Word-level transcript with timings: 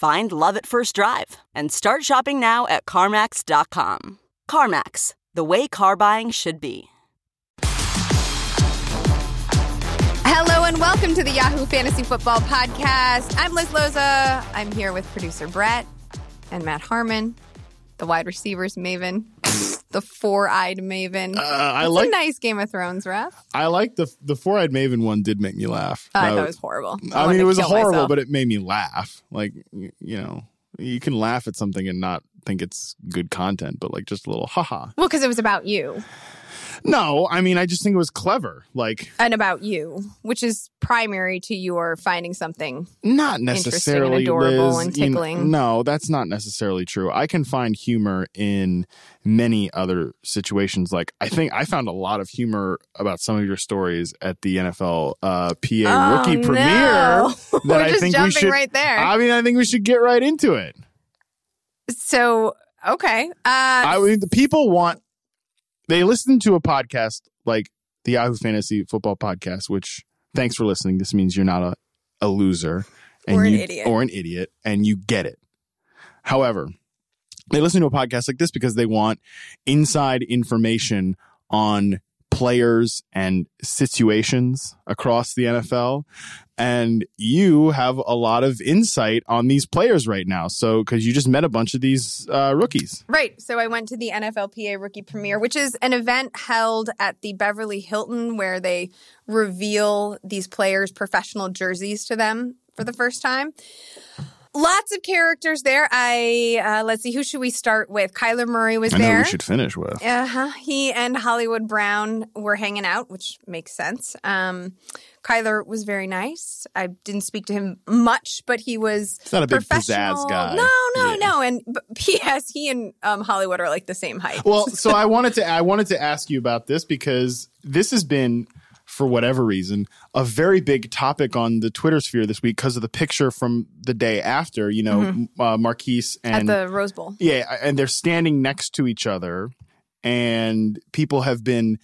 Find 0.00 0.32
love 0.32 0.56
at 0.56 0.64
first 0.64 0.94
drive 0.94 1.36
and 1.54 1.70
start 1.70 2.04
shopping 2.04 2.40
now 2.40 2.66
at 2.68 2.86
CarMax.com. 2.86 4.18
CarMax, 4.50 5.12
the 5.34 5.44
way 5.44 5.68
car 5.68 5.94
buying 5.94 6.30
should 6.30 6.58
be. 6.58 6.84
Hello 10.24 10.64
and 10.64 10.78
welcome 10.78 11.12
to 11.14 11.22
the 11.22 11.30
Yahoo 11.30 11.66
Fantasy 11.66 12.02
Football 12.02 12.40
Podcast. 12.40 13.34
I'm 13.36 13.52
Liz 13.52 13.66
Loza. 13.66 14.42
I'm 14.54 14.72
here 14.72 14.94
with 14.94 15.04
producer 15.12 15.46
Brett 15.46 15.84
and 16.50 16.64
Matt 16.64 16.80
Harmon, 16.80 17.34
the 17.98 18.06
wide 18.06 18.24
receivers 18.24 18.76
maven, 18.76 19.24
the 19.90 20.00
four-eyed 20.00 20.78
maven. 20.78 21.36
Uh, 21.36 21.40
I 21.40 21.82
It's 21.84 21.90
like 21.92 22.08
a 22.08 22.10
nice 22.10 22.38
Game 22.38 22.58
of 22.58 22.70
Thrones 22.70 23.06
ref. 23.06 23.34
I 23.54 23.66
like 23.66 23.96
the 23.96 24.06
the 24.22 24.36
four 24.36 24.58
eyed 24.58 24.70
Maven 24.72 25.02
one 25.02 25.22
did 25.22 25.40
make 25.40 25.56
me 25.56 25.66
laugh. 25.66 26.08
I 26.14 26.30
Uh, 26.30 26.34
thought 26.36 26.42
it 26.44 26.46
was 26.46 26.58
horrible. 26.58 26.98
I 27.12 27.26
wanted 27.26 27.32
mean, 27.32 27.40
it 27.40 27.44
was 27.44 27.58
horrible, 27.58 27.90
myself. 27.90 28.08
but 28.08 28.18
it 28.18 28.28
made 28.28 28.48
me 28.48 28.58
laugh. 28.58 29.22
Like 29.30 29.52
you 29.72 29.90
know, 30.00 30.44
you 30.78 31.00
can 31.00 31.14
laugh 31.14 31.46
at 31.48 31.56
something 31.56 31.88
and 31.88 32.00
not 32.00 32.22
think 32.46 32.62
it's 32.62 32.94
good 33.10 33.30
content, 33.30 33.78
but 33.80 33.92
like 33.92 34.06
just 34.06 34.26
a 34.26 34.30
little 34.30 34.46
haha. 34.46 34.88
well, 34.96 35.08
because 35.08 35.22
it 35.22 35.28
was 35.28 35.38
about 35.38 35.66
you 35.66 36.02
No, 36.84 37.28
I 37.30 37.40
mean, 37.40 37.58
I 37.58 37.66
just 37.66 37.82
think 37.82 37.94
it 37.94 37.98
was 37.98 38.10
clever. 38.10 38.64
Like 38.74 39.10
and 39.18 39.34
about 39.34 39.62
you, 39.62 40.04
which 40.22 40.42
is 40.42 40.70
primary 40.80 41.40
to 41.40 41.54
your 41.54 41.96
finding 41.96 42.34
something. 42.34 42.86
not 43.02 43.40
Interesting 43.40 43.40
and 43.40 43.46
necessarily 43.46 44.22
adorable 44.24 44.76
Liz, 44.76 44.86
and 44.86 44.96
you 44.96 45.10
know- 45.10 45.12
tickling. 45.12 45.50
no, 45.50 45.82
that's 45.82 46.08
not 46.08 46.28
necessarily 46.28 46.84
true. 46.84 47.10
I 47.10 47.26
can 47.26 47.44
find 47.44 47.76
humor 47.76 48.26
in 48.34 48.86
many 49.24 49.70
other 49.72 50.12
situations. 50.24 50.92
Like 50.92 51.12
I 51.20 51.28
think 51.28 51.52
I 51.52 51.64
found 51.64 51.88
a 51.88 51.92
lot 51.92 52.20
of 52.20 52.28
humor 52.30 52.78
about 52.94 53.20
some 53.20 53.36
of 53.36 53.44
your 53.44 53.56
stories 53.58 54.14
at 54.22 54.40
the 54.42 54.56
NFL 54.56 55.14
uh, 55.22 55.54
PA 55.54 56.16
rookie 56.18 56.38
Oh, 56.38 56.42
premiere. 56.42 56.54
no. 56.64 57.34
That 57.52 57.64
We're 57.66 57.80
I 57.82 57.92
think 57.98 58.16
we 58.16 58.30
should. 58.30 58.50
right 58.50 58.72
there. 58.72 58.98
I 58.98 59.18
mean, 59.18 59.30
I 59.30 59.42
think 59.42 59.58
we 59.58 59.64
should 59.66 59.82
get 59.84 59.96
right 59.96 60.22
into 60.22 60.54
it. 60.54 60.76
So 61.90 62.54
okay, 62.86 63.28
uh, 63.28 63.32
I 63.44 63.98
mean, 64.00 64.20
the 64.20 64.28
people 64.28 64.70
want 64.70 65.02
they 65.90 66.04
listen 66.04 66.38
to 66.40 66.54
a 66.54 66.60
podcast 66.60 67.22
like 67.44 67.66
the 68.04 68.12
Yahoo 68.12 68.34
Fantasy 68.36 68.84
Football 68.84 69.16
Podcast, 69.16 69.68
which 69.68 70.04
thanks 70.34 70.54
for 70.56 70.64
listening. 70.64 70.98
This 70.98 71.12
means 71.12 71.36
you're 71.36 71.44
not 71.44 71.62
a, 71.62 71.74
a 72.20 72.28
loser 72.28 72.86
Or 73.28 73.44
an 73.44 73.52
you- 73.52 73.58
idiot. 73.58 73.86
or 73.86 74.00
an 74.02 74.08
idiot, 74.08 74.50
and 74.64 74.86
you 74.86 74.96
get 74.96 75.26
it. 75.26 75.38
However, 76.22 76.68
they 77.50 77.60
listen 77.60 77.80
to 77.80 77.86
a 77.86 77.90
podcast 77.90 78.28
like 78.28 78.38
this 78.38 78.50
because 78.50 78.74
they 78.74 78.86
want 78.86 79.20
inside 79.66 80.22
information 80.22 81.16
on 81.50 82.00
players 82.30 83.02
and 83.12 83.46
situations 83.62 84.76
across 84.86 85.34
the 85.34 85.44
NFL. 85.44 86.04
And 86.56 87.06
you 87.16 87.70
have 87.70 87.96
a 87.96 88.14
lot 88.14 88.44
of 88.44 88.60
insight 88.60 89.22
on 89.26 89.48
these 89.48 89.64
players 89.64 90.06
right 90.06 90.26
now. 90.26 90.48
So, 90.48 90.84
because 90.84 91.06
you 91.06 91.12
just 91.12 91.28
met 91.28 91.42
a 91.42 91.48
bunch 91.48 91.74
of 91.74 91.80
these 91.80 92.28
uh, 92.28 92.54
rookies. 92.54 93.04
Right. 93.08 93.40
So 93.40 93.58
I 93.58 93.66
went 93.66 93.88
to 93.88 93.96
the 93.96 94.10
NFLPA 94.10 94.80
rookie 94.80 95.02
premiere, 95.02 95.38
which 95.38 95.56
is 95.56 95.74
an 95.76 95.92
event 95.92 96.36
held 96.36 96.90
at 96.98 97.20
the 97.22 97.32
Beverly 97.32 97.80
Hilton 97.80 98.36
where 98.36 98.60
they 98.60 98.90
reveal 99.26 100.18
these 100.22 100.46
players' 100.46 100.92
professional 100.92 101.48
jerseys 101.48 102.04
to 102.06 102.16
them 102.16 102.56
for 102.76 102.84
the 102.84 102.92
first 102.92 103.22
time. 103.22 103.52
Lots 104.52 104.94
of 104.94 105.02
characters 105.02 105.62
there. 105.62 105.88
I 105.92 106.60
uh, 106.64 106.84
let's 106.84 107.02
see, 107.04 107.12
who 107.12 107.22
should 107.22 107.38
we 107.40 107.50
start 107.50 107.88
with? 107.88 108.12
Kyler 108.14 108.48
Murray 108.48 108.78
was 108.78 108.92
I 108.92 108.98
know 108.98 109.04
there. 109.04 109.18
we 109.18 109.24
should 109.24 109.42
finish 109.44 109.76
with. 109.76 110.02
Uh-huh. 110.04 110.50
He 110.60 110.92
and 110.92 111.16
Hollywood 111.16 111.68
Brown 111.68 112.26
were 112.34 112.56
hanging 112.56 112.84
out, 112.84 113.08
which 113.10 113.38
makes 113.46 113.76
sense. 113.76 114.16
Um, 114.24 114.72
Kyler 115.22 115.64
was 115.64 115.84
very 115.84 116.08
nice. 116.08 116.66
I 116.74 116.88
didn't 116.88 117.20
speak 117.20 117.46
to 117.46 117.52
him 117.52 117.78
much, 117.86 118.42
but 118.46 118.58
he 118.58 118.76
was 118.76 119.20
He's 119.22 119.32
not 119.32 119.44
a 119.44 119.46
big 119.46 119.58
professional. 119.60 120.16
pizzazz 120.16 120.28
guy. 120.28 120.54
No, 120.56 120.68
no, 120.96 121.10
Yeah. 121.10 121.16
no. 121.16 121.42
And 121.42 121.62
P.S. 121.94 122.50
He 122.52 122.70
and 122.70 122.92
um, 123.04 123.20
Hollywood 123.20 123.60
are 123.60 123.68
like 123.68 123.86
the 123.86 123.94
same 123.94 124.18
height. 124.18 124.44
Well, 124.44 124.66
so 124.66 124.90
I 124.96 125.04
wanted 125.04 125.34
to 125.34 125.46
I 125.46 125.60
wanted 125.60 125.86
to 125.88 126.02
ask 126.02 126.28
you 126.28 126.38
about 126.40 126.66
this 126.66 126.84
because 126.84 127.48
this 127.62 127.92
has 127.92 128.02
been 128.02 128.48
for 128.90 129.06
whatever 129.06 129.44
reason 129.44 129.86
a 130.14 130.24
very 130.24 130.60
big 130.60 130.90
topic 130.90 131.36
on 131.36 131.60
the 131.60 131.70
Twitter 131.70 132.00
sphere 132.00 132.26
this 132.26 132.42
week 132.42 132.56
because 132.56 132.74
of 132.76 132.82
the 132.82 132.88
picture 132.88 133.30
from 133.30 133.66
the 133.86 133.94
day 133.94 134.20
after, 134.20 134.68
you 134.70 134.82
know, 134.82 135.26
uh, 135.38 135.56
Marquise 135.56 136.18
Mm-hmm. 136.24 136.34
at 136.34 136.40
and 136.40 136.48
the 136.48 136.68
Rose 136.68 136.92
Bowl. 136.92 137.14
yeah, 137.20 137.56
and 137.62 137.78
they're 137.78 137.86
standing 137.86 138.42
next 138.42 138.70
to 138.74 138.86
each 138.88 139.06
other 139.06 139.50
and 140.02 140.78
people 140.92 141.22
have 141.22 141.44
been 141.44 141.78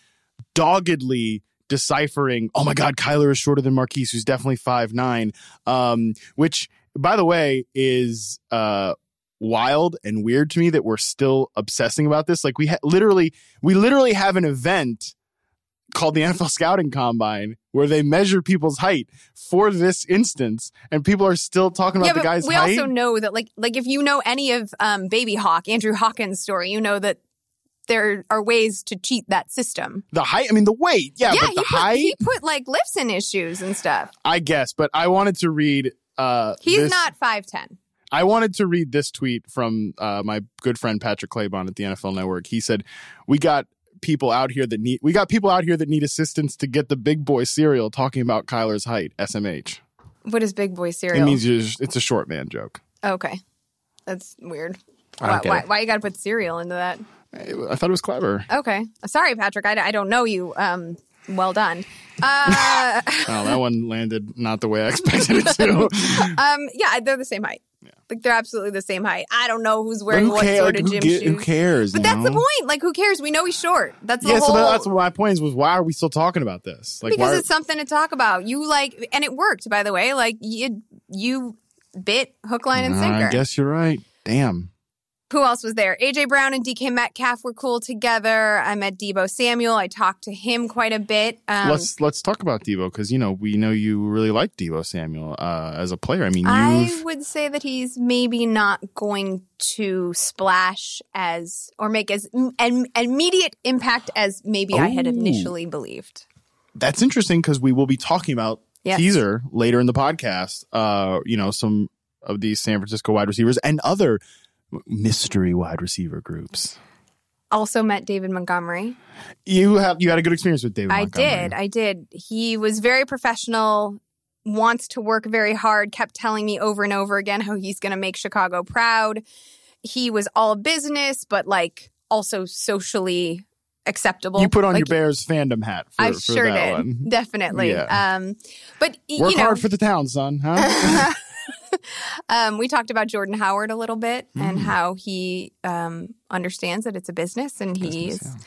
doggedly 0.55 1.43
deciphering, 1.69 2.51
oh 2.55 2.65
my 2.65 2.75
God, 2.75 2.97
Kyler 2.97 3.31
is 3.31 3.39
shorter 3.39 3.61
than 3.63 3.75
Marquise, 3.75 4.11
who's 4.11 4.25
definitely 4.25 4.57
five 4.57 4.93
nine. 4.93 5.33
Um, 5.67 6.15
which, 6.35 6.69
by 6.97 7.17
the 7.17 7.25
way, 7.25 7.65
is 7.75 8.39
uh 8.51 8.95
wild 9.39 9.97
and 10.03 10.25
weird 10.25 10.51
to 10.51 10.59
me 10.59 10.71
that 10.71 10.85
we're 10.85 10.97
still 10.97 11.51
obsessing 11.57 12.07
about 12.07 12.27
this. 12.27 12.43
Like 12.43 12.57
we 12.59 12.69
ha- 12.69 12.79
literally, 12.83 13.33
we 13.63 13.75
literally 13.75 14.15
have 14.15 14.37
an 14.37 14.45
event 14.47 15.15
called 15.97 16.15
the 16.15 16.21
NFL 16.21 16.51
Scouting 16.51 16.91
Combine 16.91 17.57
where 17.73 17.87
they 17.87 18.03
measure 18.03 18.41
people's 18.41 18.79
height 18.79 19.09
for 19.35 19.71
this 19.71 20.05
instance, 20.07 20.73
and 20.91 21.05
people 21.05 21.27
are 21.27 21.37
still 21.37 21.71
talking 21.71 22.01
about 22.01 22.09
yeah, 22.09 22.13
the 22.15 22.23
guy's 22.23 22.47
we 22.47 22.55
height. 22.55 22.79
also 22.79 22.87
know 22.87 23.19
that, 23.19 23.35
like, 23.35 23.49
like 23.57 23.77
if 23.77 23.87
you 23.87 24.03
know 24.03 24.23
any 24.25 24.53
of 24.53 24.73
um, 24.81 25.09
Baby 25.09 25.35
Hawk, 25.35 25.69
Andrew 25.69 25.93
Hawkins' 25.93 26.41
story, 26.41 26.71
you 26.71 26.81
know 26.81 26.99
that 26.99 27.19
there 27.89 28.25
are 28.31 28.43
ways 28.43 28.83
to 28.85 28.97
cheat 28.97 29.25
that 29.29 29.51
system. 29.51 30.05
the 30.13 30.25
height, 30.25 30.47
I 30.51 30.55
mean, 30.55 30.65
the 30.65 30.73
weight, 30.73 31.15
yeah, 31.17 31.33
yeah, 31.33 31.41
but 31.41 31.49
he 31.51 31.55
the 31.55 31.63
put, 31.63 31.79
height, 31.79 31.97
he 31.99 32.15
put 32.21 32.43
like 32.43 32.67
lifts 32.67 32.97
in 32.97 33.09
his 33.09 33.29
shoes 33.29 33.63
and 33.63 33.77
stuff. 33.77 34.11
I 34.25 34.39
guess. 34.39 34.73
But 34.73 34.91
I 34.95 35.09
wanted 35.09 35.37
to 35.39 35.51
read. 35.51 35.93
Uh, 36.19 36.55
He's 36.61 36.79
this- 36.79 36.91
not 36.91 37.17
five 37.17 37.47
ten. 37.47 37.79
I 38.13 38.23
wanted 38.23 38.55
to 38.55 38.67
read 38.67 38.93
this 38.93 39.11
tweet 39.11 39.51
from 39.51 39.93
uh, 39.99 40.23
my 40.25 40.41
good 40.63 40.79
friend 40.79 41.01
Patrick 41.01 41.31
Claybon 41.31 41.67
at 41.67 41.75
the 41.75 41.85
NFL 41.85 42.15
Network. 42.15 42.47
He 42.47 42.61
said, 42.61 42.85
"We 43.27 43.39
got 43.39 43.67
people 44.01 44.31
out 44.31 44.51
here 44.51 44.67
that 44.67 44.81
need 44.81 45.01
we 45.03 45.13
got 45.13 45.29
people 45.29 45.51
out 45.51 45.65
here 45.65 45.77
that 45.77 45.89
need 45.89 46.03
assistance 46.03 46.57
to 46.57 46.67
get 46.67 46.89
the 46.89 46.97
big 46.97 47.25
boy 47.25 47.45
cereal 47.45 47.91
talking 47.91 48.23
about 48.23 48.47
Kyler's 48.47 48.85
height. 48.85 49.13
SMH. 49.19 49.81
What 50.23 50.43
is 50.43 50.53
Big 50.53 50.75
Boy 50.75 50.91
cereal? 50.91 51.23
It 51.23 51.27
means 51.27 51.47
you're 51.47 51.61
just- 51.61 51.81
it's 51.81 51.95
a 51.97 52.01
short 52.01 52.29
man 52.29 52.49
joke. 52.49 52.81
okay, 53.05 53.39
that's 54.07 54.35
weird. 54.41 54.77
I 55.21 55.25
Why, 55.25 55.31
don't 55.33 55.43
get 55.45 55.49
why, 55.49 55.59
it. 55.61 55.69
why 55.69 55.81
you 55.81 55.87
got 55.87 55.95
to 55.95 56.01
put 56.01 56.17
cereal 56.17 56.59
into 56.59 56.75
that? 56.75 56.99
I 57.33 57.75
thought 57.77 57.89
it 57.89 57.91
was 57.91 58.01
clever. 58.01 58.45
Okay, 58.51 58.85
sorry, 59.07 59.35
Patrick. 59.37 59.67
I, 59.67 59.75
I 59.89 59.91
don't 59.93 60.09
know 60.09 60.25
you. 60.25 60.53
Um, 60.57 60.97
well 61.29 61.53
done. 61.53 61.85
Uh, 62.23 63.01
Oh, 63.29 63.45
that 63.45 63.57
one 63.59 63.89
landed 63.89 64.37
not 64.39 64.61
the 64.61 64.69
way 64.69 64.83
I 64.83 64.89
expected 64.89 65.39
it 65.39 65.47
to. 65.57 65.83
um, 66.39 66.69
yeah, 66.75 66.99
they're 67.01 67.17
the 67.17 67.25
same 67.25 67.43
height. 67.45 67.63
Like 68.11 68.23
they're 68.23 68.33
absolutely 68.33 68.71
the 68.71 68.83
same 68.83 69.05
height. 69.05 69.27
I 69.31 69.49
don't 69.49 69.63
know 69.63 69.83
who's 69.83 70.03
wearing 70.05 70.29
what 70.29 70.43
care- 70.43 70.59
sort 70.59 70.79
of 70.79 70.91
gym 70.91 71.03
shoes. 71.03 71.23
who 71.23 71.39
cares? 71.39 71.93
But 71.93 72.03
that's 72.03 72.23
the 72.23 72.31
point. 72.31 72.45
Like, 72.69 72.81
who 72.83 72.93
cares? 72.93 73.21
We 73.21 73.31
know 73.31 73.45
he's 73.45 73.59
short. 73.59 73.95
That's 74.03 74.25
the 74.25 74.33
Yeah, 74.33 74.39
whole. 74.39 74.49
so 74.49 74.55
that- 74.55 74.71
that's 74.73 74.87
what 74.87 74.95
my 74.95 75.11
point 75.11 75.33
is. 75.35 75.41
was. 75.41 75.55
Why 75.55 75.73
are 75.73 75.83
we 75.83 75.93
still 75.93 76.11
talking 76.11 76.43
about 76.43 76.63
this? 76.65 77.03
Like, 77.03 77.13
because 77.13 77.33
why? 77.33 77.39
it's 77.39 77.49
something 77.49 77.77
to 77.79 77.85
talk 77.85 78.13
about. 78.13 78.47
You 78.47 78.69
like, 78.69 79.09
and 79.13 79.25
it 79.25 79.35
worked, 79.35 79.69
by 79.69 79.83
the 79.83 79.93
way. 79.93 80.15
Like 80.15 80.37
you, 80.41 80.83
you 81.09 81.57
bit 82.03 82.35
hook, 82.47 82.67
line, 82.67 82.85
and 82.85 82.95
sinker. 82.97 83.27
I 83.27 83.31
guess 83.31 83.57
you're 83.57 83.69
right. 83.69 83.99
Damn. 84.25 84.71
Who 85.33 85.43
else 85.43 85.65
was 85.65 85.75
there? 85.75 85.97
AJ 86.01 86.29
Brown 86.29 86.55
and 86.55 86.65
DK 86.65 86.93
Metcalf 86.93 87.43
were 87.43 87.53
cool 87.53 87.81
together. 87.81 88.59
I 88.59 88.77
met 88.77 88.97
Deebo 88.97 89.29
Samuel. 89.29 89.75
I 89.75 89.89
talked 89.89 90.23
to 90.25 90.33
him 90.33 90.69
quite 90.69 90.93
a 90.93 91.01
bit. 91.01 91.41
Um, 91.49 91.69
let's 91.71 92.01
let's 92.01 92.23
talk 92.23 92.43
about 92.43 92.63
Deebo 92.63 92.93
because 92.93 93.11
you 93.11 93.19
know 93.19 93.33
we 93.33 93.57
know 93.57 93.73
you 93.73 94.07
really 94.07 94.31
like 94.31 94.57
Deebo 94.57 94.87
Samuel 94.87 95.35
uh, 95.39 95.75
as 95.77 95.91
a 95.91 95.97
player. 95.97 96.23
I 96.25 96.31
mean, 96.31 96.47
I 96.47 97.03
would 97.05 97.25
say 97.25 97.49
that 97.49 97.65
he's 97.65 97.99
maybe 97.99 98.47
not 98.47 98.95
going 98.95 99.43
to 99.75 100.15
splash 100.15 101.03
as 101.13 101.71
or 101.77 101.89
make 101.89 102.13
as 102.13 102.29
an 102.61 102.87
immediate 102.95 103.57
impact 103.65 104.11
as 104.15 104.43
maybe 104.45 104.75
I 104.75 104.89
had 104.91 105.09
initially 105.09 105.67
believed. 105.67 106.27
that's 106.77 107.03
interesting 107.03 107.41
because 107.41 107.59
we 107.59 107.73
will 107.73 107.87
be 107.87 107.97
talking 107.97 108.33
about 108.33 108.61
Yes. 108.85 108.99
teaser 108.99 109.43
later 109.51 109.81
in 109.81 109.87
the 109.87 109.93
podcast. 109.93 110.65
Uh, 110.73 111.19
you 111.27 111.37
know, 111.37 111.51
some 111.51 111.91
of 112.23 112.41
these 112.41 112.61
San 112.61 112.79
Francisco 112.79 113.13
wide 113.13 113.27
receivers 113.27 113.59
and 113.59 113.81
other 113.81 114.21
mystery 114.87 115.55
wide 115.55 115.83
receiver 115.83 116.21
groups. 116.21 116.79
Also 117.51 117.83
met 117.83 118.05
David 118.05 118.31
Montgomery. 118.31 118.97
You 119.45 119.77
have 119.77 119.99
you 120.01 120.11
had 120.11 120.19
a 120.19 120.23
good 120.23 120.33
experience 120.33 120.65
with 120.65 120.75
David. 120.75 120.93
I 120.93 121.01
Montgomery. 121.03 121.31
did. 121.31 121.53
I 121.55 121.67
did. 121.69 122.09
He 122.11 122.57
was 122.57 122.81
very 122.81 123.05
professional, 123.05 124.01
wants 124.45 124.89
to 124.89 125.01
work 125.01 125.27
very 125.27 125.55
hard, 125.55 125.93
kept 125.93 126.15
telling 126.15 126.45
me 126.45 126.59
over 126.59 126.83
and 126.83 126.93
over 126.93 127.17
again 127.19 127.41
how 127.41 127.55
he's 127.57 127.79
going 127.79 127.93
to 127.93 127.97
make 127.97 128.17
Chicago 128.17 128.63
proud. 128.65 129.23
He 129.83 130.11
was 130.11 130.29
all 130.35 130.57
business, 130.57 131.25
but 131.25 131.47
like 131.47 131.91
also 132.11 132.45
socially 132.47 133.47
acceptable. 133.87 134.41
You 134.41 134.49
put 134.49 134.65
on 134.65 134.73
Like, 134.75 134.81
your 134.81 134.87
Bears 134.87 135.25
fandom 135.25 135.63
hat. 135.65 135.87
For, 135.91 136.03
I 136.03 136.13
for 136.13 136.21
sure 136.21 136.51
did. 136.51 136.73
One. 136.73 137.07
Definitely. 137.09 137.71
Yeah. 137.71 138.17
Um, 138.17 138.35
but 138.81 138.91
Work 138.91 139.31
you 139.31 139.37
know, 139.37 139.45
hard 139.45 139.61
for 139.61 139.69
the 139.69 139.79
town, 139.79 140.09
son. 140.09 140.41
Huh? 140.43 141.13
um, 142.29 142.59
we 142.59 142.69
talked 142.69 142.91
about 142.91 143.07
Jordan 143.09 143.35
Howard 143.39 143.71
a 143.71 143.77
little 143.77 143.97
bit 143.97 144.27
Mm. 144.37 144.43
and 144.43 144.59
how 144.61 144.95
he 144.95 145.53
um, 145.65 146.15
understands 146.31 146.85
that 146.85 146.97
it's 146.97 147.09
a 147.09 147.13
business 147.13 147.61
and 147.61 147.77
he's 147.77 148.19
Business, 148.19 148.45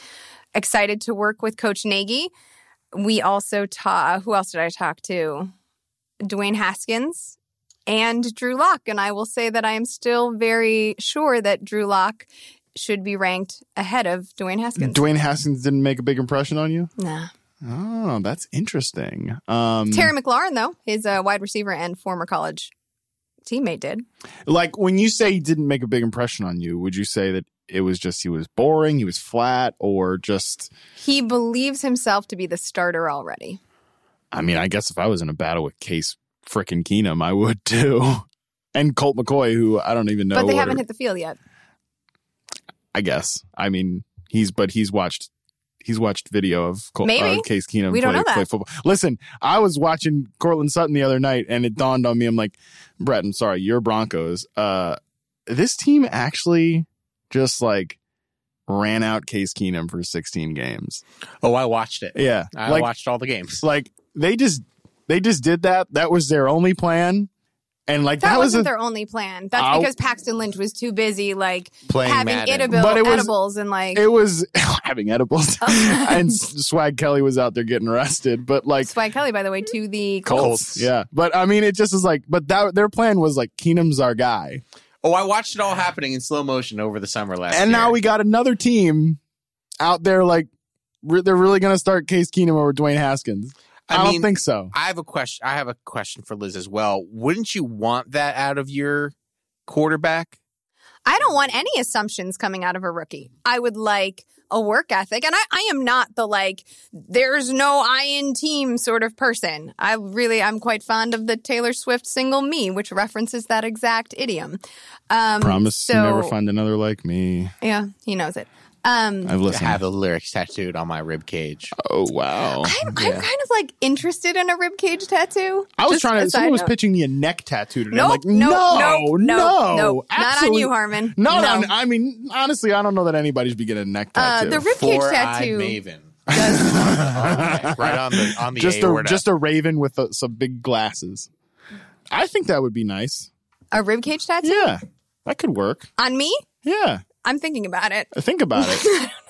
excited 0.53 1.01
to 1.01 1.13
work 1.15 1.41
with 1.41 1.57
Coach 1.57 1.85
Nagy. 1.85 2.29
We 2.95 3.21
also 3.21 3.65
ta 3.65 4.19
who 4.23 4.33
else 4.35 4.51
did 4.51 4.61
I 4.61 4.69
talk 4.69 5.01
to? 5.03 5.49
Dwayne 6.23 6.55
Haskins 6.55 7.37
and 7.87 8.33
Drew 8.35 8.57
Lock. 8.57 8.81
And 8.87 8.99
I 8.99 9.11
will 9.11 9.25
say 9.25 9.49
that 9.49 9.63
I 9.65 9.71
am 9.73 9.85
still 9.85 10.33
very 10.35 10.95
sure 10.99 11.41
that 11.41 11.63
Drew 11.63 11.85
Lock 11.85 12.25
should 12.75 13.03
be 13.03 13.15
ranked 13.15 13.63
ahead 13.77 14.05
of 14.07 14.27
Dwayne 14.39 14.59
Haskins. 14.59 14.93
Dwayne 14.95 15.17
Haskins 15.17 15.63
didn't 15.63 15.83
make 15.83 15.99
a 15.99 16.03
big 16.03 16.19
impression 16.19 16.57
on 16.57 16.71
you. 16.71 16.89
nah. 16.97 17.27
Oh, 17.67 18.19
that's 18.21 18.47
interesting. 18.53 19.37
Um, 19.49 19.91
Terry 19.91 20.13
McLaurin, 20.17 20.55
though, 20.55 20.75
is 20.85 21.05
a 21.05 21.21
wide 21.21 21.41
receiver 21.41 21.73
and 21.73 21.99
former 21.99 22.25
college 22.25 22.71
teammate 23.49 23.79
did. 23.79 24.01
like 24.45 24.77
when 24.77 24.97
you 24.97 25.09
say 25.09 25.31
he 25.31 25.39
didn't 25.39 25.67
make 25.67 25.83
a 25.83 25.87
big 25.87 26.03
impression 26.03 26.45
on 26.45 26.59
you, 26.61 26.77
would 26.79 26.95
you 26.95 27.03
say 27.05 27.31
that 27.31 27.45
it 27.67 27.81
was 27.81 27.99
just 27.99 28.21
he 28.23 28.29
was 28.29 28.47
boring, 28.47 28.97
he 28.97 29.05
was 29.05 29.17
flat, 29.17 29.75
or 29.79 30.17
just? 30.17 30.71
He 30.95 31.21
believes 31.21 31.81
himself 31.81 32.27
to 32.27 32.35
be 32.35 32.45
the 32.47 32.57
starter 32.57 33.09
already. 33.09 33.59
I 34.31 34.41
mean, 34.41 34.57
I 34.57 34.67
guess 34.67 34.89
if 34.91 34.97
I 34.97 35.07
was 35.07 35.21
in 35.21 35.29
a 35.29 35.33
battle 35.33 35.63
with 35.63 35.79
Case 35.79 36.15
frickin' 36.45 36.83
Keenum, 36.83 37.23
I 37.23 37.33
would 37.33 37.63
too. 37.65 38.01
And 38.75 38.95
Colt 38.95 39.17
McCoy, 39.17 39.53
who 39.55 39.79
I 39.79 39.95
don't 39.95 40.11
even 40.11 40.27
know. 40.27 40.35
but 40.35 40.45
they 40.47 40.55
haven't 40.55 40.75
are- 40.75 40.77
hit 40.77 40.87
the 40.87 40.93
field 40.93 41.17
yet. 41.17 41.37
I 42.93 43.01
guess. 43.01 43.43
I 43.57 43.69
mean, 43.69 44.03
he's 44.29 44.51
but 44.51 44.71
he's 44.71 44.91
watched. 44.91 45.31
He's 45.83 45.99
watched 45.99 46.29
video 46.29 46.65
of 46.65 46.91
Col- 46.93 47.05
Maybe. 47.05 47.39
uh, 47.39 47.41
Case 47.41 47.65
Keenum 47.65 47.91
We 47.91 48.01
play, 48.01 48.11
don't 48.11 48.13
know 48.27 48.33
play 48.33 48.45
football. 48.45 48.67
Listen, 48.85 49.17
I 49.41 49.59
was 49.59 49.79
watching 49.79 50.27
Courtland 50.39 50.71
Sutton 50.71 50.93
the 50.93 51.03
other 51.03 51.19
night, 51.19 51.45
and 51.49 51.65
it 51.65 51.75
dawned 51.75 52.05
on 52.05 52.17
me. 52.17 52.25
I'm 52.25 52.35
like, 52.35 52.57
Brett, 52.99 53.23
I'm 53.23 53.33
sorry, 53.33 53.61
you're 53.61 53.79
Broncos. 53.81 54.45
Uh, 54.57 54.97
this 55.47 55.75
team 55.77 56.05
actually 56.11 56.85
just 57.29 57.61
like 57.61 57.97
ran 58.67 59.03
out 59.03 59.25
Case 59.25 59.53
Keenum 59.53 59.89
for 59.89 60.03
16 60.03 60.53
games. 60.53 61.03
Oh, 61.41 61.53
I 61.53 61.65
watched 61.65 62.03
it. 62.03 62.11
Yeah, 62.15 62.45
I 62.55 62.69
like 62.71 62.81
watched 62.81 63.07
all 63.07 63.17
the 63.17 63.27
games. 63.27 63.63
like 63.63 63.91
they 64.15 64.35
just 64.35 64.61
they 65.07 65.19
just 65.19 65.43
did 65.43 65.63
that. 65.63 65.87
That 65.93 66.11
was 66.11 66.27
their 66.29 66.47
only 66.49 66.73
plan, 66.73 67.29
and 67.89 68.05
like 68.05 68.21
That, 68.21 68.29
that, 68.33 68.37
was 68.37 68.45
wasn't 68.47 68.61
a, 68.61 68.63
their 68.63 68.77
only 68.79 69.05
plan. 69.05 69.49
That's 69.49 69.61
I'll- 69.63 69.79
because 69.81 69.95
Paxton 69.95 70.37
Lynch 70.37 70.55
was 70.55 70.71
too 70.71 70.93
busy, 70.93 71.33
like 71.33 71.69
Playing 71.89 72.13
having 72.13 72.35
Madden. 72.35 72.53
edible, 72.53 72.81
But 72.81 72.97
it 72.97 73.03
was- 73.03 73.13
edibles 73.15 73.57
and 73.57 73.69
like 73.69 73.97
it 73.99 74.07
was 74.07 74.45
having 74.83 75.11
edibles, 75.11 75.57
Oh. 75.61 76.07
and 76.09 76.31
Swag 76.33 76.97
Kelly 76.97 77.21
was 77.21 77.37
out 77.37 77.53
there 77.53 77.63
getting 77.65 77.87
arrested. 77.87 78.45
But 78.45 78.65
like 78.65 78.87
Swag 78.87 79.11
Kelly, 79.11 79.31
by 79.31 79.43
the 79.43 79.51
way, 79.51 79.61
to 79.61 79.87
the 79.87 80.21
Colts. 80.21 80.41
Colts. 80.75 80.81
Yeah. 80.81 81.03
But 81.11 81.35
I 81.35 81.45
mean, 81.45 81.63
it 81.63 81.75
just 81.75 81.93
is 81.93 82.03
like, 82.03 82.23
but 82.29 82.47
that 82.47 82.75
their 82.75 82.87
plan 82.89 83.19
was 83.19 83.35
like 83.35 83.51
Keenum's 83.57 83.99
our 83.99 84.15
guy. 84.15 84.61
Oh, 85.03 85.13
I 85.13 85.23
watched 85.23 85.55
it 85.55 85.61
all 85.61 85.75
happening 85.75 86.13
in 86.13 86.19
slow 86.21 86.43
motion 86.43 86.79
over 86.79 86.99
the 86.99 87.07
summer 87.07 87.37
last 87.37 87.53
year. 87.53 87.61
and 87.63 87.71
year. 87.71 87.79
now 87.79 87.91
we 87.91 88.01
got 88.01 88.19
another 88.21 88.53
team 88.53 89.17
out 89.79 90.03
there 90.03 90.25
like, 90.25 90.47
re- 91.03 91.21
they're 91.21 91.35
really 91.37 91.61
going 91.61 91.73
to 91.73 91.79
start 91.79 92.05
Case 92.07 92.29
Keenum 92.29 92.59
over 92.59 92.73
Dwayne 92.73 92.97
Haskins. 92.97 93.53
I, 93.89 93.97
I 93.97 94.03
don't 94.03 94.21
think 94.21 94.39
so. 94.39 94.69
I 94.73 94.87
have 94.87 94.97
a 94.97 95.03
question. 95.03 95.45
I 95.47 95.53
have 95.53 95.67
a 95.67 95.75
question 95.85 96.23
for 96.23 96.35
Liz 96.35 96.55
as 96.55 96.69
well. 96.69 97.03
Wouldn't 97.09 97.55
you 97.55 97.63
want 97.63 98.11
that 98.11 98.35
out 98.35 98.57
of 98.57 98.69
your 98.69 99.11
quarterback? 99.65 100.39
I 101.05 101.17
don't 101.17 101.33
want 101.33 101.55
any 101.55 101.71
assumptions 101.79 102.37
coming 102.37 102.63
out 102.63 102.75
of 102.75 102.83
a 102.83 102.91
rookie. 102.91 103.31
I 103.45 103.57
would 103.57 103.77
like 103.77 104.25
a 104.51 104.59
work 104.59 104.91
ethic. 104.91 105.23
And 105.25 105.35
I, 105.35 105.43
I 105.51 105.69
am 105.71 105.83
not 105.83 106.15
the 106.15 106.27
like, 106.27 106.63
there's 106.91 107.51
no 107.51 107.83
I 107.85 108.03
in 108.03 108.33
team 108.33 108.77
sort 108.77 109.03
of 109.03 109.15
person. 109.15 109.73
I 109.77 109.93
really, 109.93 110.41
I'm 110.41 110.59
quite 110.59 110.83
fond 110.83 111.13
of 111.13 111.27
the 111.27 111.37
Taylor 111.37 111.73
Swift 111.73 112.07
single 112.07 112.41
Me, 112.41 112.71
which 112.71 112.91
references 112.91 113.45
that 113.45 113.63
exact 113.63 114.13
idiom. 114.17 114.59
Um, 115.09 115.41
Promise 115.41 115.75
so, 115.77 115.93
you 115.93 116.01
never 116.01 116.23
find 116.23 116.49
another 116.49 116.77
like 116.77 117.05
me. 117.05 117.49
Yeah, 117.61 117.87
he 118.05 118.15
knows 118.15 118.37
it. 118.37 118.47
Um, 118.85 119.23
I've 119.27 119.31
To 119.31 119.37
listened. 119.37 119.67
have 119.67 119.81
the 119.81 119.91
lyrics 119.91 120.31
tattooed 120.31 120.75
on 120.77 120.87
my 120.87 120.99
rib 120.99 121.25
cage. 121.25 121.71
oh, 121.89 122.07
wow. 122.11 122.63
I'm, 122.65 122.87
I'm 122.87 122.93
kind 122.95 123.17
of 123.17 123.49
like 123.49 123.73
interested 123.81 124.35
in 124.37 124.49
a 124.49 124.57
ribcage 124.57 125.07
tattoo. 125.07 125.67
I 125.77 125.87
was 125.87 125.99
trying 125.99 126.23
to, 126.23 126.29
side 126.29 126.39
someone 126.39 126.51
was 126.53 126.63
pitching 126.63 126.93
me 126.93 127.03
a 127.03 127.07
neck 127.09 127.43
tattoo 127.43 127.83
today. 127.83 127.99
I'm 127.99 128.09
like, 128.09 128.23
nope, 128.23 128.49
no, 128.49 128.79
nope, 128.79 129.19
no, 129.19 129.35
nope, 129.35 129.77
nope. 129.77 130.05
Not 130.17 130.43
on 130.45 130.53
you, 130.53 130.69
Harmon. 130.69 131.13
No, 131.17 131.41
No. 131.41 131.59
no, 131.59 131.67
I 131.69 131.83
mean, 131.85 132.29
honestly, 132.33 132.71
I 132.71 132.81
don't 132.81 132.95
know 132.95 133.03
that 133.05 133.15
anybody 133.15 133.49
should 133.49 133.57
be 133.57 133.65
getting 133.65 133.83
a 133.83 133.85
neck 133.85 134.11
Uh, 134.15 134.43
tattoo. 134.45 134.49
the 134.51 134.57
ribcage 134.57 134.79
Four-eyed 134.99 135.13
tattoo. 135.13 135.57
Maven. 135.57 135.99
does- 136.27 136.61
Okay, 136.61 137.73
right 137.77 137.97
on 137.97 138.11
the 138.11 138.35
on 138.39 138.53
the 138.53 138.59
just 138.59 138.79
a 138.83 138.85
aorta. 138.85 139.09
just 139.09 139.27
a 139.27 139.33
raven 139.33 139.79
with 139.79 139.97
uh 139.99 140.11
some 140.11 140.33
big 140.33 140.61
glasses. 140.61 141.29
I 142.11 142.27
think 142.27 142.47
that 142.47 142.61
would 142.61 142.73
be 142.73 142.83
nice. 142.83 143.31
a 143.71 143.83
ribcage 143.83 144.25
tattoo 144.27 144.47
Yeah, 144.49 144.79
that 145.25 145.37
could 145.37 145.55
work. 145.57 145.87
on 145.97 146.17
me. 146.17 146.35
Yeah, 146.63 146.99
I'm 147.25 147.39
thinking 147.39 147.65
about 147.65 147.91
it. 147.91 148.07
think 148.17 148.41
about 148.41 148.65
it. 148.67 149.09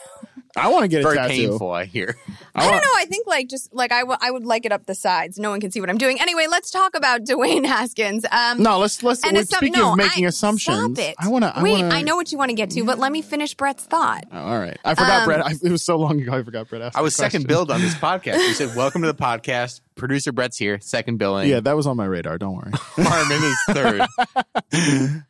I 0.58 0.70
want 0.70 0.82
to 0.84 0.88
get 0.88 1.02
a 1.02 1.04
very 1.04 1.16
tattoo. 1.16 1.50
painful. 1.50 1.72
I 1.72 1.86
hear. 1.86 2.16
I 2.56 2.62
want- 2.68 2.72
don't 2.74 2.82
know. 2.84 3.00
I 3.00 3.06
think 3.06 3.28
like 3.28 3.48
just 3.50 3.72
like 3.74 3.92
I, 3.92 4.00
w- 4.00 4.18
I 4.20 4.32
would 4.32 4.46
like 4.46 4.66
it 4.66 4.72
up 4.72 4.86
the 4.88 4.96
sides. 4.96 5.38
No 5.38 5.52
one 5.52 5.62
can 5.62 5.70
see 5.72 5.80
what 5.80 5.90
I'm 5.92 5.98
doing. 6.00 6.20
Anyway, 6.20 6.48
let's 6.50 6.72
talk 6.72 6.96
about 6.98 7.22
Dwayne 7.26 7.66
Haskins. 7.66 8.26
Um, 8.30 8.62
No, 8.64 8.80
let's 8.80 9.02
let's. 9.04 9.24
and 9.24 9.38
we're 9.38 9.44
assum- 9.44 9.58
speaking 9.58 9.80
no, 9.80 9.92
of 9.92 9.98
making 9.98 10.26
I, 10.26 10.30
assumptions, 10.30 10.78
Stop 10.98 10.98
it. 10.98 11.16
I 11.20 11.28
want 11.30 11.44
to. 11.46 11.54
Wait. 11.62 11.84
wanna, 11.84 11.96
I 11.96 12.02
know 12.02 12.16
what 12.16 12.32
you 12.32 12.38
want 12.40 12.50
to 12.50 12.56
get 12.56 12.72
to, 12.72 12.84
but 12.84 12.98
let 12.98 13.12
me 13.12 13.22
finish 13.22 13.54
Brett's 13.54 13.84
thought. 13.86 14.24
Oh, 14.32 14.38
all 14.40 14.60
right, 14.60 14.78
I 14.84 14.96
forgot 14.96 15.20
Um, 15.22 15.26
Brett. 15.26 15.46
I, 15.46 15.52
it 15.64 15.72
was 15.72 15.84
so 15.84 15.98
long 15.98 16.20
ago. 16.20 16.34
I 16.34 16.42
forgot 16.44 16.68
Brett. 16.68 16.82
Asked 16.82 16.98
I 16.98 17.02
was 17.02 17.16
second 17.16 17.42
question. 17.44 17.48
billed 17.48 17.72
on 17.72 17.82
this 17.82 17.94
podcast. 17.96 18.40
You 18.40 18.54
said, 18.56 18.76
"Welcome 18.76 19.04
to 19.04 19.08
the 19.08 19.14
podcast." 19.18 19.82
Producer 19.96 20.32
Brett's 20.32 20.58
here. 20.58 20.80
Second 20.80 21.18
billing. 21.18 21.48
Yeah, 21.50 21.60
that 21.60 21.76
was 21.76 21.86
on 21.86 21.96
my 21.96 22.06
radar. 22.06 22.38
Don't 22.38 22.56
worry. 22.56 22.72
Harmon 22.74 23.44
is 23.44 23.58
third. 24.72 25.24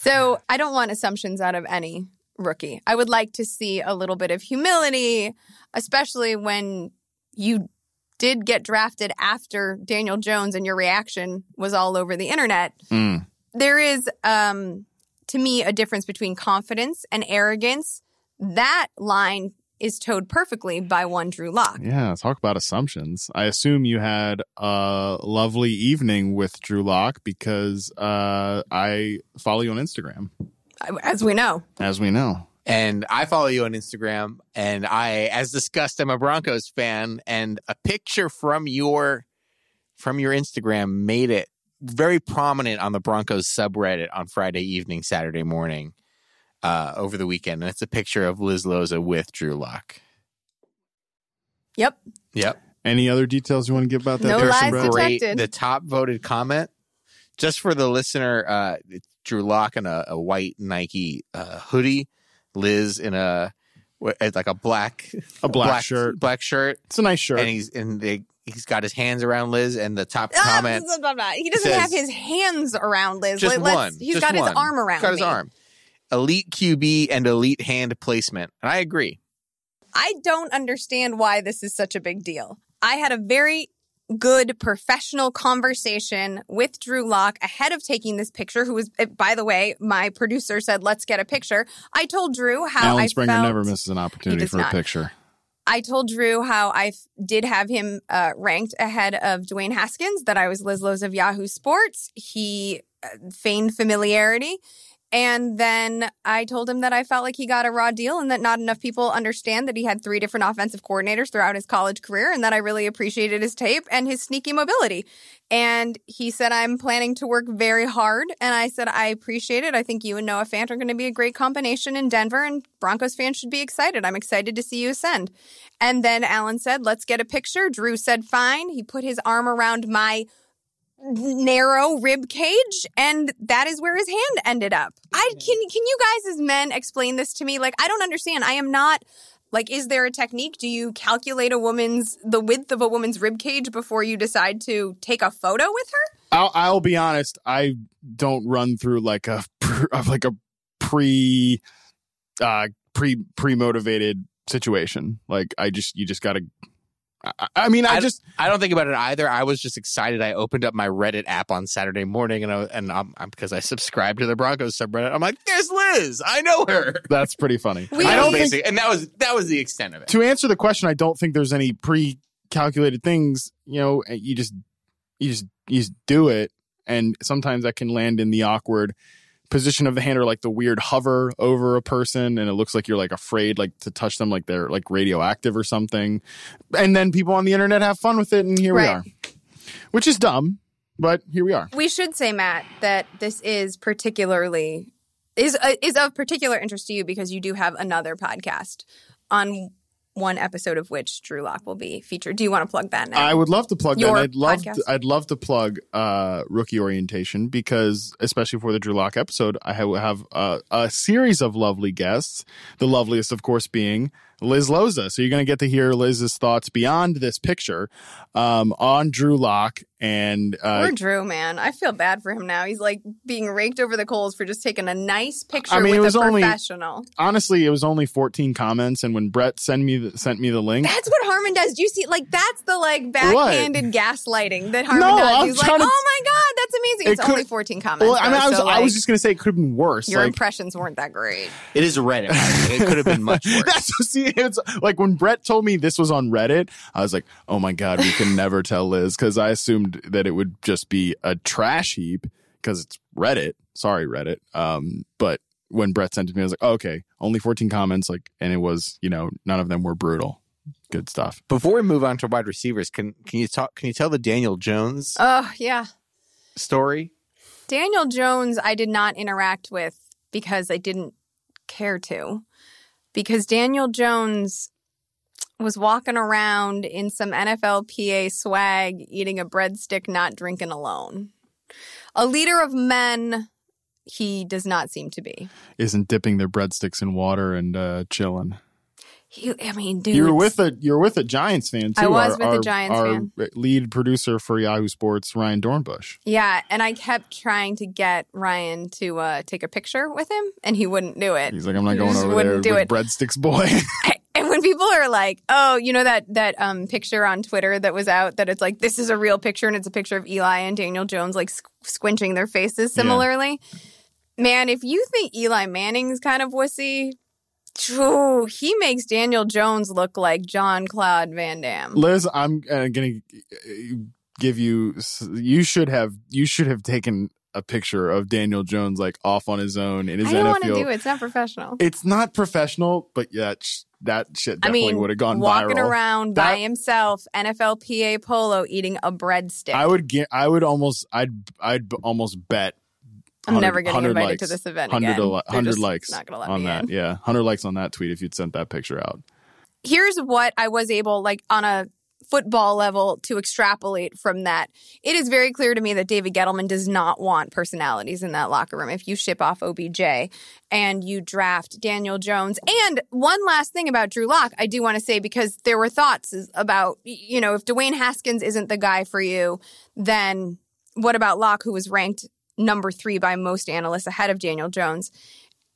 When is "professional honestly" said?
226.42-227.66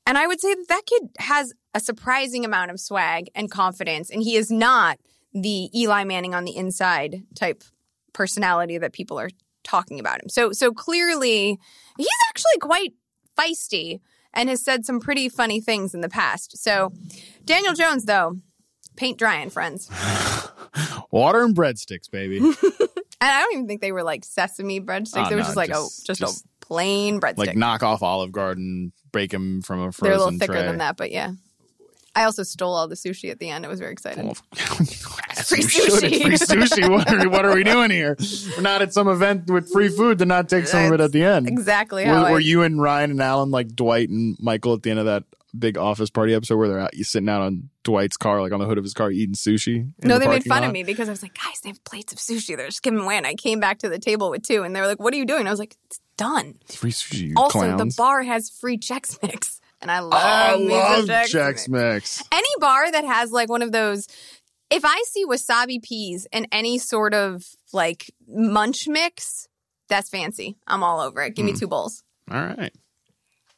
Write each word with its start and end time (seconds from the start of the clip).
And 0.07 0.19
I 0.19 0.27
would 0.27 0.41
say 0.41 0.55
that 0.55 0.69
that 0.69 0.83
kid 0.87 1.11
has 1.19 1.53
a 1.75 1.81
surprising 1.81 2.45
amount 2.45 2.71
of 2.71 2.81
swag 2.81 3.31
and 3.35 3.51
confidence, 3.51 4.11
and 4.11 4.23
he 4.23 4.37
is 4.37 4.51
not 4.51 4.99
the 5.33 5.71
Eli 5.79 6.05
Manning 6.05 6.35
on 6.35 6.45
the 6.45 6.57
inside 6.57 7.23
type 7.35 7.63
personality 8.13 8.79
that 8.79 8.93
people 8.93 9.19
are 9.19 9.31
talking 9.65 10.01
about 10.01 10.23
him. 10.23 10.29
So 10.29 10.53
so 10.53 10.73
clearly 10.73 11.59
he's 11.97 12.09
actually 12.29 12.59
quite 12.61 12.93
feisty 13.39 14.01
and 14.35 14.49
has 14.49 14.63
said 14.63 14.85
some 14.85 15.01
pretty 15.01 15.29
funny 15.29 15.61
things 15.61 15.95
in 15.95 16.01
the 16.01 16.09
past. 16.09 16.59
So 16.59 16.93
Daniel 17.45 17.75
Jones 17.75 18.05
though, 18.05 18.37
paint 18.97 19.19
drying 19.19 19.51
friends. 19.51 19.89
Water 21.11 21.43
and 21.43 21.55
breadsticks, 21.55 22.11
baby. 22.11 22.39
and 22.39 22.55
I 23.21 23.41
don't 23.41 23.53
even 23.55 23.67
think 23.67 23.81
they 23.81 23.93
were 23.93 24.03
like 24.03 24.25
sesame 24.25 24.81
breadsticks. 24.81 25.13
Ah, 25.17 25.27
oh, 25.27 25.29
they 25.29 25.35
were 25.37 25.43
no, 25.43 25.47
just 25.47 25.57
like 25.57 25.69
just- 25.69 26.03
a 26.03 26.07
just, 26.07 26.21
just 26.21 26.45
a 26.45 26.49
plain 26.63 27.21
breadstick. 27.21 27.37
like 27.39 27.57
knock 27.57 27.83
off 27.83 28.03
Olive 28.03 28.33
Garden, 28.33 28.93
break 29.13 29.31
them 29.31 29.61
from 29.61 29.81
a 29.81 29.93
frozen 29.93 30.05
They're 30.05 30.13
a 30.13 30.25
little 30.25 30.39
thicker 30.39 30.53
tray. 30.55 30.63
than 30.63 30.79
that, 30.79 30.97
but 30.97 31.11
yeah. 31.13 31.33
I 32.15 32.25
also 32.25 32.43
stole 32.43 32.75
all 32.75 32.89
the 32.89 32.95
sushi 32.95 33.31
at 33.31 33.39
the 33.39 33.49
end. 33.49 33.65
I 33.65 33.69
was 33.69 33.81
very 33.81 33.93
excited. 33.93 34.23
Well, 34.23 34.35
Free 35.45 35.63
you 35.63 35.69
should. 35.69 36.05
It's 36.05 36.05
sushi. 36.05 36.23
free 36.23 36.37
sushi. 36.37 36.91
What 36.91 37.11
are, 37.11 37.29
what 37.31 37.45
are 37.47 37.55
we 37.55 37.65
doing 37.65 37.91
here? 37.91 38.17
We're 38.55 38.63
not 38.63 38.83
at 38.83 38.93
some 38.93 39.09
event 39.09 39.51
with 39.51 39.73
free 39.73 39.89
food 39.89 40.19
to 40.19 40.27
not 40.27 40.49
take 40.49 40.67
some 40.67 40.87
of 40.87 40.93
it 40.93 41.01
at 41.01 41.13
the 41.13 41.25
end. 41.25 41.49
Exactly 41.49 42.05
how 42.05 42.31
Were, 42.31 42.37
I 42.37 42.41
you 42.41 42.63
and 42.63 42.81
Ryan 42.83 43.13
and 43.13 43.23
Alan 43.23 43.51
like 43.51 43.75
Dwight 43.75 44.11
and 44.11 44.37
Michael 44.39 44.75
at 44.75 44.83
the 44.83 44.91
end 44.91 44.99
of 44.99 45.07
that 45.07 45.25
big 45.59 45.77
office 45.77 46.11
party 46.11 46.35
episode 46.35 46.57
where 46.57 46.69
they're 46.69 46.81
out, 46.81 46.95
you 46.95 47.05
sitting 47.05 47.29
out 47.29 47.43
on 47.43 47.71
Dwight's 47.83 48.17
car, 48.17 48.41
like 48.41 48.53
on 48.53 48.61
the 48.61 48.67
hood 48.67 48.79
of 48.79 48.85
his 48.85 48.95
car, 48.95 49.11
eating 49.11 49.35
sushi? 49.35 49.93
No, 50.03 50.15
the 50.19 50.27
they 50.27 50.29
made 50.29 50.45
fun 50.45 50.65
of 50.65 50.73
me 50.73 50.83
because 50.83 51.09
I 51.09 51.13
was 51.13 51.23
like, 51.23 51.35
guys, 51.35 51.61
they 51.63 51.71
have 51.71 51.83
plates 51.85 52.13
of 52.13 52.19
sushi. 52.19 52.57
They're 52.57 52.67
just 52.67 52.83
giving 52.83 53.01
away. 53.01 53.17
And 53.17 53.27
I 53.27 53.35
came 53.35 53.59
back 53.59 53.79
to 53.79 53.89
the 53.89 53.99
table 53.99 54.31
with 54.31 54.43
two, 54.43 54.63
and 54.63 54.77
they 54.77 54.81
were 54.81 54.87
like, 54.87 55.01
what 55.01 55.15
are 55.15 55.17
you 55.17 55.27
doing? 55.27 55.47
I 55.47 55.51
was 55.51 55.59
like, 55.59 55.77
it's 55.87 56.01
done. 56.17 56.55
Free 56.69 56.91
sushi. 56.93 57.29
You 57.29 57.35
Also, 57.37 57.59
clowns. 57.59 57.79
the 57.79 57.95
bar 58.03 58.23
has 58.23 58.51
free 58.51 58.79
Chex 58.79 59.21
Mix. 59.23 59.59
And 59.83 59.91
I 59.91 59.99
love, 59.99 60.13
I 60.23 60.55
love 60.55 61.07
Chex 61.07 61.25
Chex 61.35 61.69
Mix. 61.69 61.69
Mix. 61.69 62.23
Any 62.31 62.47
bar 62.61 62.93
that 62.93 63.05
has 63.05 63.33
like 63.33 63.49
one 63.49 63.63
of 63.63 63.73
those, 63.73 64.07
if 64.71 64.85
I 64.85 65.03
see 65.09 65.25
wasabi 65.27 65.83
peas 65.83 66.29
in 66.31 66.47
any 66.53 66.79
sort 66.79 67.15
of 67.15 67.45
like 67.73 68.09
munch 68.29 68.87
mix, 68.87 69.49
that's 69.89 70.09
fancy. 70.09 70.57
I'm 70.69 70.85
all 70.85 71.01
over 71.01 71.21
it. 71.23 71.35
Give 71.35 71.45
Hmm. 71.45 71.53
me 71.53 71.59
two 71.59 71.67
bowls. 71.67 72.05
All 72.31 72.39
right. 72.41 72.73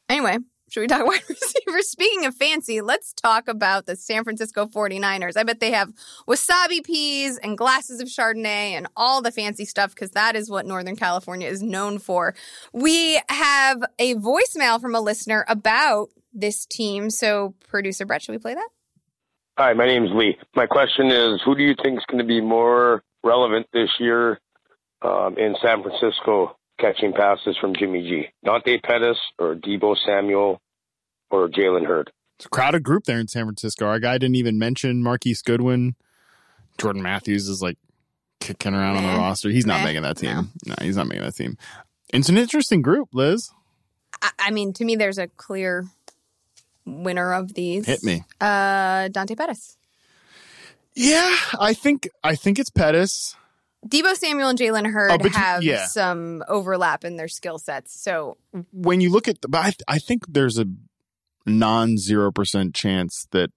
Anyway, 0.09 0.37
should 0.75 0.81
we 0.81 0.87
talk 0.87 1.05
wide 1.05 1.21
receivers? 1.29 1.89
Speaking 1.89 2.25
of 2.25 2.35
fancy, 2.35 2.81
let's 2.81 3.13
talk 3.13 3.47
about 3.47 3.85
the 3.85 3.95
San 3.95 4.25
Francisco 4.25 4.65
49ers. 4.65 5.37
I 5.37 5.43
bet 5.43 5.61
they 5.61 5.71
have 5.71 5.93
wasabi 6.27 6.83
peas 6.83 7.37
and 7.37 7.57
glasses 7.57 8.01
of 8.01 8.09
Chardonnay 8.09 8.71
and 8.71 8.85
all 8.97 9.21
the 9.21 9.31
fancy 9.31 9.63
stuff 9.63 9.95
because 9.95 10.11
that 10.11 10.35
is 10.35 10.49
what 10.49 10.65
Northern 10.65 10.97
California 10.97 11.47
is 11.47 11.63
known 11.63 11.97
for. 11.97 12.35
We 12.73 13.21
have 13.29 13.85
a 13.99 14.15
voicemail 14.15 14.81
from 14.81 14.95
a 14.95 14.99
listener 14.99 15.45
about 15.47 16.09
this 16.33 16.65
team. 16.65 17.09
So, 17.09 17.55
producer 17.69 18.05
Brett, 18.05 18.23
should 18.23 18.33
we 18.33 18.39
play 18.39 18.55
that? 18.55 18.69
Hi, 19.57 19.71
my 19.71 19.85
name's 19.85 20.09
Lee. 20.13 20.37
My 20.57 20.65
question 20.65 21.07
is, 21.07 21.39
who 21.45 21.55
do 21.55 21.63
you 21.63 21.75
think 21.81 21.99
is 21.99 22.05
going 22.11 22.21
to 22.21 22.27
be 22.27 22.41
more 22.41 23.01
relevant 23.23 23.67
this 23.71 23.91
year 23.97 24.41
um, 25.01 25.37
in 25.37 25.55
San 25.61 25.83
Francisco 25.83 26.57
catching 26.81 27.13
passes 27.13 27.55
from 27.61 27.73
Jimmy 27.79 28.01
G? 28.01 28.25
Dante 28.43 28.77
Pettis 28.81 29.17
or 29.39 29.55
Deebo 29.55 29.95
Samuel 30.05 30.59
or 31.29 31.47
Jalen 31.49 31.85
Hurd? 31.85 32.11
It's 32.37 32.45
a 32.45 32.49
crowded 32.49 32.83
group 32.83 33.05
there 33.05 33.19
in 33.19 33.27
San 33.27 33.45
Francisco. 33.45 33.85
Our 33.85 33.99
guy 33.99 34.17
didn't 34.17 34.35
even 34.35 34.59
mention 34.59 35.01
Marquise 35.01 35.41
Goodwin. 35.41 35.95
Jordan 36.77 37.01
Matthews 37.01 37.47
is 37.47 37.61
like 37.61 37.77
kicking 38.41 38.73
around 38.73 38.97
on 38.97 39.03
the 39.03 39.17
roster. 39.17 39.49
He's 39.49 39.65
not 39.65 39.79
Meh. 39.79 39.85
making 39.85 40.01
that 40.03 40.17
team. 40.17 40.51
No. 40.65 40.75
he's 40.81 40.97
not 40.97 41.07
making 41.07 41.23
that 41.23 41.35
team. 41.35 41.57
It's 42.13 42.27
an 42.29 42.37
interesting 42.37 42.81
group, 42.81 43.09
Liz. 43.13 43.49
I, 44.21 44.31
I 44.39 44.51
mean, 44.51 44.73
to 44.73 44.85
me, 44.85 44.95
there's 44.97 45.17
a 45.17 45.27
clear 45.27 45.85
winner 46.85 47.33
of 47.33 47.53
these. 47.53 47.85
Hit 47.85 48.03
me. 48.03 48.23
Uh, 48.41 49.07
Dante 49.07 49.35
Pettis. 49.35 49.77
Yeah, 50.93 51.35
I 51.59 51.73
think 51.73 52.07
I 52.23 52.35
think 52.35 52.57
it's 52.59 52.69
Pettis. 52.69 53.35
Deebo 53.87 54.15
Samuel 54.15 54.49
and 54.49 54.57
Jalen 54.57 54.91
Hurd 54.91 55.11
Oh, 55.11 55.17
but 55.19 55.31
have 55.33 55.61
yeah. 55.63 55.85
some 55.85 56.43
overlap 56.47 57.03
in 57.05 57.17
their 57.17 57.27
skill 57.27 57.59
sets. 57.59 58.01
So 58.01 58.37
When 58.71 58.99
you 58.99 59.11
look 59.11 59.27
at 59.27 59.41
the, 59.41 59.47
but 59.47 59.59
I, 59.87 59.93
I 59.95 59.99
think 59.99 60.23
there's 60.27 60.57
a 60.57 60.65
non 61.45 61.97
zero 61.97 62.31
percent 62.31 62.73
chance 62.73 63.27
that 63.31 63.51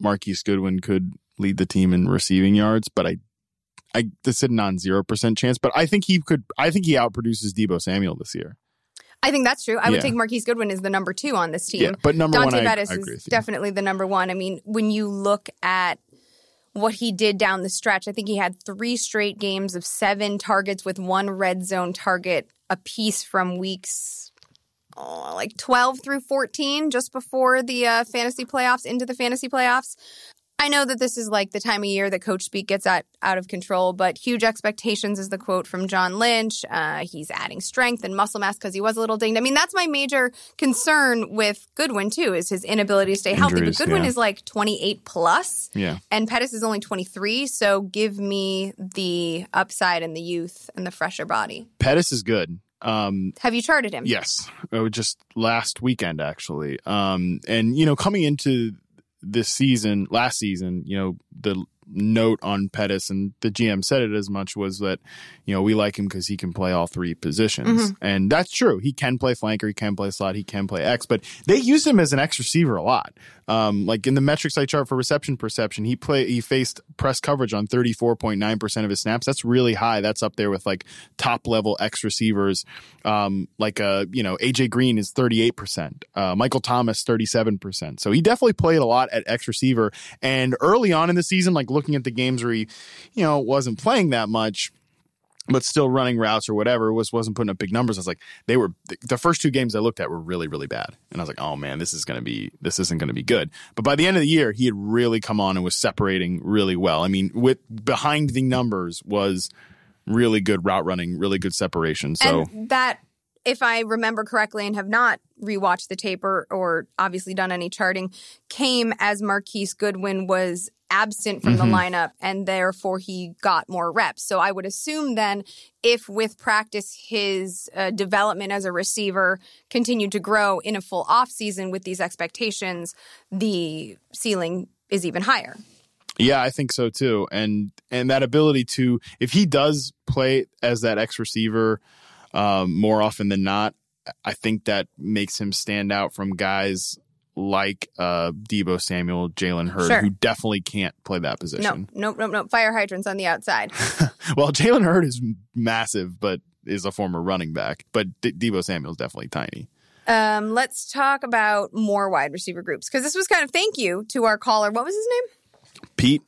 Marquise 0.00 0.42
Goodwin 0.42 0.80
could 0.80 1.12
lead 1.38 1.56
the 1.56 1.66
team 1.66 1.92
in 1.92 2.08
receiving 2.08 2.54
yards. 2.54 2.88
But 2.88 3.06
I, 3.06 3.16
I 3.94 4.10
this 4.24 4.38
said 4.38 4.50
non 4.50 4.78
zero 4.78 5.02
percent 5.02 5.38
chance. 5.38 5.58
But 5.58 5.72
I 5.74 5.86
think 5.86 6.04
he 6.06 6.20
could. 6.20 6.44
I 6.58 6.70
think 6.70 6.86
he 6.86 6.94
outproduces 6.94 7.52
Deebo 7.56 7.80
Samuel 7.80 8.16
this 8.16 8.34
year. 8.34 8.56
I 9.22 9.30
think 9.30 9.46
that's 9.46 9.64
true. 9.64 9.78
I 9.78 9.90
would 9.90 10.00
take 10.00 10.14
Marquise 10.14 10.46
Goodwin 10.46 10.70
as 10.70 10.80
the 10.80 10.88
number 10.88 11.12
two 11.12 11.36
on 11.36 11.50
this 11.50 11.66
team. 11.66 11.82
Yeah, 11.82 11.90
but 12.02 12.16
number 12.16 12.38
Dante 12.38 12.56
one, 12.56 12.66
I, 12.66 12.70
I 12.70 12.94
agree 12.94 13.14
is 13.14 13.24
definitely 13.24 13.70
the 13.70 13.82
number 13.82 14.06
one. 14.06 14.30
I 14.30 14.34
mean, 14.34 14.60
when 14.64 14.90
you 14.90 15.08
look 15.08 15.50
at 15.62 15.98
what 16.72 16.94
he 16.94 17.12
did 17.12 17.36
down 17.36 17.62
the 17.62 17.68
stretch, 17.68 18.08
I 18.08 18.12
think 18.12 18.28
he 18.28 18.36
had 18.36 18.62
three 18.62 18.96
straight 18.96 19.38
games 19.38 19.74
of 19.74 19.84
seven 19.84 20.38
targets 20.38 20.86
with 20.86 20.98
one 20.98 21.28
red 21.28 21.66
zone 21.66 21.92
target 21.92 22.48
a 22.70 22.76
piece 22.76 23.22
from 23.22 23.58
weeks 23.58 24.29
oh, 24.96 25.32
like 25.34 25.56
12 25.56 26.00
through 26.02 26.20
14, 26.20 26.90
just 26.90 27.12
before 27.12 27.62
the 27.62 27.86
uh, 27.86 28.04
fantasy 28.04 28.44
playoffs, 28.44 28.84
into 28.86 29.06
the 29.06 29.14
fantasy 29.14 29.48
playoffs. 29.48 29.96
I 30.62 30.68
know 30.68 30.84
that 30.84 30.98
this 30.98 31.16
is 31.16 31.30
like 31.30 31.52
the 31.52 31.60
time 31.60 31.80
of 31.80 31.86
year 31.86 32.10
that 32.10 32.20
coach 32.20 32.42
speak 32.42 32.66
gets 32.66 32.86
out, 32.86 33.04
out 33.22 33.38
of 33.38 33.48
control, 33.48 33.94
but 33.94 34.18
huge 34.18 34.44
expectations 34.44 35.18
is 35.18 35.30
the 35.30 35.38
quote 35.38 35.66
from 35.66 35.88
John 35.88 36.18
Lynch. 36.18 36.66
Uh, 36.68 36.98
he's 37.10 37.30
adding 37.30 37.62
strength 37.62 38.04
and 38.04 38.14
muscle 38.14 38.40
mass 38.40 38.58
because 38.58 38.74
he 38.74 38.82
was 38.82 38.98
a 38.98 39.00
little 39.00 39.16
dinged. 39.16 39.38
I 39.38 39.40
mean, 39.40 39.54
that's 39.54 39.74
my 39.74 39.86
major 39.86 40.32
concern 40.58 41.34
with 41.34 41.66
Goodwin, 41.76 42.10
too, 42.10 42.34
is 42.34 42.50
his 42.50 42.62
inability 42.62 43.12
to 43.14 43.18
stay 43.18 43.32
healthy. 43.32 43.64
But 43.64 43.76
Goodwin 43.78 44.02
yeah. 44.02 44.10
is 44.10 44.18
like 44.18 44.44
28 44.44 45.02
plus, 45.06 45.70
Yeah. 45.72 45.96
and 46.10 46.28
Pettis 46.28 46.52
is 46.52 46.62
only 46.62 46.80
23. 46.80 47.46
So 47.46 47.80
give 47.80 48.18
me 48.18 48.74
the 48.76 49.46
upside 49.54 50.02
and 50.02 50.14
the 50.14 50.20
youth 50.20 50.68
and 50.76 50.86
the 50.86 50.90
fresher 50.90 51.24
body. 51.24 51.68
Pettis 51.78 52.12
is 52.12 52.22
good. 52.22 52.60
Um, 52.82 53.32
Have 53.40 53.54
you 53.54 53.62
charted 53.62 53.92
him? 53.92 54.04
Yes, 54.06 54.50
was 54.70 54.90
just 54.92 55.18
last 55.34 55.82
weekend 55.82 56.20
actually. 56.20 56.78
Um, 56.86 57.40
and 57.46 57.76
you 57.76 57.86
know, 57.86 57.96
coming 57.96 58.22
into 58.22 58.72
this 59.22 59.48
season, 59.48 60.06
last 60.10 60.38
season, 60.38 60.84
you 60.86 60.96
know, 60.96 61.16
the 61.38 61.64
note 61.92 62.38
on 62.42 62.68
Pettis 62.68 63.10
and 63.10 63.32
the 63.40 63.50
GM 63.50 63.84
said 63.84 64.02
it 64.02 64.12
as 64.12 64.30
much 64.30 64.56
was 64.56 64.78
that 64.78 65.00
you 65.44 65.54
know 65.54 65.62
we 65.62 65.74
like 65.74 65.98
him 65.98 66.06
because 66.06 66.26
he 66.26 66.36
can 66.36 66.52
play 66.52 66.72
all 66.72 66.86
three 66.86 67.14
positions, 67.14 67.92
and 68.00 68.30
that's 68.30 68.50
true. 68.50 68.78
He 68.78 68.92
can 68.92 69.18
play 69.18 69.34
flanker, 69.34 69.66
he 69.66 69.74
can 69.74 69.96
play 69.96 70.10
slot, 70.10 70.34
he 70.34 70.44
can 70.44 70.66
play 70.66 70.82
X, 70.82 71.06
but 71.06 71.22
they 71.46 71.56
use 71.56 71.86
him 71.86 72.00
as 72.00 72.12
an 72.12 72.18
X 72.18 72.38
receiver 72.38 72.76
a 72.76 72.82
lot. 72.82 73.12
Um, 73.48 73.84
like 73.84 74.06
in 74.06 74.14
the 74.14 74.20
metrics 74.20 74.56
I 74.56 74.64
chart 74.64 74.86
for 74.86 74.96
reception 74.96 75.36
perception, 75.36 75.84
he 75.84 75.96
play 75.96 76.26
he 76.26 76.40
faced 76.40 76.80
press 76.96 77.18
coverage 77.18 77.52
on 77.52 77.66
thirty 77.66 77.92
four 77.92 78.14
point 78.14 78.38
nine 78.38 78.60
percent 78.60 78.84
of 78.84 78.90
his 78.90 79.00
snaps. 79.00 79.26
That's 79.26 79.44
really 79.44 79.74
high. 79.74 80.00
That's 80.00 80.22
up 80.22 80.36
there 80.36 80.50
with 80.50 80.66
like 80.66 80.84
top 81.16 81.48
level 81.48 81.76
X 81.80 82.04
receivers. 82.04 82.64
Um, 83.04 83.48
like 83.58 83.80
uh, 83.80 84.06
you 84.12 84.22
know, 84.22 84.36
AJ 84.36 84.70
Green 84.70 84.98
is 84.98 85.10
thirty 85.10 85.42
eight 85.42 85.56
percent. 85.56 86.04
Uh, 86.14 86.36
Michael 86.36 86.60
Thomas 86.60 87.02
thirty 87.02 87.26
seven 87.26 87.58
percent. 87.58 87.98
So 87.98 88.12
he 88.12 88.20
definitely 88.20 88.52
played 88.52 88.78
a 88.78 88.86
lot 88.86 89.08
at 89.10 89.24
X 89.26 89.48
receiver. 89.48 89.90
And 90.22 90.54
early 90.60 90.92
on 90.92 91.10
in 91.10 91.16
the 91.16 91.22
season, 91.24 91.52
like 91.52 91.70
looking 91.80 91.94
at 91.94 92.04
the 92.04 92.10
games 92.10 92.44
where 92.44 92.52
he, 92.52 92.68
you 93.14 93.24
know, 93.24 93.38
wasn't 93.38 93.78
playing 93.78 94.10
that 94.10 94.28
much 94.28 94.72
but 95.50 95.64
still 95.64 95.90
running 95.90 96.18
routes 96.18 96.48
or 96.48 96.54
whatever 96.54 96.92
was 96.92 97.12
wasn't 97.12 97.36
putting 97.36 97.50
up 97.50 97.58
big 97.58 97.72
numbers. 97.72 97.98
I 97.98 98.00
was 98.00 98.06
like, 98.06 98.20
they 98.46 98.56
were 98.56 98.72
the, 99.02 99.18
first 99.18 99.40
two 99.40 99.50
games 99.50 99.74
I 99.74 99.80
looked 99.80 100.00
at 100.00 100.10
were 100.10 100.20
really 100.20 100.48
really 100.48 100.66
bad, 100.66 100.96
and 101.10 101.20
I 101.20 101.22
was 101.22 101.28
like, 101.28 101.40
oh 101.40 101.56
man, 101.56 101.78
this 101.78 101.92
is 101.92 102.04
gonna 102.04 102.22
be 102.22 102.52
this 102.60 102.78
isn't 102.78 102.98
gonna 102.98 103.12
be 103.12 103.22
good. 103.22 103.50
But 103.74 103.84
by 103.84 103.96
the 103.96 104.06
end 104.06 104.16
of 104.16 104.20
the 104.20 104.28
year, 104.28 104.52
he 104.52 104.66
had 104.66 104.74
really 104.76 105.20
come 105.20 105.40
on 105.40 105.56
and 105.56 105.64
was 105.64 105.76
separating 105.76 106.40
really 106.42 106.76
well. 106.76 107.02
I 107.02 107.08
mean, 107.08 107.30
with 107.34 107.58
behind 107.84 108.30
the 108.30 108.42
numbers 108.42 109.02
was 109.04 109.50
really 110.06 110.40
good 110.40 110.64
route 110.64 110.84
running, 110.84 111.18
really 111.18 111.38
good 111.38 111.54
separation. 111.54 112.16
So 112.16 112.46
And 112.52 112.68
that, 112.70 113.00
if 113.44 113.62
I 113.62 113.80
remember 113.80 114.24
correctly 114.24 114.66
and 114.66 114.76
have 114.76 114.88
not 114.88 115.20
rewatched 115.42 115.88
the 115.88 115.96
tape 115.96 116.22
or, 116.24 116.46
or 116.50 116.86
obviously 116.98 117.34
done 117.34 117.52
any 117.52 117.70
charting, 117.70 118.12
came 118.48 118.92
as 118.98 119.22
Marquise 119.22 119.72
Goodwin 119.74 120.26
was 120.26 120.68
absent 120.92 121.40
from 121.42 121.54
Mhm. 121.54 121.58
the 121.58 121.64
lineup 121.64 122.10
and 122.20 122.46
therefore 122.46 122.98
he 122.98 123.34
got 123.40 123.68
more 123.68 123.92
reps. 123.92 124.24
So 124.24 124.40
I 124.40 124.50
would 124.50 124.66
assume 124.66 125.14
then 125.14 125.44
if 125.84 126.08
with 126.08 126.36
practice 126.36 127.06
his 127.08 127.70
uh, 127.76 127.90
development 127.92 128.50
as 128.50 128.64
a 128.64 128.72
receiver 128.72 129.38
continued 129.70 130.10
to 130.12 130.18
grow 130.18 130.58
in 130.58 130.74
a 130.74 130.80
full 130.80 131.04
offseason 131.04 131.70
with 131.70 131.84
these 131.84 132.00
expectations, 132.00 132.92
the 133.30 133.96
ceiling 134.12 134.66
is 134.88 135.06
even 135.06 135.22
higher. 135.22 135.56
Yeah, 136.18 136.42
I 136.42 136.50
think 136.50 136.72
so 136.72 136.90
too. 136.90 137.28
And 137.30 137.70
and 137.90 138.10
that 138.10 138.24
ability 138.24 138.64
to 138.76 139.00
if 139.20 139.30
he 139.32 139.46
does 139.46 139.92
play 140.08 140.46
as 140.60 140.80
that 140.80 140.98
X 140.98 141.18
receiver 141.20 141.80
um, 142.32 142.78
more 142.78 143.02
often 143.02 143.28
than 143.28 143.42
not, 143.42 143.74
I 144.24 144.32
think 144.32 144.64
that 144.64 144.88
makes 144.98 145.40
him 145.40 145.52
stand 145.52 145.92
out 145.92 146.14
from 146.14 146.30
guys 146.30 146.98
like 147.36 147.88
uh, 147.98 148.32
Deebo 148.32 148.80
Samuel, 148.80 149.30
Jalen 149.30 149.70
Hurd, 149.70 149.86
Sure. 149.88 150.00
who 150.00 150.10
definitely 150.10 150.60
can't 150.60 150.94
play 151.04 151.18
that 151.20 151.38
position. 151.40 151.62
No, 151.62 151.70
position. 151.72 151.88
nope, 151.94 152.18
nope, 152.18 152.30
nope. 152.32 152.50
Fire 152.50 152.72
hydrants 152.72 153.06
on 153.06 153.16
the 153.16 153.26
outside. 153.26 153.72
well, 154.36 154.52
Jalen 154.52 154.84
Hurd 154.84 155.04
is 155.04 155.22
massive, 155.54 156.18
but 156.20 156.40
is 156.66 156.84
a 156.84 156.90
former 156.92 157.22
running 157.22 157.52
back. 157.52 157.84
But 157.92 158.20
D- 158.20 158.32
Deebo 158.32 158.62
Samuel 158.62 158.92
is 158.92 158.96
definitely 158.96 159.28
tiny. 159.28 159.68
Um, 160.06 160.50
let's 160.50 160.90
talk 160.90 161.22
about 161.22 161.70
more 161.72 162.10
wide 162.10 162.32
receiver 162.32 162.62
groups 162.62 162.88
because 162.88 163.04
this 163.04 163.14
was 163.14 163.26
kind 163.28 163.44
of 163.44 163.50
thank 163.52 163.78
you 163.78 164.04
to 164.08 164.24
our 164.24 164.36
caller. 164.36 164.70
What 164.70 164.84
was 164.84 164.94
his 164.94 165.06
name? 165.08 165.88
Pete, 165.96 166.22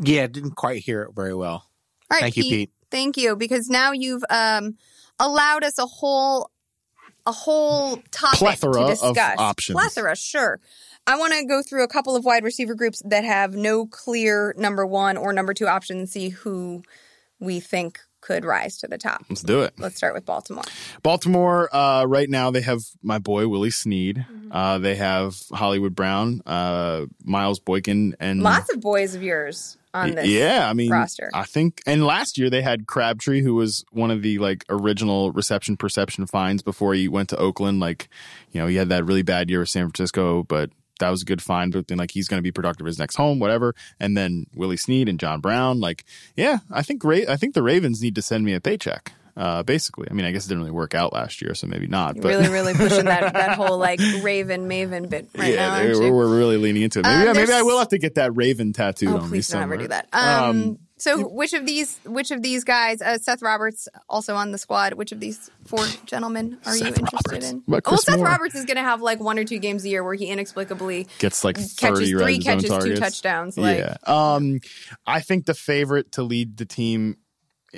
Yeah, 0.00 0.26
didn't 0.26 0.56
quite 0.56 0.82
hear 0.82 1.02
it 1.02 1.14
very 1.14 1.34
well. 1.34 1.50
All 1.54 1.66
right, 2.10 2.20
Thank 2.20 2.36
you, 2.36 2.42
Pete. 2.44 2.70
Thank 2.90 3.16
you 3.16 3.34
because 3.36 3.68
now 3.70 3.92
you've 3.92 4.22
um, 4.28 4.76
allowed 5.22 5.64
us 5.64 5.78
a 5.78 5.86
whole 5.86 6.50
a 7.24 7.32
whole 7.32 7.96
topic 8.10 8.38
Plethora 8.38 8.72
to 8.72 8.80
of 8.80 9.14
discuss. 9.14 9.38
options. 9.38 9.78
Plethora, 9.78 10.16
sure. 10.16 10.60
I 11.06 11.16
want 11.16 11.32
to 11.32 11.44
go 11.46 11.62
through 11.62 11.84
a 11.84 11.88
couple 11.88 12.16
of 12.16 12.24
wide 12.24 12.44
receiver 12.44 12.74
groups 12.74 13.00
that 13.06 13.24
have 13.24 13.54
no 13.54 13.86
clear 13.86 14.54
number 14.58 14.84
one 14.84 15.16
or 15.16 15.32
number 15.32 15.54
two 15.54 15.66
option 15.66 15.98
and 15.98 16.08
see 16.08 16.30
who 16.30 16.82
we 17.40 17.60
think 17.60 18.00
could 18.20 18.44
rise 18.44 18.78
to 18.78 18.86
the 18.86 18.98
top. 18.98 19.24
let's 19.28 19.42
do 19.42 19.62
it. 19.62 19.74
Let's 19.78 19.96
start 19.96 20.14
with 20.14 20.24
Baltimore. 20.24 20.62
Baltimore, 21.02 21.74
uh, 21.74 22.04
right 22.04 22.30
now 22.30 22.52
they 22.52 22.60
have 22.60 22.80
my 23.02 23.18
boy 23.18 23.48
Willie 23.48 23.70
Snead. 23.70 24.18
Mm-hmm. 24.18 24.52
Uh, 24.52 24.78
they 24.78 24.94
have 24.94 25.36
Hollywood 25.52 25.94
Brown, 25.94 26.40
uh, 26.46 27.06
Miles 27.24 27.58
Boykin, 27.58 28.14
and 28.20 28.42
Lots 28.42 28.72
of 28.72 28.80
boys 28.80 29.16
of 29.16 29.22
yours 29.24 29.76
on 29.94 30.12
this. 30.12 30.26
yeah, 30.26 30.68
I 30.68 30.72
mean, 30.72 30.90
roster. 30.90 31.30
I 31.34 31.44
think, 31.44 31.82
and 31.86 32.04
last 32.04 32.38
year 32.38 32.50
they 32.50 32.62
had 32.62 32.86
Crabtree, 32.86 33.42
who 33.42 33.54
was 33.54 33.84
one 33.90 34.10
of 34.10 34.22
the 34.22 34.38
like 34.38 34.64
original 34.68 35.32
reception 35.32 35.76
perception 35.76 36.26
finds 36.26 36.62
before 36.62 36.94
he 36.94 37.08
went 37.08 37.28
to 37.30 37.36
Oakland. 37.36 37.80
Like, 37.80 38.08
you 38.50 38.60
know, 38.60 38.66
he 38.66 38.76
had 38.76 38.88
that 38.90 39.04
really 39.04 39.22
bad 39.22 39.50
year 39.50 39.60
with 39.60 39.68
San 39.68 39.84
Francisco, 39.84 40.42
but 40.44 40.70
that 41.00 41.10
was 41.10 41.22
a 41.22 41.26
good 41.26 41.42
find. 41.42 41.72
But 41.72 41.88
then, 41.88 41.98
like, 41.98 42.12
he's 42.12 42.28
going 42.28 42.38
to 42.38 42.42
be 42.42 42.52
productive 42.52 42.86
his 42.86 42.98
next 42.98 43.16
home, 43.16 43.38
whatever. 43.38 43.74
And 43.98 44.16
then 44.16 44.46
Willie 44.54 44.76
Snead 44.76 45.08
and 45.08 45.18
John 45.18 45.40
Brown. 45.40 45.80
Like, 45.80 46.04
yeah, 46.36 46.58
I 46.70 46.82
think 46.82 47.02
Ra- 47.04 47.28
I 47.28 47.36
think 47.36 47.54
the 47.54 47.62
Ravens 47.62 48.00
need 48.02 48.14
to 48.14 48.22
send 48.22 48.44
me 48.44 48.54
a 48.54 48.60
paycheck. 48.60 49.12
Uh, 49.36 49.62
basically, 49.62 50.06
I 50.10 50.14
mean, 50.14 50.26
I 50.26 50.30
guess 50.30 50.44
it 50.44 50.48
didn't 50.50 50.60
really 50.64 50.72
work 50.72 50.94
out 50.94 51.12
last 51.12 51.40
year, 51.40 51.54
so 51.54 51.66
maybe 51.66 51.86
not. 51.86 52.16
But 52.16 52.24
really, 52.24 52.48
really 52.48 52.74
pushing 52.76 53.06
that, 53.06 53.32
that 53.32 53.56
whole 53.56 53.78
like 53.78 53.98
Raven 54.22 54.68
Maven 54.68 55.08
bit 55.08 55.28
right 55.36 55.54
yeah, 55.54 55.68
now. 55.68 55.74
aren't 55.76 55.98
we're, 55.98 56.12
we're 56.12 56.36
really 56.36 56.58
leaning 56.58 56.82
into 56.82 56.98
it. 56.98 57.04
Maybe, 57.04 57.28
Um, 57.28 57.36
maybe 57.36 57.52
I 57.52 57.62
will 57.62 57.78
have 57.78 57.88
to 57.88 57.98
get 57.98 58.16
that 58.16 58.36
Raven 58.36 58.72
tattooed 58.72 59.08
Oh, 59.08 59.16
on 59.18 59.30
me 59.30 59.40
somewhere. 59.40 59.40
please 59.40 59.48
don't 59.48 59.62
ever 59.62 59.76
do 59.76 59.88
that. 59.88 60.08
Um, 60.12 60.50
Um, 60.50 60.78
so 60.98 61.26
which 61.26 61.52
of 61.52 61.66
these 61.66 61.98
which 62.04 62.30
of 62.30 62.42
these 62.42 62.62
guys, 62.62 63.02
uh, 63.02 63.18
Seth 63.18 63.42
Roberts 63.42 63.88
also 64.08 64.36
on 64.36 64.52
the 64.52 64.58
squad, 64.58 64.92
which 64.94 65.10
of 65.10 65.18
these 65.18 65.50
four 65.64 65.84
gentlemen 66.06 66.58
are 66.64 66.76
you 66.76 66.86
interested 66.86 67.12
Roberts. 67.32 67.50
in? 67.50 67.62
Well, 67.66 67.80
Seth 67.98 68.18
Moore? 68.18 68.26
Roberts 68.26 68.54
is 68.54 68.66
going 68.66 68.76
to 68.76 68.84
have 68.84 69.02
like 69.02 69.18
one 69.18 69.36
or 69.36 69.42
two 69.42 69.58
games 69.58 69.84
a 69.84 69.88
year 69.88 70.04
where 70.04 70.14
he 70.14 70.26
inexplicably 70.26 71.08
Gets 71.18 71.42
like 71.42 71.56
catches 71.76 72.10
three 72.10 72.38
catches, 72.38 72.70
two 72.84 72.94
touchdowns. 72.94 73.58
Like 73.58 73.78
yeah. 73.78 73.96
Um, 74.06 74.60
I 75.04 75.20
think 75.22 75.46
the 75.46 75.54
favorite 75.54 76.12
to 76.12 76.22
lead 76.22 76.56
the 76.56 76.66
team, 76.66 77.16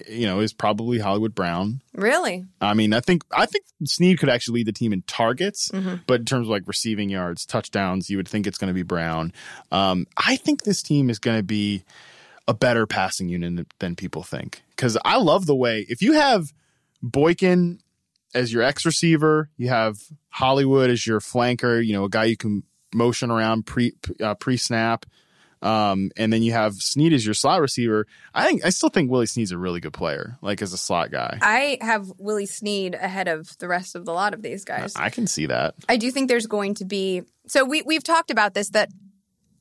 you 0.08 0.26
know, 0.26 0.40
is 0.40 0.52
probably 0.52 0.98
Hollywood 0.98 1.34
Brown. 1.34 1.80
really, 1.94 2.44
I 2.60 2.74
mean, 2.74 2.92
I 2.92 3.00
think 3.00 3.22
I 3.30 3.46
think 3.46 3.64
Snead 3.84 4.18
could 4.18 4.28
actually 4.28 4.56
lead 4.60 4.66
the 4.66 4.72
team 4.72 4.92
in 4.92 5.02
targets, 5.02 5.70
Mm-hmm. 5.70 5.96
but 6.06 6.20
in 6.20 6.26
terms 6.26 6.46
of 6.46 6.50
like 6.50 6.64
receiving 6.66 7.10
yards, 7.10 7.46
touchdowns, 7.46 8.10
you 8.10 8.16
would 8.16 8.28
think 8.28 8.46
it's 8.46 8.58
going 8.58 8.68
to 8.68 8.74
be 8.74 8.82
Brown. 8.82 9.32
Um, 9.70 10.06
I 10.16 10.36
think 10.36 10.62
this 10.64 10.82
team 10.82 11.10
is 11.10 11.18
going 11.18 11.36
to 11.38 11.42
be 11.44 11.84
a 12.46 12.54
better 12.54 12.86
passing 12.86 13.28
unit 13.28 13.66
than 13.78 13.96
people 13.96 14.22
think 14.22 14.62
because 14.70 14.98
I 15.04 15.16
love 15.16 15.46
the 15.46 15.54
way 15.56 15.86
if 15.88 16.02
you 16.02 16.12
have 16.12 16.52
Boykin 17.02 17.80
as 18.34 18.52
your 18.52 18.62
X 18.62 18.84
receiver, 18.84 19.50
you 19.56 19.68
have 19.68 19.96
Hollywood 20.28 20.90
as 20.90 21.06
your 21.06 21.20
flanker, 21.20 21.84
you 21.84 21.92
know, 21.92 22.04
a 22.04 22.08
guy 22.08 22.24
you 22.24 22.36
can 22.36 22.64
motion 22.92 23.30
around 23.30 23.66
pre 23.66 23.92
uh, 24.22 24.34
pre 24.34 24.56
snap. 24.56 25.06
Um, 25.64 26.10
and 26.16 26.30
then 26.32 26.42
you 26.42 26.52
have 26.52 26.74
Snead 26.74 27.12
as 27.14 27.24
your 27.24 27.34
slot 27.34 27.60
receiver. 27.60 28.06
I 28.34 28.44
think 28.44 28.64
I 28.64 28.68
still 28.70 28.90
think 28.90 29.10
Willie 29.10 29.26
Snead's 29.26 29.50
a 29.50 29.58
really 29.58 29.80
good 29.80 29.94
player, 29.94 30.36
like 30.42 30.60
as 30.60 30.72
a 30.74 30.78
slot 30.78 31.10
guy. 31.10 31.38
I 31.40 31.78
have 31.80 32.12
Willie 32.18 32.44
Snead 32.46 32.94
ahead 32.94 33.28
of 33.28 33.56
the 33.58 33.66
rest 33.66 33.96
of 33.96 34.04
the 34.04 34.12
lot 34.12 34.34
of 34.34 34.42
these 34.42 34.64
guys. 34.64 34.92
I 34.94 35.08
can 35.08 35.26
see 35.26 35.46
that. 35.46 35.74
I 35.88 35.96
do 35.96 36.10
think 36.10 36.28
there's 36.28 36.46
going 36.46 36.74
to 36.74 36.84
be 36.84 37.22
so 37.46 37.64
we 37.64 37.80
we've 37.82 38.04
talked 38.04 38.30
about 38.30 38.52
this 38.52 38.70
that 38.70 38.90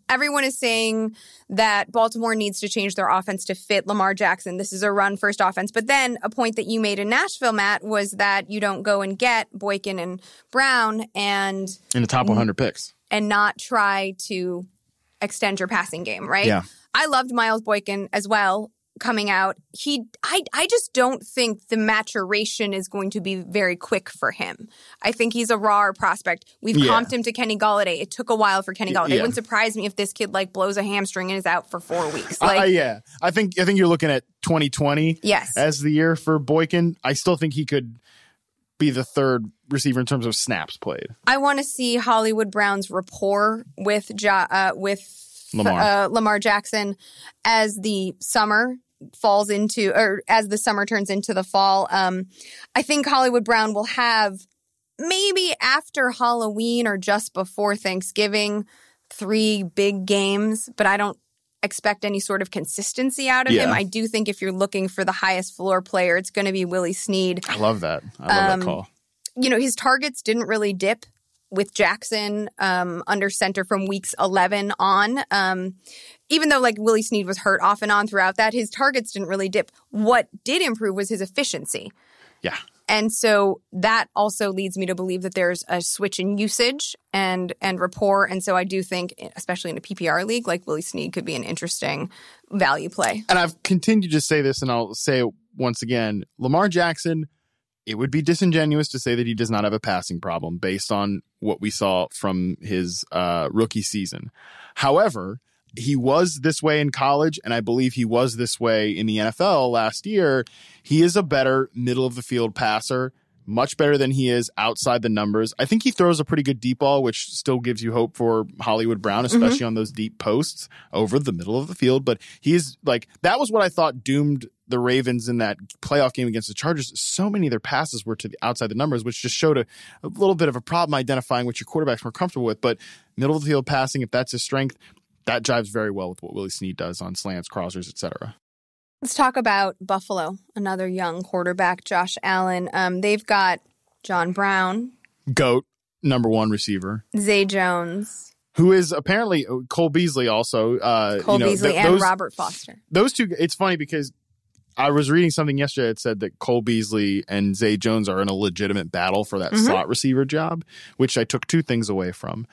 everyone 0.10 0.44
is 0.44 0.60
saying 0.60 1.16
that 1.50 1.92
Baltimore 1.92 2.36
needs 2.36 2.60
to 2.60 2.70
change 2.70 2.96
their 2.96 3.08
offense 3.10 3.46
to 3.46 3.56
fit 3.56 3.88
Lamar 3.88 4.14
Jackson. 4.14 4.58
This 4.58 4.74
is 4.74 4.84
a 4.84 4.92
run 4.92 5.16
first 5.18 5.40
offense. 5.42 5.72
But 5.72 5.88
then 5.88 6.18
a 6.22 6.30
point 6.30 6.58
that 6.58 6.68
you 6.68 6.80
made 6.82 7.00
in 7.00 7.10
Nashville, 7.10 7.54
Matt, 7.54 7.84
was 7.84 8.12
that 8.12 8.52
you 8.52 8.60
don't 8.60 8.84
go 8.84 9.02
and 9.02 9.18
get 9.18 9.48
Boykin 9.54 10.00
and 10.00 10.22
Brown 10.52 11.06
and 11.16 11.70
in 11.96 12.02
the 12.02 12.08
top 12.08 12.28
100 12.28 12.56
picks. 12.58 12.94
and 13.10 13.30
not 13.30 13.58
try 13.58 14.16
to 14.28 14.66
extend 15.24 15.60
your 15.60 15.68
passing 15.68 16.04
game, 16.04 16.28
right? 16.28 16.46
Yeah. 16.46 16.64
I 16.94 17.08
loved 17.08 17.32
Miles 17.34 17.62
Boykin 17.62 18.10
as 18.14 18.28
well 18.28 18.72
coming 19.00 19.28
out. 19.32 19.58
He 19.76 20.04
I 20.24 20.44
I 20.54 20.68
just 20.68 20.94
don't 20.94 21.24
think 21.26 21.68
the 21.70 21.78
maturation 21.78 22.74
is 22.74 22.88
going 22.88 23.10
to 23.12 23.22
be 23.22 23.36
very 23.38 23.76
quick 23.76 24.08
for 24.08 24.30
him. 24.30 24.70
I 25.02 25.12
think 25.12 25.34
he's 25.34 25.50
a 25.50 25.58
raw 25.58 25.92
prospect. 25.94 26.46
We've 26.62 26.78
Yeah. 26.78 26.92
comped 26.92 27.12
him 27.12 27.24
to 27.24 27.32
Kenny 27.32 27.58
Golladay. 27.58 28.00
It 28.02 28.12
took 28.12 28.30
a 28.30 28.36
while 28.36 28.62
for 28.62 28.74
Kenny 28.76 28.94
Golladay. 28.94 29.14
It 29.14 29.22
wouldn't 29.22 29.34
surprise 29.34 29.76
me 29.76 29.88
if 29.88 29.96
this 29.96 30.14
kid 30.14 30.32
like 30.32 30.54
blows 30.54 30.78
a 30.78 30.84
hamstring 30.84 31.32
and 31.32 31.40
is 31.40 31.48
out 31.48 31.72
for 31.72 31.80
4 31.80 32.10
weeks. 32.12 32.40
Like 32.40 32.60
I- 32.60 32.66
yeah, 32.66 33.00
I 33.20 33.32
think 33.32 33.58
I 33.60 33.66
think 33.66 33.80
you're 33.80 33.88
looking 33.88 34.12
at 34.12 34.26
2020 34.44 35.20
Yes. 35.24 35.58
as 35.58 35.80
the 35.80 35.90
year 35.92 36.16
for 36.16 36.38
Boykin. 36.38 36.96
I 37.04 37.14
still 37.14 37.36
think 37.36 37.56
he 37.56 37.66
could 37.66 37.98
be 38.78 38.92
the 38.92 39.04
third 39.04 39.50
receiver 39.74 40.00
in 40.00 40.06
terms 40.06 40.26
of 40.26 40.36
snaps 40.36 40.78
played. 40.78 41.08
I 41.28 41.38
want 41.38 41.60
to 41.60 41.64
see 41.64 41.96
Hollywood 41.98 42.50
Brown's 42.52 42.90
rapport 42.90 43.66
with 43.78 44.12
ja- 44.22 44.48
uh, 44.50 44.72
with 44.76 45.02
Lamar. 45.54 45.82
uh, 45.82 46.08
Lamar 46.08 46.40
Jackson 46.40 46.96
as 47.44 47.76
the 47.78 48.16
summer 48.20 48.76
falls 49.20 49.50
into 49.50 49.92
or 49.94 50.24
as 50.30 50.48
the 50.48 50.58
summer 50.58 50.86
turns 50.86 51.10
into 51.10 51.34
the 51.34 51.44
fall. 51.44 51.88
Um, 51.92 52.28
I 52.74 52.82
think 52.84 53.06
Hollywood 53.06 53.44
Brown 53.44 53.74
will 53.74 53.84
have 53.86 54.40
maybe 54.98 55.54
after 55.62 56.12
Halloween 56.12 56.88
or 56.88 56.98
just 56.98 57.34
before 57.34 57.76
Thanksgiving 57.76 58.66
three 59.10 59.64
big 59.64 60.06
games, 60.06 60.70
but 60.78 60.88
I 60.88 60.98
don't 60.98 61.18
expect 61.62 62.04
any 62.04 62.20
sort 62.20 62.42
of 62.42 62.52
consistency 62.52 63.30
out 63.30 63.48
of 63.48 63.54
him. 63.54 63.72
I 63.72 63.84
do 63.84 64.08
think 64.08 64.28
if 64.28 64.42
you're 64.42 64.52
looking 64.52 64.88
for 64.88 65.06
the 65.06 65.12
highest 65.14 65.56
floor 65.56 65.82
player, 65.82 66.18
it's 66.18 66.30
going 66.30 66.46
to 66.46 66.52
be 66.52 66.66
Willie 66.66 66.94
Snead 66.94 67.46
I 67.48 67.58
love 67.58 67.82
that. 67.82 68.04
I 68.20 68.28
love 68.28 68.52
Um, 68.54 68.60
that 68.60 68.66
call. 68.66 68.88
You 69.36 69.50
know, 69.50 69.60
his 69.60 69.76
targets 69.76 70.22
didn't 70.22 70.44
really 70.44 70.74
dip 70.74 71.06
with 71.54 71.74
Jackson 71.74 72.50
um, 72.58 73.04
under 73.06 73.30
center 73.30 73.64
from 73.64 73.86
weeks 73.86 74.16
11 74.20 74.74
on. 74.80 75.20
Um, 75.30 75.76
even 76.30 76.50
though 76.50 76.60
like 76.60 76.76
Willie 76.80 77.04
Snead 77.04 77.28
was 77.28 77.38
hurt 77.38 77.62
off 77.62 77.84
and 77.84 77.92
on 77.92 78.08
throughout 78.08 78.38
that, 78.38 78.54
his 78.54 78.70
targets 78.72 79.12
didn't 79.12 79.28
really 79.28 79.50
dip. 79.50 79.72
What 79.92 80.28
did 80.44 80.64
improve 80.64 80.96
was 80.96 81.10
his 81.10 81.22
efficiency. 81.22 81.92
Yeah. 82.42 82.58
And 82.88 83.14
so 83.14 83.62
that 83.72 84.10
also 84.16 84.52
leads 84.52 84.78
me 84.78 84.88
to 84.88 84.96
believe 84.96 85.22
that 85.22 85.36
there's 85.36 85.64
a 85.68 85.82
switch 85.82 86.20
in 86.20 86.38
usage 86.38 86.96
and 87.14 87.54
and 87.62 87.80
rapport. 87.80 88.26
And 88.26 88.44
so 88.44 88.58
I 88.58 88.66
do 88.66 88.84
think, 88.84 89.14
especially 89.36 89.72
in 89.72 89.78
a 89.78 89.82
PPR 89.82 90.26
league, 90.26 90.48
like 90.48 90.68
Willie 90.68 90.82
Snead 90.82 91.14
could 91.14 91.24
be 91.24 91.36
an 91.36 91.44
interesting 91.44 92.12
value 92.52 92.90
play. 92.90 93.24
And 93.30 93.40
I've 93.40 93.62
continued 93.64 94.12
to 94.12 94.22
say 94.22 94.42
this, 94.42 94.62
and 94.62 94.70
I'll 94.70 94.94
say 94.96 95.20
it 95.20 95.30
once 95.56 95.82
again: 95.82 96.24
Lamar 96.38 96.68
Jackson. 96.68 97.28
It 97.86 97.96
would 97.98 98.12
be 98.12 98.22
disingenuous 98.22 98.88
to 98.90 99.00
say 99.00 99.16
that 99.16 99.28
he 99.28 99.34
does 99.34 99.52
not 99.52 99.64
have 99.64 99.74
a 99.74 99.80
passing 99.80 100.22
problem 100.22 100.58
based 100.58 100.92
on 100.92 101.22
what 101.40 101.60
we 101.60 101.70
saw 101.70 102.08
from 102.14 102.58
his 102.62 103.04
uh, 103.12 103.50
rookie 103.52 103.82
season. 103.82 104.32
However, 104.76 105.40
he 105.78 105.96
was 105.96 106.40
this 106.44 106.62
way 106.62 106.80
in 106.80 106.92
college, 106.92 107.40
and 107.44 107.54
I 107.54 107.60
believe 107.60 107.94
he 107.94 108.06
was 108.06 108.36
this 108.36 108.60
way 108.60 108.92
in 108.92 109.06
the 109.06 109.18
NFL 109.18 109.72
last 109.72 110.06
year. 110.06 110.46
He 110.82 111.02
is 111.02 111.16
a 111.16 111.24
better 111.24 111.70
middle 111.74 112.06
of 112.06 112.16
the 112.16 112.22
field 112.22 112.54
passer, 112.54 113.12
much 113.46 113.76
better 113.76 113.98
than 113.98 114.12
he 114.12 114.30
is 114.30 114.50
outside 114.56 115.02
the 115.02 115.10
numbers. 115.10 115.54
I 115.58 115.66
think 115.66 115.84
he 115.84 115.92
throws 115.92 116.20
a 116.20 116.26
pretty 116.26 116.44
good 116.44 116.60
deep 116.60 116.80
ball, 116.80 117.04
which 117.04 117.26
still 117.26 117.60
gives 117.60 117.82
you 117.82 117.92
hope 117.92 118.16
for 118.16 118.46
Hollywood 118.62 119.02
Brown, 119.02 119.26
especially 119.26 119.66
on 119.66 119.74
those 119.74 119.92
deep 119.92 120.18
posts 120.18 120.70
over 120.92 121.20
the 121.20 121.34
middle 121.34 121.58
of 121.58 121.68
the 121.68 121.76
field. 121.76 122.06
But 122.06 122.22
he's 122.40 122.78
like, 122.86 123.08
that 123.22 123.40
was 123.40 123.52
what 123.52 123.64
I 123.64 123.70
thought 123.70 124.04
doomed 124.04 124.48
the 124.68 124.80
Ravens 124.80 125.28
in 125.28 125.40
that 125.40 125.58
playoff 125.82 126.14
game 126.14 126.28
against 126.28 126.48
the 126.48 126.54
Chargers. 126.54 126.92
So 127.00 127.30
many 127.30 127.48
of 127.48 127.52
their 127.52 127.60
passes 127.60 128.06
were 128.06 128.16
to 128.16 128.28
the 128.28 128.38
outside 128.42 128.68
the 128.68 128.76
numbers, 128.76 129.04
which 129.04 129.22
just 129.22 129.36
showed 129.36 129.58
a, 129.58 129.66
a 130.04 130.08
little 130.08 130.36
bit 130.36 130.48
of 130.50 130.56
a 130.56 130.62
problem 130.62 130.96
identifying 130.96 131.46
what 131.46 131.60
your 131.60 131.66
quarterback's 131.66 132.04
more 132.04 132.12
comfortable 132.12 132.46
with. 132.46 132.62
But 132.62 132.78
middle 133.18 133.36
of 133.36 133.44
the 133.44 133.50
field 133.50 133.66
passing, 133.66 134.02
if 134.02 134.12
that's 134.12 134.32
his 134.32 134.44
strength, 134.44 134.78
that 135.26 135.44
jives 135.44 135.72
very 135.72 135.92
well 135.92 136.10
with 136.10 136.22
what 136.22 136.34
Willie 136.34 136.50
Snead 136.50 136.78
does 136.78 137.02
on 137.02 137.16
slants, 137.16 137.50
crossers, 137.50 137.90
etc. 137.90 138.36
Let's 139.02 139.16
talk 139.16 139.36
about 139.36 139.76
Buffalo, 139.82 140.38
another 140.56 140.88
young 140.88 141.24
quarterback, 141.24 141.84
Josh 141.84 142.18
Allen. 142.24 142.70
Um, 142.72 143.02
they've 143.02 143.26
got 143.26 143.60
John 144.02 144.32
Brown, 144.32 144.94
Goat, 145.34 145.66
number 146.02 146.30
one 146.30 146.50
receiver. 146.50 147.04
Zay 147.18 147.44
Jones, 147.44 148.34
who 148.56 148.72
is 148.72 148.92
apparently 148.92 149.46
Cole 149.70 149.90
Beasley 149.90 150.28
also. 150.28 150.78
Uh, 150.78 151.22
Cole 151.22 151.36
you 151.36 151.40
know, 151.40 151.52
Beasley 151.52 151.72
th- 151.74 151.86
and 151.86 152.02
Robert 152.02 152.34
Foster. 152.34 152.82
Those 152.92 153.12
two. 153.14 153.28
It's 153.38 153.56
funny 153.56 153.76
because 153.76 154.14
I 154.78 154.92
was 154.92 155.10
reading 155.12 155.30
something 155.32 155.58
yesterday 155.58 155.88
that 155.88 156.00
said 156.00 156.20
that 156.22 156.40
Cole 156.40 156.62
Beasley 156.62 157.24
and 157.28 157.56
Zay 157.56 157.78
Jones 157.78 158.08
are 158.10 158.22
in 158.22 158.28
a 158.30 158.34
legitimate 158.34 158.92
battle 158.92 159.24
for 159.24 159.40
that 159.40 159.52
Mhm. 159.54 159.66
slot 159.66 159.88
receiver 159.88 160.26
job, 160.26 160.64
which 160.98 161.18
I 161.18 161.24
took 161.24 161.46
two 161.48 161.62
things 161.62 161.90
away 161.90 162.12
from. 162.12 162.48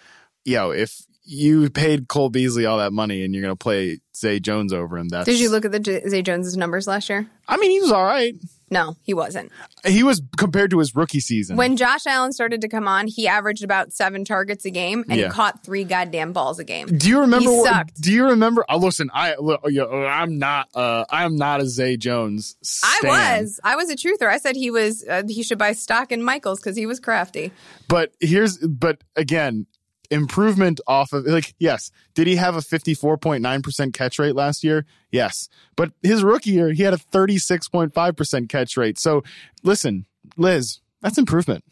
Yo, 0.45 0.71
if 0.71 1.03
you 1.25 1.69
paid 1.71 2.09
Cole 2.09 2.31
Beasley 2.31 2.67
all 2.67 2.79
that 2.79 2.93
money 2.93 3.23
and 3.25 3.35
you're 3.35 3.43
going 3.43 3.53
to 3.53 3.57
play 3.63 4.01
Zay 4.17 4.41
Jones 4.41 4.73
over 4.73 4.97
him, 4.99 5.09
that's. 5.09 5.27
Did 5.27 5.39
you 5.41 5.51
look 5.51 5.65
at 5.65 5.73
the 5.73 5.79
J- 5.81 6.03
Zay 6.09 6.23
Jones's 6.23 6.57
numbers 6.57 6.87
last 6.87 7.09
year? 7.09 7.27
I 7.49 7.57
mean, 7.59 7.71
he 7.71 7.81
was 7.81 7.93
all 7.93 8.05
right. 8.05 8.35
No, 8.73 8.97
he 9.03 9.15
wasn't. 9.15 9.51
He 9.85 10.05
was 10.05 10.23
compared 10.37 10.71
to 10.71 10.79
his 10.79 10.95
rookie 10.95 11.19
season. 11.19 11.57
When 11.57 11.77
Josh 11.77 12.07
Allen 12.07 12.33
started 12.33 12.61
to 12.61 12.69
come 12.69 12.87
on, 12.87 13.09
he 13.09 13.27
averaged 13.27 13.65
about 13.65 13.93
seven 13.93 14.25
targets 14.25 14.65
a 14.65 14.71
game 14.71 15.05
and 15.09 15.19
Yeah. 15.19 15.27
he 15.27 15.33
caught 15.33 15.65
three 15.65 15.83
goddamn 15.83 16.33
balls 16.33 16.61
a 16.61 16.65
game. 16.65 16.87
do 16.87 17.09
you 17.09 17.19
remember? 17.21 17.51
He 17.51 17.57
what- 17.57 17.67
sucked. 17.69 18.01
do 18.01 18.13
you 18.13 18.27
remember? 18.27 18.65
Oh, 18.69 18.77
listen, 18.79 19.11
I 19.13 19.35
I'm 19.35 20.39
not. 20.39 20.69
Uh, 20.75 21.05
I 21.11 21.25
am 21.25 21.35
not 21.37 21.61
a 21.61 21.67
Zay 21.67 21.97
Jones. 21.97 22.55
I 22.85 23.01
was. 23.41 23.59
I 23.65 23.75
was 23.75 23.91
a 23.91 23.97
truther. 23.97 24.29
I 24.29 24.39
said 24.39 24.55
he 24.55 24.71
was. 24.71 25.05
Uh, 25.09 25.23
he 25.29 25.43
should 25.43 25.59
buy 25.59 25.73
stock 25.73 26.13
in 26.13 26.23
Michaels 26.23 26.61
because 26.61 26.77
he 26.77 26.87
was 26.87 27.01
crafty. 27.01 27.51
But 27.89 28.13
here's, 28.21 28.57
but 28.59 29.03
again, 29.17 29.67
improvement 30.11 30.81
off 30.87 31.13
of 31.13 31.25
like 31.27 31.55
yes, 31.59 31.91
did 32.15 32.27
he 32.27 32.37
have 32.37 32.57
a 32.57 32.61
54.9% 32.61 33.93
catch 33.95 34.19
rate 34.19 34.35
last 34.35 34.65
year? 34.65 34.85
Yes. 35.11 35.49
But 35.77 35.93
his 36.03 36.23
rookie 36.25 36.51
year, 36.51 36.73
he 36.73 36.83
had 36.83 36.95
a 36.95 36.99
36.5% 36.99 38.49
catch 38.49 38.77
rate. 38.77 38.99
So 38.99 39.23
listen, 39.63 40.07
Liz, 40.37 40.81
that's 41.01 41.19
improvement. 41.19 41.65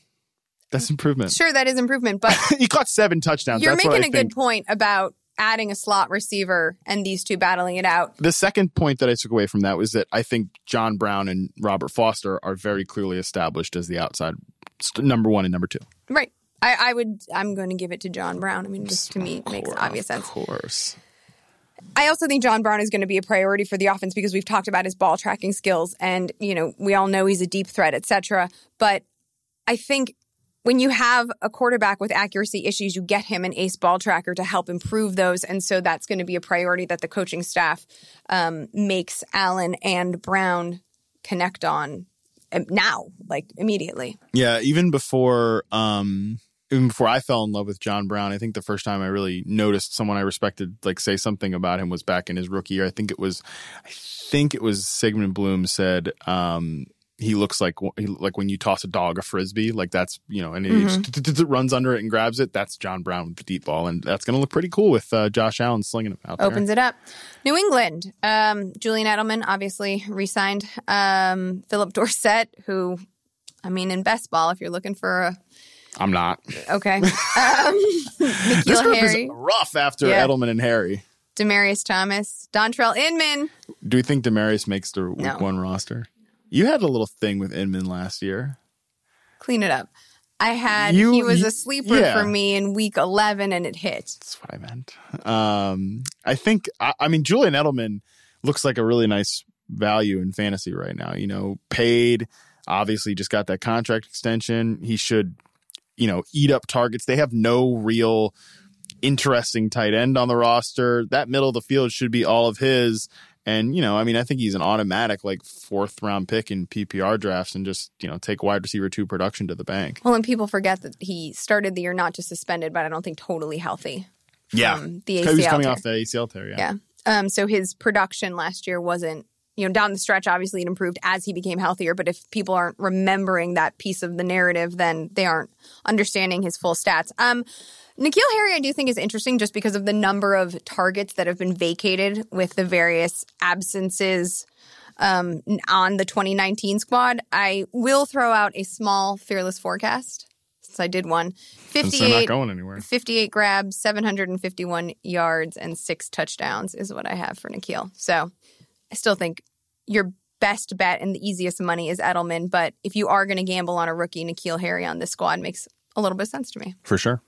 That's 0.70 0.90
improvement. 0.90 1.32
Sure, 1.32 1.50
that 1.52 1.66
is 1.66 1.78
improvement, 1.78 2.20
but 2.20 2.36
he 2.58 2.66
caught 2.66 2.88
seven 2.88 3.20
touchdowns. 3.20 3.62
you're 3.62 3.72
That's 3.74 3.86
making 3.86 4.00
a 4.00 4.02
think. 4.02 4.14
good 4.14 4.30
point 4.34 4.66
about 4.68 5.14
adding 5.38 5.70
a 5.70 5.74
slot 5.74 6.10
receiver 6.10 6.76
and 6.84 7.06
these 7.06 7.24
two 7.24 7.36
battling 7.38 7.76
it 7.76 7.84
out. 7.84 8.16
The 8.18 8.32
second 8.32 8.74
point 8.74 8.98
that 8.98 9.08
I 9.08 9.14
took 9.14 9.30
away 9.30 9.46
from 9.46 9.60
that 9.60 9.78
was 9.78 9.92
that 9.92 10.06
I 10.12 10.22
think 10.22 10.48
John 10.66 10.96
Brown 10.96 11.28
and 11.28 11.50
Robert 11.60 11.90
Foster 11.90 12.44
are 12.44 12.54
very 12.56 12.84
clearly 12.84 13.18
established 13.18 13.76
as 13.76 13.86
the 13.86 13.98
outside 13.98 14.34
st- 14.82 15.06
number 15.06 15.30
one 15.30 15.44
and 15.44 15.52
number 15.52 15.68
two. 15.68 15.78
Right. 16.10 16.32
I, 16.60 16.76
I 16.90 16.92
would. 16.92 17.22
I'm 17.34 17.54
going 17.54 17.70
to 17.70 17.76
give 17.76 17.92
it 17.92 18.00
to 18.02 18.08
John 18.08 18.40
Brown. 18.40 18.66
I 18.66 18.68
mean, 18.68 18.86
just 18.86 19.12
to 19.12 19.18
me, 19.18 19.42
makes 19.50 19.70
obvious 19.76 20.06
sense. 20.06 20.24
Of 20.24 20.30
course. 20.30 20.96
I 21.96 22.08
also 22.08 22.26
think 22.26 22.42
John 22.42 22.62
Brown 22.62 22.80
is 22.80 22.90
going 22.90 23.00
to 23.00 23.06
be 23.06 23.18
a 23.18 23.22
priority 23.22 23.64
for 23.64 23.76
the 23.76 23.86
offense 23.86 24.14
because 24.14 24.32
we've 24.32 24.44
talked 24.44 24.68
about 24.68 24.84
his 24.84 24.94
ball 24.94 25.16
tracking 25.16 25.52
skills, 25.52 25.94
and 26.00 26.32
you 26.40 26.54
know 26.54 26.72
we 26.78 26.94
all 26.94 27.06
know 27.06 27.26
he's 27.26 27.40
a 27.40 27.46
deep 27.46 27.66
threat, 27.66 27.94
etc. 27.94 28.48
But 28.78 29.04
I 29.66 29.76
think 29.76 30.14
when 30.64 30.80
you 30.80 30.90
have 30.90 31.30
a 31.40 31.48
quarterback 31.48 32.00
with 32.00 32.12
accuracy 32.12 32.66
issues, 32.66 32.96
you 32.96 33.02
get 33.02 33.24
him 33.24 33.44
an 33.44 33.54
ace 33.54 33.76
ball 33.76 33.98
tracker 33.98 34.34
to 34.34 34.44
help 34.44 34.68
improve 34.68 35.16
those, 35.16 35.44
and 35.44 35.62
so 35.62 35.80
that's 35.80 36.06
going 36.06 36.18
to 36.18 36.24
be 36.24 36.34
a 36.34 36.40
priority 36.40 36.86
that 36.86 37.00
the 37.00 37.08
coaching 37.08 37.42
staff 37.42 37.86
um, 38.28 38.68
makes 38.72 39.22
Allen 39.32 39.76
and 39.82 40.20
Brown 40.20 40.80
connect 41.22 41.64
on 41.64 42.06
um, 42.52 42.66
now, 42.68 43.06
like 43.28 43.46
immediately. 43.56 44.18
Yeah, 44.32 44.60
even 44.60 44.90
before 44.90 45.64
um 45.70 46.40
even 46.70 46.88
before 46.88 47.08
I 47.08 47.20
fell 47.20 47.44
in 47.44 47.52
love 47.52 47.66
with 47.66 47.80
John 47.80 48.08
Brown, 48.08 48.32
I 48.32 48.38
think 48.38 48.54
the 48.54 48.62
first 48.62 48.84
time 48.84 49.02
I 49.02 49.06
really 49.06 49.42
noticed 49.46 49.94
someone 49.94 50.16
I 50.16 50.20
respected 50.20 50.76
like 50.84 51.00
say 51.00 51.16
something 51.16 51.54
about 51.54 51.80
him 51.80 51.88
was 51.88 52.02
back 52.02 52.28
in 52.30 52.36
his 52.36 52.48
rookie 52.48 52.74
year. 52.74 52.86
I 52.86 52.90
think 52.90 53.10
it 53.10 53.18
was 53.18 53.42
I 53.84 53.90
think 53.90 54.54
it 54.54 54.62
was 54.62 54.86
Sigmund 54.86 55.34
Bloom 55.34 55.66
said 55.66 56.12
um 56.26 56.86
he 57.18 57.34
looks 57.34 57.60
like 57.60 57.74
like 57.96 58.38
when 58.38 58.48
you 58.48 58.56
toss 58.56 58.84
a 58.84 58.86
dog 58.86 59.18
a 59.18 59.22
frisbee, 59.22 59.72
like 59.72 59.90
that's 59.90 60.20
you 60.28 60.40
know, 60.40 60.52
and 60.52 60.64
he 60.64 60.84
just 60.84 61.42
runs 61.42 61.72
under 61.72 61.96
it 61.96 62.00
and 62.00 62.08
grabs 62.08 62.38
it. 62.38 62.52
That's 62.52 62.76
John 62.76 63.02
Brown 63.02 63.26
with 63.26 63.36
the 63.36 63.42
deep 63.42 63.64
ball, 63.64 63.88
and 63.88 64.02
that's 64.02 64.24
going 64.24 64.36
to 64.36 64.40
look 64.40 64.50
pretty 64.50 64.68
cool 64.68 64.90
with 64.90 65.12
uh, 65.12 65.28
Josh 65.28 65.60
Allen 65.60 65.82
slinging 65.82 66.12
it 66.12 66.20
out 66.24 66.38
there. 66.38 66.46
opens 66.46 66.70
it 66.70 66.78
up. 66.78 66.94
New 67.44 67.56
England, 67.56 68.12
um, 68.22 68.72
Julian 68.78 69.08
Edelman 69.08 69.42
obviously 69.44 70.04
re-signed. 70.08 70.68
Um, 70.86 71.64
Phillip 71.68 71.92
Dorsett, 71.92 72.54
who, 72.66 72.98
I 73.64 73.68
mean, 73.68 73.90
in 73.90 74.04
best 74.04 74.30
ball, 74.30 74.50
if 74.50 74.60
you're 74.60 74.70
looking 74.70 74.94
for 74.94 75.22
a 75.22 75.36
I'm 75.98 76.10
not. 76.12 76.40
okay, 76.70 76.96
um, 77.36 77.78
This 78.18 78.80
group 78.82 78.96
Harry, 78.96 79.24
is 79.24 79.30
rough 79.32 79.76
after 79.76 80.08
Yeah. 80.08 80.26
Edelman 80.26 80.48
and 80.48 80.60
Harry. 80.60 81.02
Demaryius 81.36 81.84
Thomas, 81.84 82.48
Dontrelle 82.52 82.96
Inman. 82.96 83.50
Do 83.86 83.96
you 83.96 84.02
think 84.02 84.24
Demaryius 84.24 84.66
makes 84.66 84.90
the 84.92 85.08
week 85.10 85.18
No. 85.18 85.38
one 85.38 85.58
roster? 85.58 86.06
You 86.50 86.66
had 86.66 86.82
a 86.82 86.86
little 86.88 87.06
thing 87.06 87.38
with 87.38 87.52
Inman 87.52 87.84
last 87.86 88.22
year. 88.22 88.58
Clean 89.38 89.62
it 89.62 89.70
up. 89.70 89.88
I 90.40 90.50
had 90.50 90.94
You- 90.94 91.12
he 91.12 91.22
was 91.22 91.42
a 91.42 91.50
sleeper 91.50 91.98
yeah. 91.98 92.12
for 92.20 92.24
me 92.26 92.54
in 92.54 92.72
week 92.72 92.96
11, 92.96 93.52
and 93.52 93.66
it 93.66 93.76
hit. 93.76 94.16
That's 94.20 94.36
what 94.40 94.54
I 94.54 94.58
meant. 94.58 94.94
Um, 95.26 96.02
I 96.24 96.34
think, 96.36 96.68
I, 96.80 96.92
I 97.00 97.08
mean, 97.08 97.24
Julian 97.24 97.54
Edelman 97.54 98.00
looks 98.42 98.64
like 98.64 98.78
a 98.78 98.84
really 98.84 99.06
nice 99.08 99.44
value 99.68 100.20
in 100.20 100.32
fantasy 100.32 100.72
right 100.72 100.94
now. 100.96 101.14
You 101.14 101.26
know, 101.26 101.58
paid, 101.70 102.28
obviously 102.66 103.14
just 103.14 103.30
got 103.30 103.46
that 103.48 103.60
contract 103.60 104.06
extension. 104.06 104.78
He 104.82 104.96
should, 104.96 105.34
you 105.98 106.06
know, 106.06 106.22
eat 106.32 106.50
up 106.50 106.66
targets. 106.66 107.04
They 107.04 107.16
have 107.16 107.32
no 107.32 107.74
real 107.74 108.34
interesting 109.02 109.70
tight 109.70 109.94
end 109.94 110.16
on 110.18 110.28
the 110.28 110.36
roster. 110.36 111.04
That 111.10 111.28
middle 111.28 111.48
of 111.48 111.54
the 111.54 111.60
field 111.60 111.92
should 111.92 112.10
be 112.10 112.24
all 112.24 112.48
of 112.48 112.58
his. 112.58 113.08
And, 113.46 113.74
you 113.74 113.80
know, 113.80 113.96
I 113.96 114.04
mean, 114.04 114.16
I 114.16 114.24
think 114.24 114.40
he's 114.40 114.54
an 114.54 114.60
automatic 114.62 115.24
like 115.24 115.42
fourth 115.42 116.02
round 116.02 116.28
pick 116.28 116.50
in 116.50 116.66
PPR 116.66 117.18
drafts 117.18 117.54
and 117.54 117.64
just, 117.64 117.90
you 118.00 118.08
know, 118.08 118.18
take 118.18 118.42
wide 118.42 118.62
receiver 118.62 118.90
two 118.90 119.06
production 119.06 119.48
to 119.48 119.54
the 119.54 119.64
bank. 119.64 120.00
Well, 120.04 120.14
and 120.14 120.24
people 120.24 120.46
forget 120.46 120.82
that 120.82 120.96
he 121.00 121.32
started 121.32 121.74
the 121.74 121.82
year 121.82 121.94
not 121.94 122.12
just 122.12 122.28
suspended, 122.28 122.72
but 122.72 122.84
I 122.84 122.88
don't 122.90 123.02
think 123.02 123.16
totally 123.18 123.56
healthy. 123.58 124.06
Yeah. 124.52 124.78
the 124.78 125.02
He 125.06 125.26
was 125.26 125.38
ACL 125.38 125.48
coming 125.50 125.64
tear. 125.64 125.72
off 125.72 125.82
the 125.82 125.90
ACL 125.90 126.30
tear. 126.30 126.48
Yeah. 126.48 126.56
Yeah. 126.58 126.74
Um, 127.06 127.28
so 127.30 127.46
his 127.46 127.72
production 127.72 128.36
last 128.36 128.66
year 128.66 128.80
wasn't, 128.80 129.24
you 129.58 129.66
know, 129.66 129.72
down 129.72 129.92
the 129.92 129.98
stretch, 129.98 130.28
obviously 130.28 130.62
it 130.62 130.68
improved 130.68 131.00
as 131.02 131.24
he 131.24 131.32
became 131.32 131.58
healthier. 131.58 131.92
But 131.92 132.06
if 132.06 132.30
people 132.30 132.54
aren't 132.54 132.78
remembering 132.78 133.54
that 133.54 133.76
piece 133.76 134.04
of 134.04 134.16
the 134.16 134.22
narrative, 134.22 134.76
then 134.76 135.10
they 135.12 135.26
aren't 135.26 135.50
understanding 135.84 136.42
his 136.42 136.56
full 136.56 136.74
stats. 136.74 137.10
Um, 137.18 137.44
N'Keal 137.98 138.22
Harry, 138.34 138.54
I 138.54 138.60
do 138.60 138.72
think 138.72 138.88
is 138.88 138.96
interesting 138.96 139.38
just 139.38 139.52
because 139.52 139.74
of 139.74 139.84
the 139.84 139.92
number 139.92 140.36
of 140.36 140.64
targets 140.64 141.14
that 141.14 141.26
have 141.26 141.38
been 141.38 141.56
vacated 141.56 142.24
with 142.30 142.54
the 142.54 142.64
various 142.64 143.24
absences 143.40 144.46
um, 144.98 145.42
on 145.68 145.96
the 145.96 146.04
2019 146.04 146.78
squad. 146.78 147.18
I 147.32 147.64
will 147.72 148.06
throw 148.06 148.30
out 148.30 148.52
a 148.54 148.62
small 148.62 149.16
fearless 149.16 149.58
forecast 149.58 150.32
since 150.60 150.78
I 150.78 150.86
did 150.86 151.04
one. 151.04 151.32
Since 151.70 151.98
they're 151.98 152.08
not 152.08 152.14
58 152.14 152.28
going 152.28 152.50
anywhere. 152.50 152.80
58 152.80 153.30
grabs, 153.32 153.80
751 153.80 154.92
yards, 155.02 155.56
and 155.56 155.76
six 155.76 156.08
touchdowns 156.08 156.76
is 156.76 156.94
what 156.94 157.10
I 157.10 157.16
have 157.16 157.40
for 157.40 157.50
N'Keal. 157.50 157.90
So 157.94 158.30
I 158.90 158.94
still 158.94 159.14
think 159.14 159.42
your 159.88 160.12
best 160.40 160.76
bet 160.76 161.00
and 161.00 161.14
the 161.14 161.26
easiest 161.26 161.60
money 161.60 161.88
is 161.88 161.98
Edelman. 161.98 162.50
But 162.50 162.74
if 162.84 162.94
you 162.94 163.08
are 163.08 163.26
going 163.26 163.38
to 163.38 163.42
gamble 163.42 163.76
on 163.76 163.88
a 163.88 163.94
rookie, 163.94 164.24
N'Keal 164.24 164.60
Harry 164.60 164.84
on 164.84 164.98
this 164.98 165.10
squad 165.10 165.40
makes 165.40 165.66
a 165.96 166.00
little 166.00 166.16
bit 166.16 166.24
of 166.24 166.28
sense 166.28 166.50
to 166.52 166.60
me. 166.60 166.74
For 166.84 166.98
sure. 166.98 167.22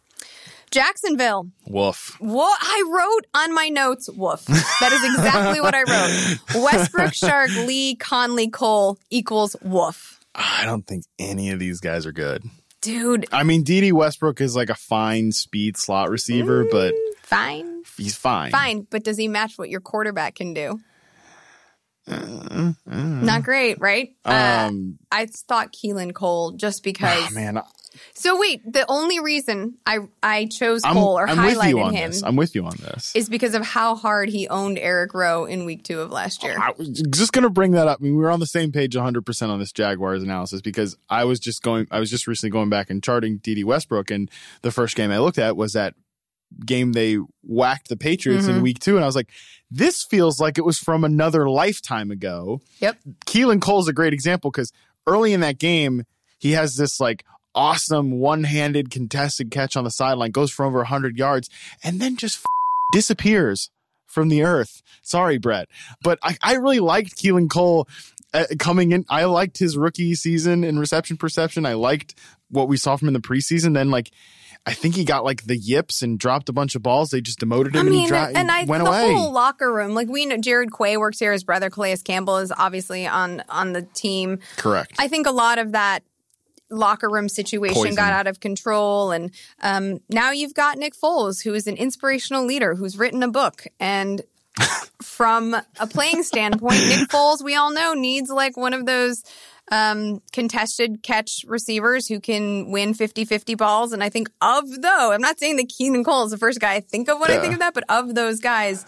Jacksonville. 0.71 1.49
Woof. 1.67 2.17
What 2.21 2.59
I 2.63 2.85
wrote 2.89 3.27
on 3.35 3.53
my 3.53 3.69
notes, 3.69 4.09
woof. 4.09 4.45
That 4.45 4.93
is 4.93 5.05
exactly 5.05 5.61
what 5.61 5.75
I 5.75 5.81
wrote. 5.81 6.39
Westbrook, 6.63 7.11
Chark, 7.11 7.67
Lee, 7.67 7.97
Conley, 7.97 8.49
Cole 8.49 8.99
equals 9.11 9.57
woof. 9.63 10.21
I 10.33 10.65
don't 10.65 10.87
think 10.87 11.05
any 11.19 11.51
of 11.51 11.59
these 11.59 11.81
guys 11.81 12.07
are 12.07 12.13
good. 12.13 12.45
Dude, 12.81 13.27
I 13.33 13.43
mean, 13.43 13.65
Dede 13.65 13.93
Westbrook 13.93 14.41
is 14.41 14.55
like 14.57 14.71
a 14.71 14.75
fine 14.75 15.33
speed 15.33 15.77
slot 15.77 16.09
receiver, 16.09 16.65
but 16.71 16.95
mm, 16.95 17.15
fine. 17.25 17.83
he's 17.99 18.17
fine. 18.17 18.53
Fine, 18.53 18.87
but 18.89 19.03
does 19.03 19.19
he 19.19 19.29
match 19.29 19.59
what 19.59 19.69
your 19.69 19.81
quarterback 19.81 20.37
can 20.37 20.55
do? 20.55 20.81
Not 22.07 23.43
great, 23.43 23.81
right? 23.81 24.15
Uh, 24.25 24.67
Um, 24.69 24.99
I 25.13 25.27
thought 25.27 25.73
Keelan 25.73 26.15
Cole 26.15 26.53
just 26.53 26.83
because. 26.83 27.27
ah, 27.27 27.31
man, 27.33 27.61
So 28.15 28.39
wait, 28.39 28.61
the 28.73 28.85
only 28.89 29.21
reason 29.21 29.75
I 29.85 29.99
I 30.23 30.47
chose 30.47 30.83
I'm, 30.85 30.95
Cole 30.95 31.19
or 31.19 31.29
I'm 31.29 31.37
with 31.43 31.55
you 31.55 31.59
highlighted 31.61 31.85
on 31.85 31.95
him 31.95 32.11
this. 32.13 32.23
I'm 32.23 32.37
with 32.37 32.55
you 32.55 32.65
on 32.65 32.77
this. 32.79 33.15
is 33.17 33.29
because 33.29 33.55
of 33.55 33.63
how 33.65 33.97
hard 33.97 34.29
he 34.29 34.49
owned 34.49 34.79
Eric 34.79 35.13
Rowe 35.13 35.45
in 35.45 35.65
week 35.65 35.83
two 35.83 36.01
of 36.01 36.11
last 36.11 36.43
year. 36.45 36.57
I 36.59 36.73
was 36.77 36.89
just 36.89 37.33
going 37.33 37.43
to 37.43 37.51
bring 37.51 37.73
that 37.73 37.89
up. 37.89 37.99
I 38.01 38.05
mean, 38.05 38.17
we 38.17 38.23
were 38.23 38.31
on 38.31 38.41
the 38.41 38.47
same 38.47 38.71
page 38.73 38.95
100% 38.95 39.49
on 39.49 39.59
this 39.59 39.73
Jaguars 39.73 40.23
analysis 40.23 40.61
because 40.61 40.97
I 41.09 41.25
was 41.25 41.41
just 41.41 41.63
going, 41.63 41.87
I 41.91 41.99
was 42.01 42.11
just 42.11 42.27
recently 42.27 42.51
going 42.51 42.71
back 42.71 42.91
and 42.91 43.03
charting 43.03 43.39
Dede 43.39 43.65
Westbrook. 43.65 44.11
And 44.11 44.31
the 44.63 44.71
first 44.71 44.95
game 44.97 45.11
I 45.11 45.19
looked 45.19 45.39
at 45.39 45.57
was 45.57 45.73
that 45.73 45.95
game 46.67 46.93
they 46.93 47.17
whacked 47.43 47.89
the 47.89 47.97
Patriots 47.97 48.47
in 48.47 48.57
Mhm. 48.57 48.63
week 48.63 48.79
two. 48.81 48.97
And 48.97 49.05
I 49.05 49.07
was 49.07 49.17
like, 49.17 49.31
this 49.71 50.05
feels 50.05 50.41
like 50.41 50.59
it 50.59 50.65
was 50.65 50.79
from 50.79 51.05
another 51.05 51.49
lifetime 51.49 52.11
ago. 52.11 52.61
Yep. 52.81 52.99
Keelan 53.27 53.61
Cole's 53.63 53.89
a 53.89 53.93
great 53.93 54.13
example 54.13 54.51
because 54.51 54.73
early 55.07 55.33
in 55.33 55.41
that 55.41 55.59
game, 55.59 56.05
he 56.39 56.53
has 56.53 56.77
this 56.77 56.99
like 57.01 57.25
awesome 57.55 58.13
one 58.13 58.45
handed 58.45 58.91
contested 58.91 59.51
catch 59.51 59.77
on 59.77 59.85
the 59.85 59.91
sideline, 59.91 60.31
goes 60.31 60.51
for 60.51 60.65
over 60.65 60.79
100 60.79 61.17
yards, 61.17 61.49
and 61.85 62.01
then 62.01 62.17
just 62.17 62.39
f- 62.39 62.45
disappears 62.93 63.71
from 64.07 64.29
the 64.29 64.43
earth. 64.43 64.83
Sorry, 65.03 65.39
Brett. 65.39 65.69
But 66.03 66.19
I, 66.23 66.37
I 66.43 66.55
really 66.55 66.81
liked 66.81 67.17
Keelan 67.17 67.49
Cole 67.49 67.89
uh, 68.35 68.45
coming 68.59 68.93
in. 68.93 69.05
I 69.09 69.25
liked 69.25 69.59
his 69.59 69.77
rookie 69.77 70.15
season 70.15 70.65
in 70.65 70.79
reception 70.79 71.17
perception. 71.17 71.65
I 71.67 71.75
liked 71.75 72.15
what 72.49 72.69
we 72.69 72.77
saw 72.77 72.97
from 72.97 73.09
in 73.09 73.15
the 73.15 73.21
preseason. 73.21 73.75
Then, 73.75 73.91
like, 73.91 74.11
I 74.67 74.75
think 74.75 74.95
he 74.95 75.05
got 75.05 75.25
like 75.25 75.45
the 75.45 75.57
yips 75.57 76.03
and 76.03 76.19
dropped 76.19 76.49
a 76.49 76.53
bunch 76.53 76.75
of 76.75 76.83
balls. 76.83 77.11
They 77.11 77.21
just 77.21 77.39
demoted 77.41 77.75
him 77.75 77.81
I 77.81 77.83
mean, 77.85 77.93
and 77.95 78.03
he 78.03 78.09
dro- 78.09 78.31
and 78.35 78.51
I 78.51 78.65
went 78.65 78.85
the 78.85 78.91
away. 78.91 79.13
whole 79.13 79.33
locker 79.33 79.73
room, 79.73 79.95
like 79.95 80.09
we 80.09 80.27
know, 80.27 80.37
Jared 80.37 80.71
Quay 80.77 80.97
works 80.97 81.19
here. 81.19 81.33
His 81.33 81.45
brother 81.45 81.71
Calais 81.71 81.97
Campbell 82.05 82.39
is 82.39 82.53
obviously 82.57 83.07
on 83.07 83.43
on 83.49 83.73
the 83.73 83.83
team. 83.83 84.39
Correct. 84.57 84.93
I 84.99 85.09
think 85.09 85.27
a 85.27 85.33
lot 85.33 85.59
of 85.59 85.73
that 85.73 86.03
locker 86.69 87.09
room 87.09 87.29
situation 87.29 87.75
Poison. 87.75 87.97
got 87.97 88.13
out 88.13 88.27
of 88.27 88.41
control, 88.41 89.11
and 89.11 89.33
um, 89.63 90.01
now 90.09 90.31
you've 90.31 90.55
got 90.55 90.79
Nick 90.79 90.95
Foles, 90.95 91.43
who 91.43 91.55
is 91.55 91.67
an 91.67 91.77
inspirational 91.77 92.45
leader, 92.45 92.75
who's 92.75 92.97
written 92.99 93.23
a 93.23 93.29
book, 93.29 93.65
and 93.81 94.23
from 95.03 95.55
a 95.55 95.87
playing 95.87 96.23
standpoint, 96.23 96.81
Nick 96.87 97.09
Foles, 97.09 97.43
we 97.43 97.55
all 97.55 97.73
know, 97.73 97.95
needs 97.95 98.31
like 98.31 98.57
one 98.57 98.75
of 98.75 98.87
those 98.87 99.25
um, 99.71 100.21
contested 100.33 101.03
catch 101.03 101.45
receivers 101.47 102.09
who 102.09 102.21
can 102.21 102.71
win 102.71 102.95
50 102.95 103.25
50 103.25 103.55
balls. 103.55 103.93
And 103.93 104.03
I 104.03 104.09
think 104.09 104.31
of 104.41 104.65
though, 104.83 105.13
I'm 105.13 105.21
not 105.21 105.39
saying 105.39 105.57
that 105.57 105.69
Keenan 105.69 106.05
Cole 106.05 106.25
is 106.25 106.31
the 106.31 106.39
first 106.39 106.61
guy 106.61 106.75
I 106.75 106.81
think 106.81 107.09
of 107.09 107.21
when 107.21 107.31
I 107.31 107.39
think 107.39 107.53
of 107.53 107.61
that, 107.61 107.75
but 107.75 107.85
of 107.89 108.15
those 108.15 108.41
guys, 108.41 108.85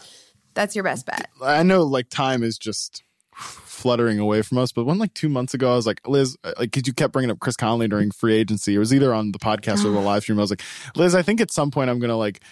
that's 0.55 0.75
your 0.75 0.85
best 0.85 1.07
bet. 1.07 1.29
I 1.43 1.63
know 1.63 1.83
like 1.83 2.09
time 2.09 2.43
is 2.43 2.59
just 2.59 3.03
fluttering 3.35 4.19
away 4.19 4.43
from 4.43 4.59
us, 4.59 4.71
but 4.71 4.85
when 4.85 4.99
like 4.99 5.15
two 5.15 5.29
months 5.29 5.55
ago, 5.55 5.73
I 5.73 5.77
was 5.77 5.87
like, 5.87 6.07
Liz, 6.07 6.37
uh, 6.45 6.53
like, 6.59 6.73
cause 6.73 6.83
you 6.87 6.93
kept 6.93 7.13
bringing 7.13 7.31
up 7.31 7.41
Chris 7.41 7.57
Conley 7.57 7.89
during 7.89 8.11
free 8.11 8.35
agency. 8.35 8.75
It 8.75 8.79
was 8.79 8.95
either 8.95 9.13
on 9.15 9.33
the 9.33 9.39
podcast 9.39 9.85
or 9.85 9.91
the 9.91 10.01
live 10.01 10.23
stream. 10.23 10.39
I 10.39 10.43
was 10.43 10.51
like, 10.51 10.63
Liz, 10.95 11.15
I 11.15 11.23
think 11.23 11.41
at 11.41 11.51
some 11.51 11.71
point 11.71 11.91
I'm 11.91 11.99
going 11.99 12.11
to 12.11 12.17
like, 12.17 12.43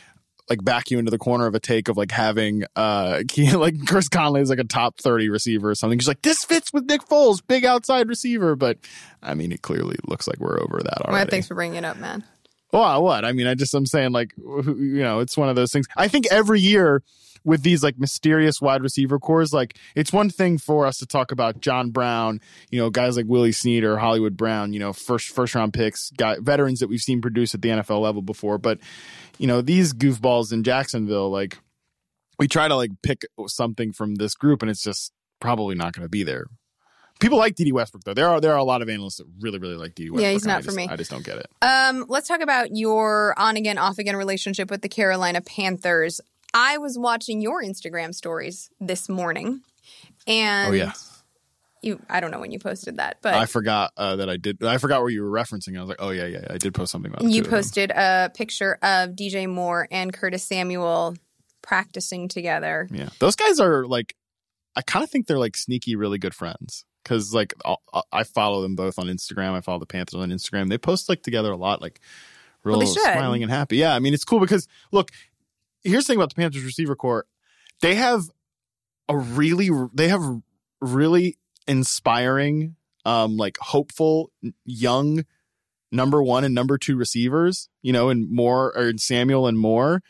like 0.48 0.64
back 0.64 0.90
you 0.90 0.98
into 0.98 1.10
the 1.10 1.18
corner 1.18 1.46
of 1.46 1.54
a 1.54 1.60
take 1.60 1.88
of 1.88 1.96
like 1.96 2.10
having 2.10 2.64
uh 2.76 3.22
Ke- 3.28 3.54
like 3.54 3.74
Chris 3.86 4.08
Conley 4.08 4.40
is 4.40 4.50
like 4.50 4.58
a 4.58 4.64
top 4.64 4.98
30 5.00 5.28
receiver 5.28 5.70
or 5.70 5.74
something. 5.74 5.98
He's 5.98 6.08
like, 6.08 6.22
this 6.22 6.44
fits 6.44 6.72
with 6.72 6.84
Nick 6.86 7.02
Foles, 7.02 7.40
big 7.46 7.64
outside 7.64 8.08
receiver. 8.08 8.56
But 8.56 8.78
I 9.22 9.34
mean, 9.34 9.52
it 9.52 9.62
clearly 9.62 9.96
looks 10.06 10.26
like 10.26 10.38
we're 10.40 10.60
over 10.60 10.80
that 10.82 11.02
Well, 11.06 11.14
already. 11.14 11.30
thanks 11.30 11.46
for 11.48 11.54
bringing 11.54 11.78
it 11.78 11.84
up, 11.84 11.98
man. 11.98 12.24
Well, 12.72 13.02
what? 13.02 13.24
I 13.24 13.32
mean, 13.32 13.46
I 13.48 13.54
just 13.54 13.74
I'm 13.74 13.86
saying 13.86 14.12
like 14.12 14.32
you 14.38 15.02
know, 15.02 15.20
it's 15.20 15.36
one 15.36 15.48
of 15.48 15.56
those 15.56 15.72
things. 15.72 15.86
I 15.96 16.08
think 16.08 16.26
every 16.30 16.60
year 16.60 17.02
with 17.44 17.62
these 17.62 17.82
like 17.82 17.98
mysterious 17.98 18.60
wide 18.60 18.82
receiver 18.82 19.18
cores, 19.18 19.52
like 19.52 19.76
it's 19.94 20.12
one 20.12 20.30
thing 20.30 20.58
for 20.58 20.86
us 20.86 20.98
to 20.98 21.06
talk 21.06 21.32
about 21.32 21.60
John 21.60 21.90
Brown, 21.90 22.40
you 22.70 22.80
know, 22.80 22.90
guys 22.90 23.16
like 23.16 23.26
Willie 23.26 23.52
Snead 23.52 23.84
or 23.84 23.98
Hollywood 23.98 24.36
Brown, 24.36 24.72
you 24.72 24.78
know, 24.78 24.92
first 24.92 25.28
first 25.28 25.54
round 25.54 25.72
picks, 25.72 26.10
guy, 26.10 26.36
veterans 26.40 26.80
that 26.80 26.88
we've 26.88 27.00
seen 27.00 27.20
produce 27.20 27.54
at 27.54 27.62
the 27.62 27.68
NFL 27.68 28.00
level 28.00 28.22
before, 28.22 28.58
but 28.58 28.78
you 29.38 29.46
know, 29.46 29.62
these 29.62 29.94
goofballs 29.94 30.52
in 30.52 30.62
Jacksonville, 30.62 31.30
like 31.30 31.58
we 32.38 32.46
try 32.46 32.68
to 32.68 32.76
like 32.76 32.90
pick 33.02 33.22
something 33.46 33.92
from 33.92 34.16
this 34.16 34.34
group 34.34 34.62
and 34.62 34.70
it's 34.70 34.82
just 34.82 35.12
probably 35.40 35.74
not 35.74 35.92
going 35.92 36.04
to 36.04 36.10
be 36.10 36.22
there. 36.22 36.46
People 37.20 37.36
like 37.36 37.54
Dede 37.54 37.72
Westbrook 37.72 38.04
though. 38.04 38.14
There 38.14 38.28
are 38.28 38.40
there 38.40 38.52
are 38.52 38.58
a 38.58 38.64
lot 38.64 38.80
of 38.80 38.88
analysts 38.88 39.18
that 39.18 39.26
really 39.40 39.58
really 39.58 39.76
like 39.76 39.94
Dede 39.94 40.10
Westbrook. 40.10 40.22
Yeah, 40.22 40.32
he's 40.32 40.46
not 40.46 40.64
for 40.64 40.72
me. 40.72 40.88
I 40.88 40.96
just 40.96 41.10
don't 41.10 41.24
get 41.24 41.36
it. 41.36 41.46
Um, 41.60 42.06
let's 42.08 42.26
talk 42.26 42.40
about 42.40 42.74
your 42.74 43.34
on 43.38 43.58
again, 43.58 43.76
off 43.76 43.98
again 43.98 44.16
relationship 44.16 44.70
with 44.70 44.80
the 44.80 44.88
Carolina 44.88 45.42
Panthers. 45.42 46.22
I 46.54 46.78
was 46.78 46.98
watching 46.98 47.40
your 47.40 47.62
Instagram 47.62 48.14
stories 48.14 48.70
this 48.80 49.08
morning, 49.08 49.60
and 50.26 50.70
Oh 50.70 50.74
yeah. 50.76 50.92
you 51.82 52.00
I 52.08 52.20
don't 52.20 52.30
know 52.30 52.40
when 52.40 52.52
you 52.52 52.58
posted 52.58 52.96
that, 52.98 53.18
but 53.22 53.34
I 53.34 53.46
forgot 53.46 53.92
uh, 53.96 54.16
that 54.16 54.28
I 54.28 54.36
did. 54.36 54.62
I 54.62 54.78
forgot 54.78 55.00
where 55.02 55.10
you 55.10 55.22
were 55.22 55.30
referencing. 55.30 55.76
I 55.76 55.80
was 55.80 55.88
like, 55.88 56.00
oh 56.00 56.10
yeah, 56.10 56.26
yeah, 56.26 56.46
I 56.50 56.58
did 56.58 56.74
post 56.74 56.92
something 56.92 57.10
about. 57.12 57.22
you 57.24 57.30
two 57.30 57.38
of 57.40 57.44
them. 57.44 57.50
posted 57.52 57.90
a 57.92 58.30
picture 58.34 58.74
of 58.82 59.10
DJ 59.10 59.48
Moore 59.48 59.86
and 59.90 60.12
Curtis 60.12 60.42
Samuel 60.44 61.16
practicing 61.62 62.28
together. 62.28 62.88
Yeah, 62.90 63.10
those 63.18 63.36
guys 63.36 63.60
are 63.60 63.86
like, 63.86 64.14
I 64.76 64.82
kind 64.82 65.02
of 65.04 65.10
think 65.10 65.26
they're 65.26 65.38
like 65.38 65.56
sneaky, 65.56 65.96
really 65.96 66.18
good 66.18 66.34
friends. 66.34 66.84
Because 67.02 67.32
like 67.32 67.54
I'll, 67.64 67.80
I'll- 68.12 68.24
follow 68.24 68.60
them 68.60 68.76
both 68.76 68.98
on 68.98 69.06
Instagram. 69.06 69.52
I 69.52 69.62
follow 69.62 69.78
the 69.78 69.86
Panthers 69.86 70.20
on 70.20 70.28
Instagram. 70.30 70.68
They 70.68 70.76
post 70.78 71.08
like 71.08 71.22
together 71.22 71.50
a 71.50 71.56
lot, 71.56 71.80
like 71.80 71.98
real 72.62 72.78
Well, 72.78 72.86
smiling 72.86 73.42
and 73.42 73.50
happy. 73.50 73.78
Yeah, 73.78 73.94
I 73.94 74.00
mean 74.00 74.12
it's 74.12 74.24
cool 74.24 74.38
because 74.38 74.68
look, 74.92 75.10
here's 75.82 76.04
the 76.04 76.12
thing 76.12 76.18
about 76.18 76.30
the 76.30 76.34
Panthers 76.34 76.64
receiver 76.64 76.96
core. 76.96 77.26
They 77.80 77.94
have 77.94 78.22
a 79.08 79.16
really, 79.16 79.70
they 79.94 80.08
have 80.08 80.22
really 80.80 81.38
inspiring, 81.66 82.76
um, 83.04 83.36
like 83.36 83.56
hopeful 83.58 84.30
young 84.64 85.24
number 85.92 86.22
one 86.22 86.44
and 86.44 86.54
number 86.54 86.78
two 86.78 86.96
receivers, 86.96 87.68
you 87.82 87.92
know, 87.92 88.08
and 88.08 88.30
more 88.30 88.76
or 88.76 88.92
Samuel 88.96 89.46
and 89.46 89.58
Moore. 89.58 90.02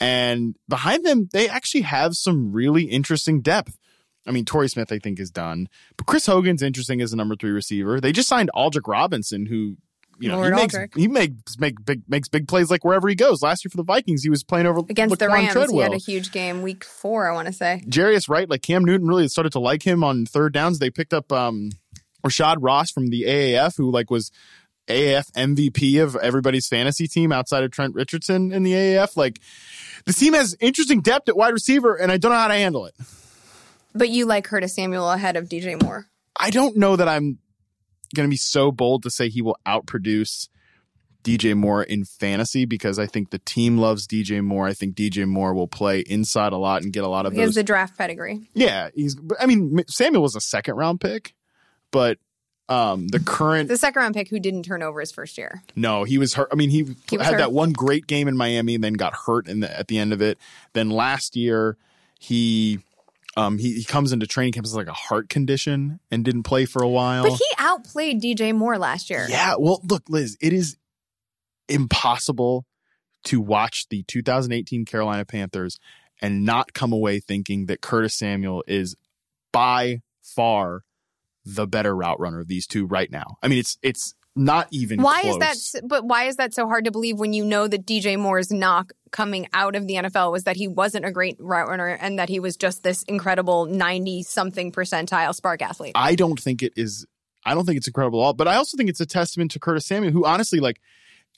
And 0.00 0.56
behind 0.68 1.04
them, 1.04 1.28
they 1.32 1.48
actually 1.48 1.82
have 1.82 2.14
some 2.14 2.52
really 2.52 2.84
interesting 2.84 3.40
depth. 3.40 3.78
I 4.26 4.30
mean, 4.30 4.44
Torrey 4.44 4.68
Smith, 4.68 4.92
I 4.92 4.98
think, 4.98 5.18
is 5.18 5.30
done, 5.30 5.68
but 5.96 6.06
Chris 6.06 6.26
Hogan's 6.26 6.62
interesting 6.62 7.00
as 7.00 7.12
a 7.12 7.16
number 7.16 7.34
three 7.34 7.50
receiver. 7.50 8.00
They 8.00 8.12
just 8.12 8.28
signed 8.28 8.50
Aldrick 8.54 8.86
Robinson, 8.86 9.46
who, 9.46 9.76
you 10.18 10.28
know, 10.28 10.36
Lord 10.36 10.54
he 10.54 10.60
makes 10.60 10.76
Aldrick. 10.76 10.96
he 10.96 11.08
makes 11.08 11.58
make 11.58 11.84
big 11.84 12.02
makes 12.08 12.28
big 12.28 12.48
plays 12.48 12.70
like 12.70 12.84
wherever 12.84 13.08
he 13.08 13.14
goes. 13.14 13.42
Last 13.42 13.64
year 13.64 13.70
for 13.70 13.76
the 13.76 13.84
Vikings, 13.84 14.22
he 14.22 14.30
was 14.30 14.42
playing 14.42 14.66
over 14.66 14.80
Against 14.80 15.18
the 15.18 15.26
Laquan 15.26 15.54
Rams, 15.54 15.70
he 15.70 15.78
had 15.78 15.92
a 15.92 15.96
huge 15.96 16.32
game 16.32 16.62
week 16.62 16.84
four, 16.84 17.30
I 17.30 17.34
want 17.34 17.46
to 17.46 17.52
say. 17.52 17.82
Jarius 17.86 18.28
Wright, 18.28 18.48
like 18.48 18.62
Cam 18.62 18.84
Newton 18.84 19.06
really 19.06 19.28
started 19.28 19.52
to 19.52 19.60
like 19.60 19.84
him 19.86 20.02
on 20.02 20.26
third 20.26 20.52
downs. 20.52 20.78
They 20.78 20.90
picked 20.90 21.12
up 21.12 21.30
um 21.32 21.70
Rashad 22.26 22.56
Ross 22.60 22.90
from 22.90 23.08
the 23.08 23.22
AAF, 23.22 23.76
who 23.76 23.90
like 23.90 24.10
was 24.10 24.30
AAF 24.88 25.30
MVP 25.32 26.02
of 26.02 26.16
everybody's 26.16 26.66
fantasy 26.66 27.06
team 27.06 27.30
outside 27.30 27.62
of 27.62 27.70
Trent 27.70 27.94
Richardson 27.94 28.52
in 28.52 28.62
the 28.62 28.72
AAF. 28.72 29.16
Like 29.16 29.40
the 30.06 30.12
team 30.12 30.32
has 30.34 30.56
interesting 30.60 31.00
depth 31.00 31.28
at 31.28 31.36
wide 31.36 31.52
receiver, 31.52 31.94
and 31.94 32.10
I 32.10 32.16
don't 32.16 32.32
know 32.32 32.38
how 32.38 32.48
to 32.48 32.54
handle 32.54 32.86
it. 32.86 32.94
But 33.94 34.08
you 34.10 34.26
like 34.26 34.44
Curtis 34.44 34.74
Samuel 34.74 35.10
ahead 35.10 35.36
of 35.36 35.48
DJ 35.48 35.80
Moore. 35.82 36.06
I 36.38 36.50
don't 36.50 36.76
know 36.76 36.96
that 36.96 37.08
I'm 37.08 37.38
going 38.14 38.28
to 38.28 38.30
be 38.30 38.36
so 38.36 38.70
bold 38.72 39.02
to 39.04 39.10
say 39.10 39.28
he 39.28 39.42
will 39.42 39.58
outproduce 39.66 40.48
DJ 41.24 41.54
Moore 41.56 41.82
in 41.82 42.04
fantasy 42.04 42.64
because 42.64 42.98
I 42.98 43.06
think 43.06 43.30
the 43.30 43.40
team 43.40 43.76
loves 43.78 44.06
DJ 44.06 44.42
Moore. 44.42 44.66
I 44.66 44.72
think 44.74 44.94
DJ 44.94 45.26
Moore 45.26 45.52
will 45.52 45.68
play 45.68 46.00
inside 46.00 46.52
a 46.52 46.56
lot 46.56 46.82
and 46.82 46.92
get 46.92 47.04
a 47.04 47.08
lot 47.08 47.26
of 47.26 47.32
He 47.32 47.40
has 47.40 47.54
the 47.54 47.62
draft 47.62 47.98
pedigree. 47.98 48.48
Yeah, 48.54 48.88
he's. 48.94 49.16
I 49.38 49.46
mean, 49.46 49.82
Samuel 49.88 50.22
was 50.22 50.36
a 50.36 50.40
second 50.40 50.76
round 50.76 51.00
pick, 51.00 51.34
but 51.90 52.18
um, 52.68 53.08
the 53.08 53.18
current 53.20 53.68
The 53.68 53.76
second 53.76 54.00
round 54.00 54.14
pick 54.14 54.28
who 54.28 54.38
didn't 54.38 54.62
turn 54.62 54.82
over 54.82 55.00
his 55.00 55.10
first 55.10 55.38
year. 55.38 55.62
no, 55.74 56.04
he 56.04 56.18
was 56.18 56.34
hurt. 56.34 56.48
I 56.52 56.54
mean, 56.54 56.70
he, 56.70 56.84
He 57.10 57.16
had 57.16 57.26
hurt. 57.26 57.38
that 57.38 57.52
one 57.52 57.72
great 57.72 58.06
game 58.06 58.28
in 58.28 58.36
Miami, 58.36 58.74
and 58.74 58.84
then 58.84 58.92
got 58.94 59.14
hurt 59.14 59.48
in 59.48 59.60
the, 59.60 59.78
at 59.78 59.88
the 59.88 59.98
end 59.98 60.12
of 60.12 60.22
it. 60.22 60.38
Then 60.72 60.90
last 60.90 61.34
year, 61.36 61.76
he. 62.18 62.78
Um, 63.38 63.58
he, 63.58 63.74
he 63.74 63.84
comes 63.84 64.12
into 64.12 64.26
training 64.26 64.52
camp 64.52 64.64
with 64.66 64.74
like 64.74 64.88
a 64.88 64.92
heart 64.92 65.28
condition 65.28 66.00
and 66.10 66.24
didn't 66.24 66.42
play 66.42 66.64
for 66.64 66.82
a 66.82 66.88
while. 66.88 67.22
But 67.22 67.34
he 67.34 67.46
outplayed 67.58 68.20
DJ 68.20 68.54
Moore 68.54 68.78
last 68.78 69.10
year. 69.10 69.26
Yeah, 69.28 69.54
well, 69.58 69.80
look, 69.88 70.02
Liz, 70.08 70.36
it 70.40 70.52
is 70.52 70.76
impossible 71.68 72.66
to 73.24 73.40
watch 73.40 73.88
the 73.90 74.02
2018 74.04 74.84
Carolina 74.84 75.24
Panthers 75.24 75.78
and 76.20 76.44
not 76.44 76.72
come 76.72 76.92
away 76.92 77.20
thinking 77.20 77.66
that 77.66 77.80
Curtis 77.80 78.16
Samuel 78.16 78.64
is 78.66 78.96
by 79.52 80.02
far 80.20 80.82
the 81.44 81.66
better 81.66 81.94
route 81.94 82.18
runner 82.18 82.40
of 82.40 82.48
these 82.48 82.66
two 82.66 82.86
right 82.86 83.10
now. 83.10 83.36
I 83.42 83.48
mean, 83.48 83.58
it's 83.58 83.78
it's 83.82 84.14
not 84.38 84.68
even 84.70 85.02
Why 85.02 85.22
close. 85.22 85.34
is 85.34 85.72
that? 85.72 85.88
But 85.88 86.04
why 86.04 86.24
is 86.24 86.36
that 86.36 86.54
so 86.54 86.66
hard 86.66 86.84
to 86.84 86.90
believe 86.90 87.18
when 87.18 87.32
you 87.32 87.44
know 87.44 87.68
that 87.68 87.86
DJ 87.86 88.18
Moore's 88.18 88.50
knock 88.50 88.92
coming 89.10 89.48
out 89.52 89.74
of 89.74 89.86
the 89.86 89.94
NFL 89.94 90.32
was 90.32 90.44
that 90.44 90.56
he 90.56 90.68
wasn't 90.68 91.04
a 91.04 91.10
great 91.10 91.36
route 91.38 91.68
runner 91.68 91.88
and 91.88 92.18
that 92.18 92.28
he 92.28 92.40
was 92.40 92.56
just 92.56 92.82
this 92.82 93.02
incredible 93.04 93.66
ninety 93.66 94.22
something 94.22 94.72
percentile 94.72 95.34
spark 95.34 95.62
athlete? 95.62 95.92
I 95.94 96.14
don't 96.14 96.40
think 96.40 96.62
it 96.62 96.72
is. 96.76 97.06
I 97.44 97.54
don't 97.54 97.64
think 97.64 97.78
it's 97.78 97.86
incredible 97.86 98.20
at 98.20 98.24
all. 98.24 98.32
But 98.34 98.48
I 98.48 98.56
also 98.56 98.76
think 98.76 98.90
it's 98.90 99.00
a 99.00 99.06
testament 99.06 99.50
to 99.52 99.58
Curtis 99.58 99.86
Samuel, 99.86 100.12
who 100.12 100.24
honestly, 100.24 100.60
like, 100.60 100.80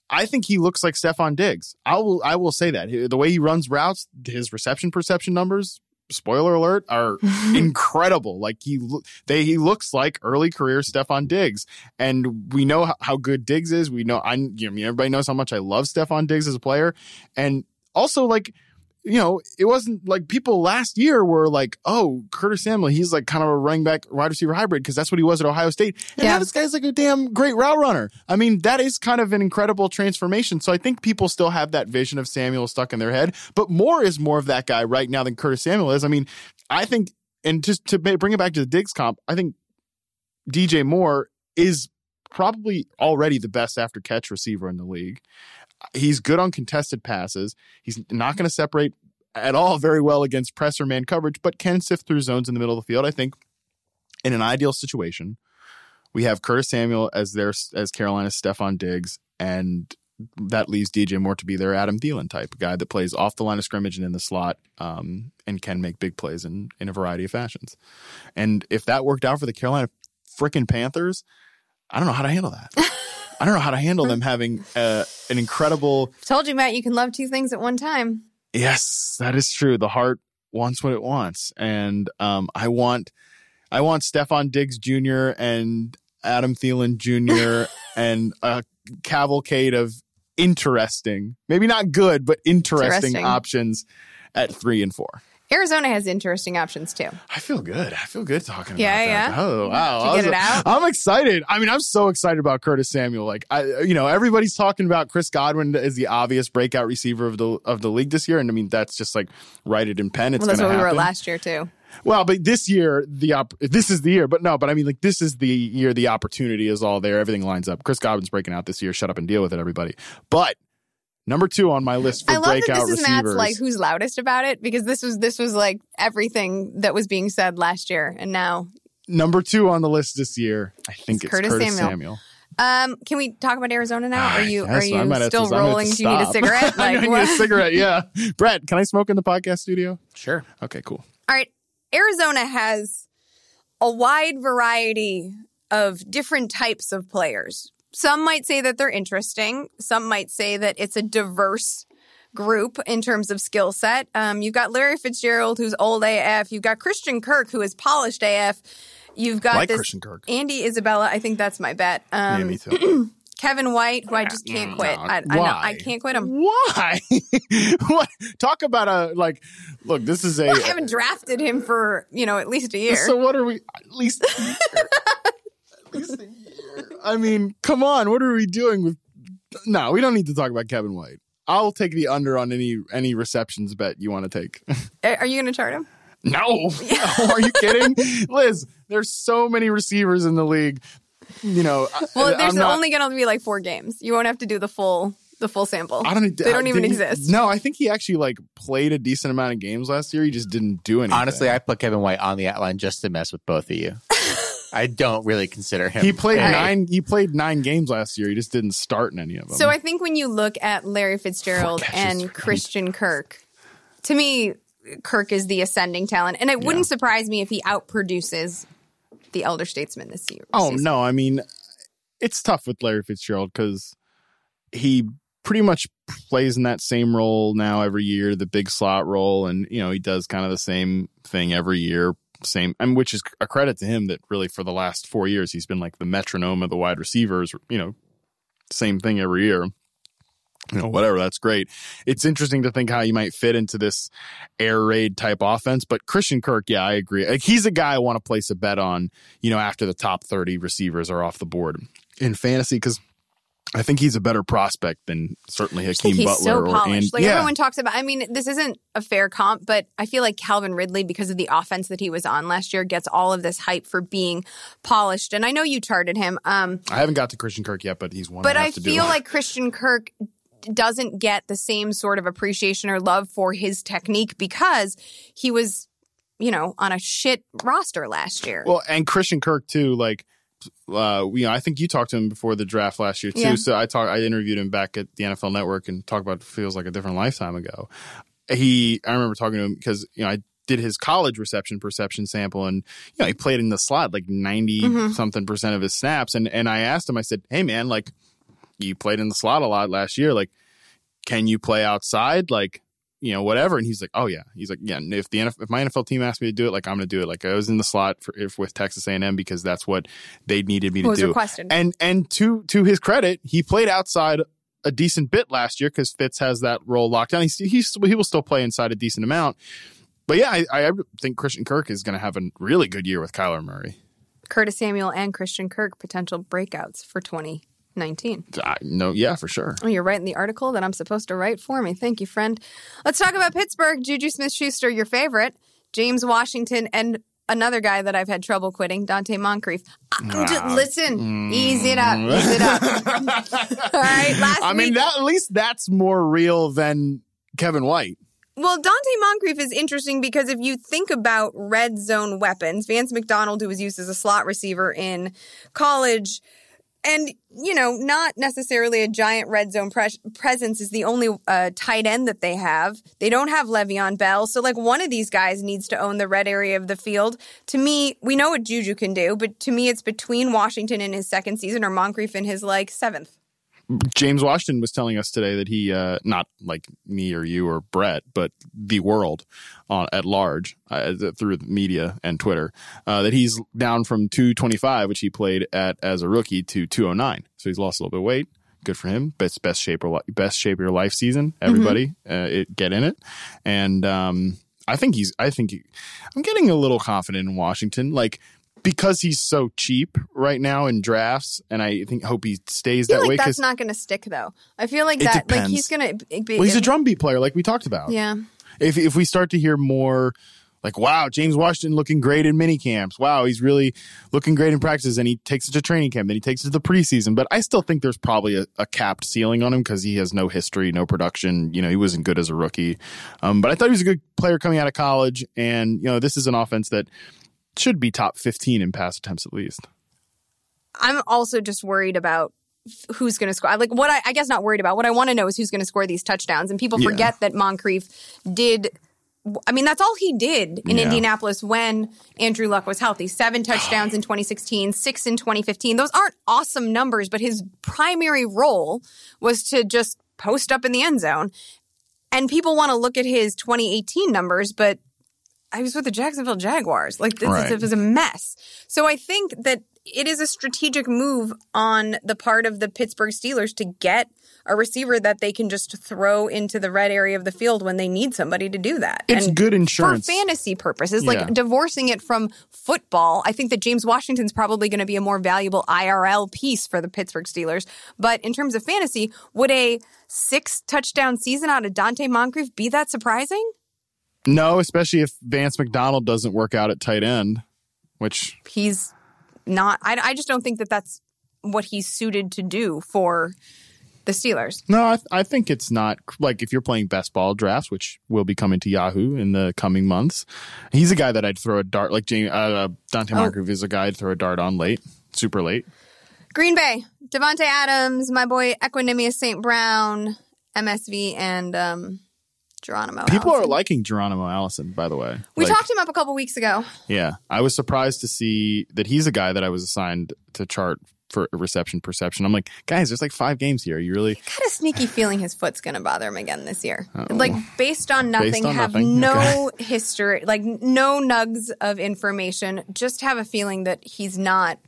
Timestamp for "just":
37.64-37.86, 108.96-109.14, 164.26-164.46, 200.30-200.50, 202.78-203.00, 208.34-208.52, 340.46-340.62, 431.60-431.84, 449.84-450.18, 465.68-465.96, 490.34-490.48, 532.92-533.20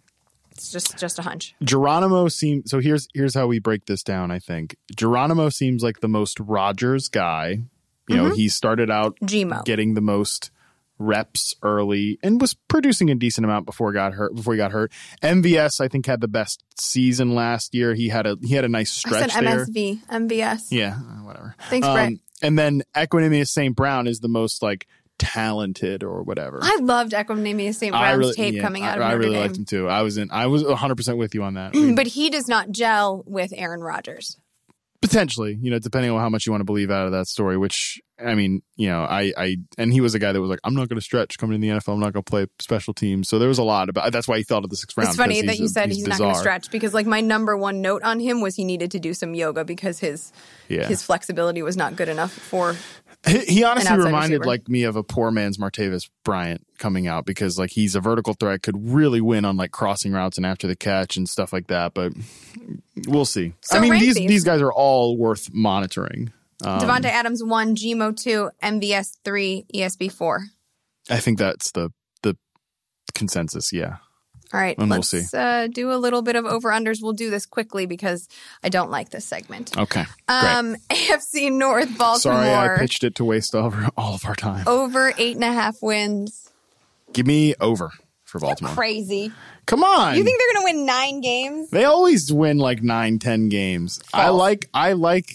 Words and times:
It's 0.50 0.70
just 0.70 0.98
just 0.98 1.18
a 1.18 1.22
hunch. 1.22 1.54
Geronimo 1.62 2.28
seems 2.28 2.70
so 2.70 2.80
here's 2.80 3.08
here's 3.14 3.34
how 3.34 3.46
we 3.46 3.58
break 3.58 3.86
this 3.86 4.02
down, 4.02 4.30
I 4.30 4.38
think. 4.38 4.76
Geronimo 4.94 5.48
seems 5.48 5.82
like 5.82 6.00
the 6.00 6.08
most 6.08 6.38
Rodgers 6.40 7.08
guy. 7.08 7.60
You 8.08 8.16
know, 8.16 8.34
he 8.34 8.48
started 8.48 8.90
out 8.90 9.16
Gmo. 9.22 9.64
getting 9.64 9.94
the 9.94 10.00
most 10.00 10.50
reps 10.98 11.54
early 11.62 12.18
and 12.22 12.40
was 12.40 12.54
producing 12.68 13.10
a 13.10 13.14
decent 13.14 13.44
amount 13.44 13.66
before 13.66 13.90
he 13.90 13.94
got 13.94 14.14
hurt 14.14 14.34
before 14.34 14.54
he 14.54 14.58
got 14.58 14.72
hurt. 14.72 14.92
MVS 15.22 15.80
I 15.80 15.88
think 15.88 16.06
had 16.06 16.20
the 16.20 16.28
best 16.28 16.64
season 16.78 17.34
last 17.34 17.74
year. 17.74 17.94
He 17.94 18.08
had 18.08 18.26
a 18.26 18.36
he 18.42 18.54
had 18.54 18.64
a 18.64 18.68
nice 18.68 19.04
I 19.04 19.08
stretch 19.08 19.32
said 19.32 19.44
there. 19.44 19.66
MSV, 19.66 20.06
MVS. 20.06 20.66
Yeah, 20.70 20.96
uh, 20.96 21.24
whatever. 21.24 21.54
Thanks, 21.68 21.86
Brett. 21.86 22.12
And 22.42 22.58
then 22.58 22.82
Equanimous 22.94 23.48
St. 23.48 23.74
Brown 23.74 24.06
is 24.06 24.20
the 24.20 24.28
most 24.28 24.62
like 24.62 24.86
talented 25.18 26.02
or 26.02 26.22
whatever. 26.22 26.58
I 26.60 26.78
loved 26.80 27.12
Equanimous 27.12 27.76
St. 27.76 27.92
Brown's 27.92 28.34
tape 28.34 28.54
yeah, 28.54 28.62
coming 28.62 28.82
out 28.82 28.98
of 28.98 29.04
I, 29.04 29.06
I 29.06 29.10
Notre 29.10 29.18
really 29.20 29.34
Dame. 29.34 29.42
liked 29.42 29.56
him 29.56 29.64
too. 29.64 29.88
I 29.88 30.02
was 30.02 30.18
in. 30.18 30.30
I 30.30 30.46
was 30.46 30.64
100 30.64 30.96
percent 30.96 31.18
with 31.18 31.34
you 31.34 31.42
on 31.44 31.54
that. 31.54 31.72
but 31.96 32.06
he 32.06 32.30
does 32.30 32.48
not 32.48 32.70
gel 32.70 33.22
with 33.26 33.52
Aaron 33.56 33.80
Rodgers. 33.80 34.36
Potentially, 35.02 35.58
you 35.60 35.70
know, 35.70 35.78
depending 35.78 36.10
on 36.10 36.20
how 36.20 36.30
much 36.30 36.46
you 36.46 36.52
want 36.52 36.60
to 36.60 36.64
believe 36.64 36.90
out 36.90 37.04
of 37.06 37.12
that 37.12 37.26
story. 37.26 37.58
Which 37.58 38.00
I 38.24 38.34
mean, 38.34 38.62
you 38.76 38.88
know, 38.88 39.02
I, 39.02 39.32
I, 39.36 39.56
and 39.76 39.92
he 39.92 40.00
was 40.00 40.14
a 40.14 40.18
guy 40.18 40.32
that 40.32 40.40
was 40.40 40.48
like, 40.48 40.60
I'm 40.64 40.74
not 40.74 40.88
going 40.88 40.98
to 40.98 41.04
stretch 41.04 41.36
coming 41.38 41.56
in 41.56 41.60
the 41.60 41.68
NFL. 41.68 41.94
I'm 41.94 42.00
not 42.00 42.12
going 42.12 42.22
to 42.22 42.30
play 42.30 42.46
special 42.60 42.94
teams. 42.94 43.28
So 43.28 43.38
there 43.38 43.48
was 43.48 43.58
a 43.58 43.64
lot 43.64 43.88
about. 43.88 44.12
That's 44.12 44.28
why 44.28 44.38
he 44.38 44.44
fell 44.44 44.62
to 44.62 44.68
the 44.68 44.76
sixth 44.76 44.96
round. 44.96 45.08
It's 45.08 45.16
funny 45.16 45.42
that 45.42 45.58
you 45.58 45.66
a- 45.66 45.68
said 45.68 45.90
he's, 45.90 46.06
not 46.06 46.18
going 46.18 46.32
to 46.34 46.38
stretch 46.38 46.70
because, 46.70 46.94
like, 46.94 47.06
my 47.06 47.20
number 47.20 47.56
one 47.56 47.82
note 47.82 48.02
on 48.04 48.20
him 48.20 48.40
was 48.40 48.54
he 48.54 48.64
needed 48.64 48.92
to 48.92 49.00
do 49.00 49.12
some 49.12 49.34
yoga 49.34 49.64
because 49.64 49.98
his 49.98 50.32
Yeah. 50.68 50.86
his 50.86 51.02
flexibility 51.02 51.62
was 51.62 51.76
not 51.76 51.96
good 51.96 52.08
enough 52.08 52.32
for. 52.32 52.76
He, 53.26 53.38
he 53.38 53.64
honestly 53.64 53.96
reminded 53.96 54.40
receiver. 54.40 54.44
like 54.44 54.68
me 54.68 54.82
of 54.82 54.96
a 54.96 55.02
poor 55.04 55.30
man's 55.30 55.56
Martavis 55.56 56.10
Bryant 56.24 56.66
coming 56.78 57.06
out 57.06 57.24
because 57.24 57.58
like 57.58 57.70
he's 57.70 57.94
a 57.94 58.00
vertical 58.00 58.34
threat, 58.34 58.62
could 58.62 58.76
really 58.92 59.20
win 59.20 59.44
on 59.44 59.56
like 59.56 59.70
crossing 59.70 60.12
routes 60.12 60.36
and 60.38 60.46
after 60.46 60.66
the 60.66 60.74
catch 60.74 61.16
and 61.16 61.28
stuff 61.28 61.52
like 61.52 61.68
that. 61.68 61.94
But 61.94 62.12
we'll 63.06 63.24
see. 63.24 63.54
So 63.60 63.78
I 63.78 63.80
mean, 63.80 63.92
these 63.92 64.16
these. 64.16 64.28
these 64.28 64.44
guys 64.44 64.60
are 64.60 64.72
all 64.72 65.16
worth 65.16 65.50
monitoring. 65.52 66.32
Um, 66.64 66.80
Davante 66.80 67.06
Adams 67.06 67.44
one, 67.44 67.76
Gmo 67.76 68.16
two, 68.20 68.50
MVS 68.62 69.18
three, 69.24 69.66
ESB 69.74 70.10
four. 70.10 70.46
I 71.08 71.18
think 71.18 71.38
that's 71.38 71.70
the 71.72 71.90
the 72.22 72.36
consensus. 73.14 73.72
Yeah. 73.72 73.98
All 74.52 74.60
right, 74.60 74.76
And 74.76 74.90
we'll 74.90 74.98
let's 74.98 75.08
see. 75.08 75.24
Uh, 75.34 75.66
do 75.66 75.90
a 75.92 75.96
little 75.96 76.20
bit 76.20 76.36
of 76.36 76.44
over 76.44 76.68
unders. 76.70 76.98
We'll 77.02 77.14
do 77.14 77.30
this 77.30 77.46
quickly 77.46 77.86
because 77.86 78.28
I 78.62 78.68
don't 78.68 78.90
like 78.90 79.08
this 79.08 79.24
segment. 79.24 79.74
Okay. 79.78 80.04
Um, 80.28 80.76
AFC 80.90 81.50
North, 81.56 81.96
Baltimore 81.96 82.42
Sorry, 82.42 82.50
I 82.74 82.78
pitched 82.78 83.02
it 83.02 83.14
to 83.14 83.24
waste 83.24 83.54
all 83.54 83.66
of, 83.68 83.90
all 83.96 84.14
of 84.14 84.26
our 84.26 84.34
time. 84.34 84.64
over 84.68 85.14
eight 85.16 85.36
and 85.36 85.44
a 85.44 85.52
half 85.52 85.80
wins. 85.80 86.50
Give 87.14 87.26
me 87.26 87.54
over 87.60 87.92
for 88.24 88.40
Baltimore. 88.40 88.74
Crazy. 88.74 89.32
Come 89.66 89.84
on. 89.84 90.16
You 90.16 90.24
think 90.24 90.38
they're 90.38 90.52
going 90.54 90.66
to 90.66 90.76
win 90.78 90.86
nine 90.86 91.20
games? 91.22 91.70
they 91.70 91.84
always 91.84 92.30
win 92.32 92.58
like 92.58 92.82
nine, 92.82 93.18
ten 93.18 93.48
games. 93.48 94.00
I 94.12 94.28
like 94.30 94.68
I 94.74 94.92
like 94.92 95.32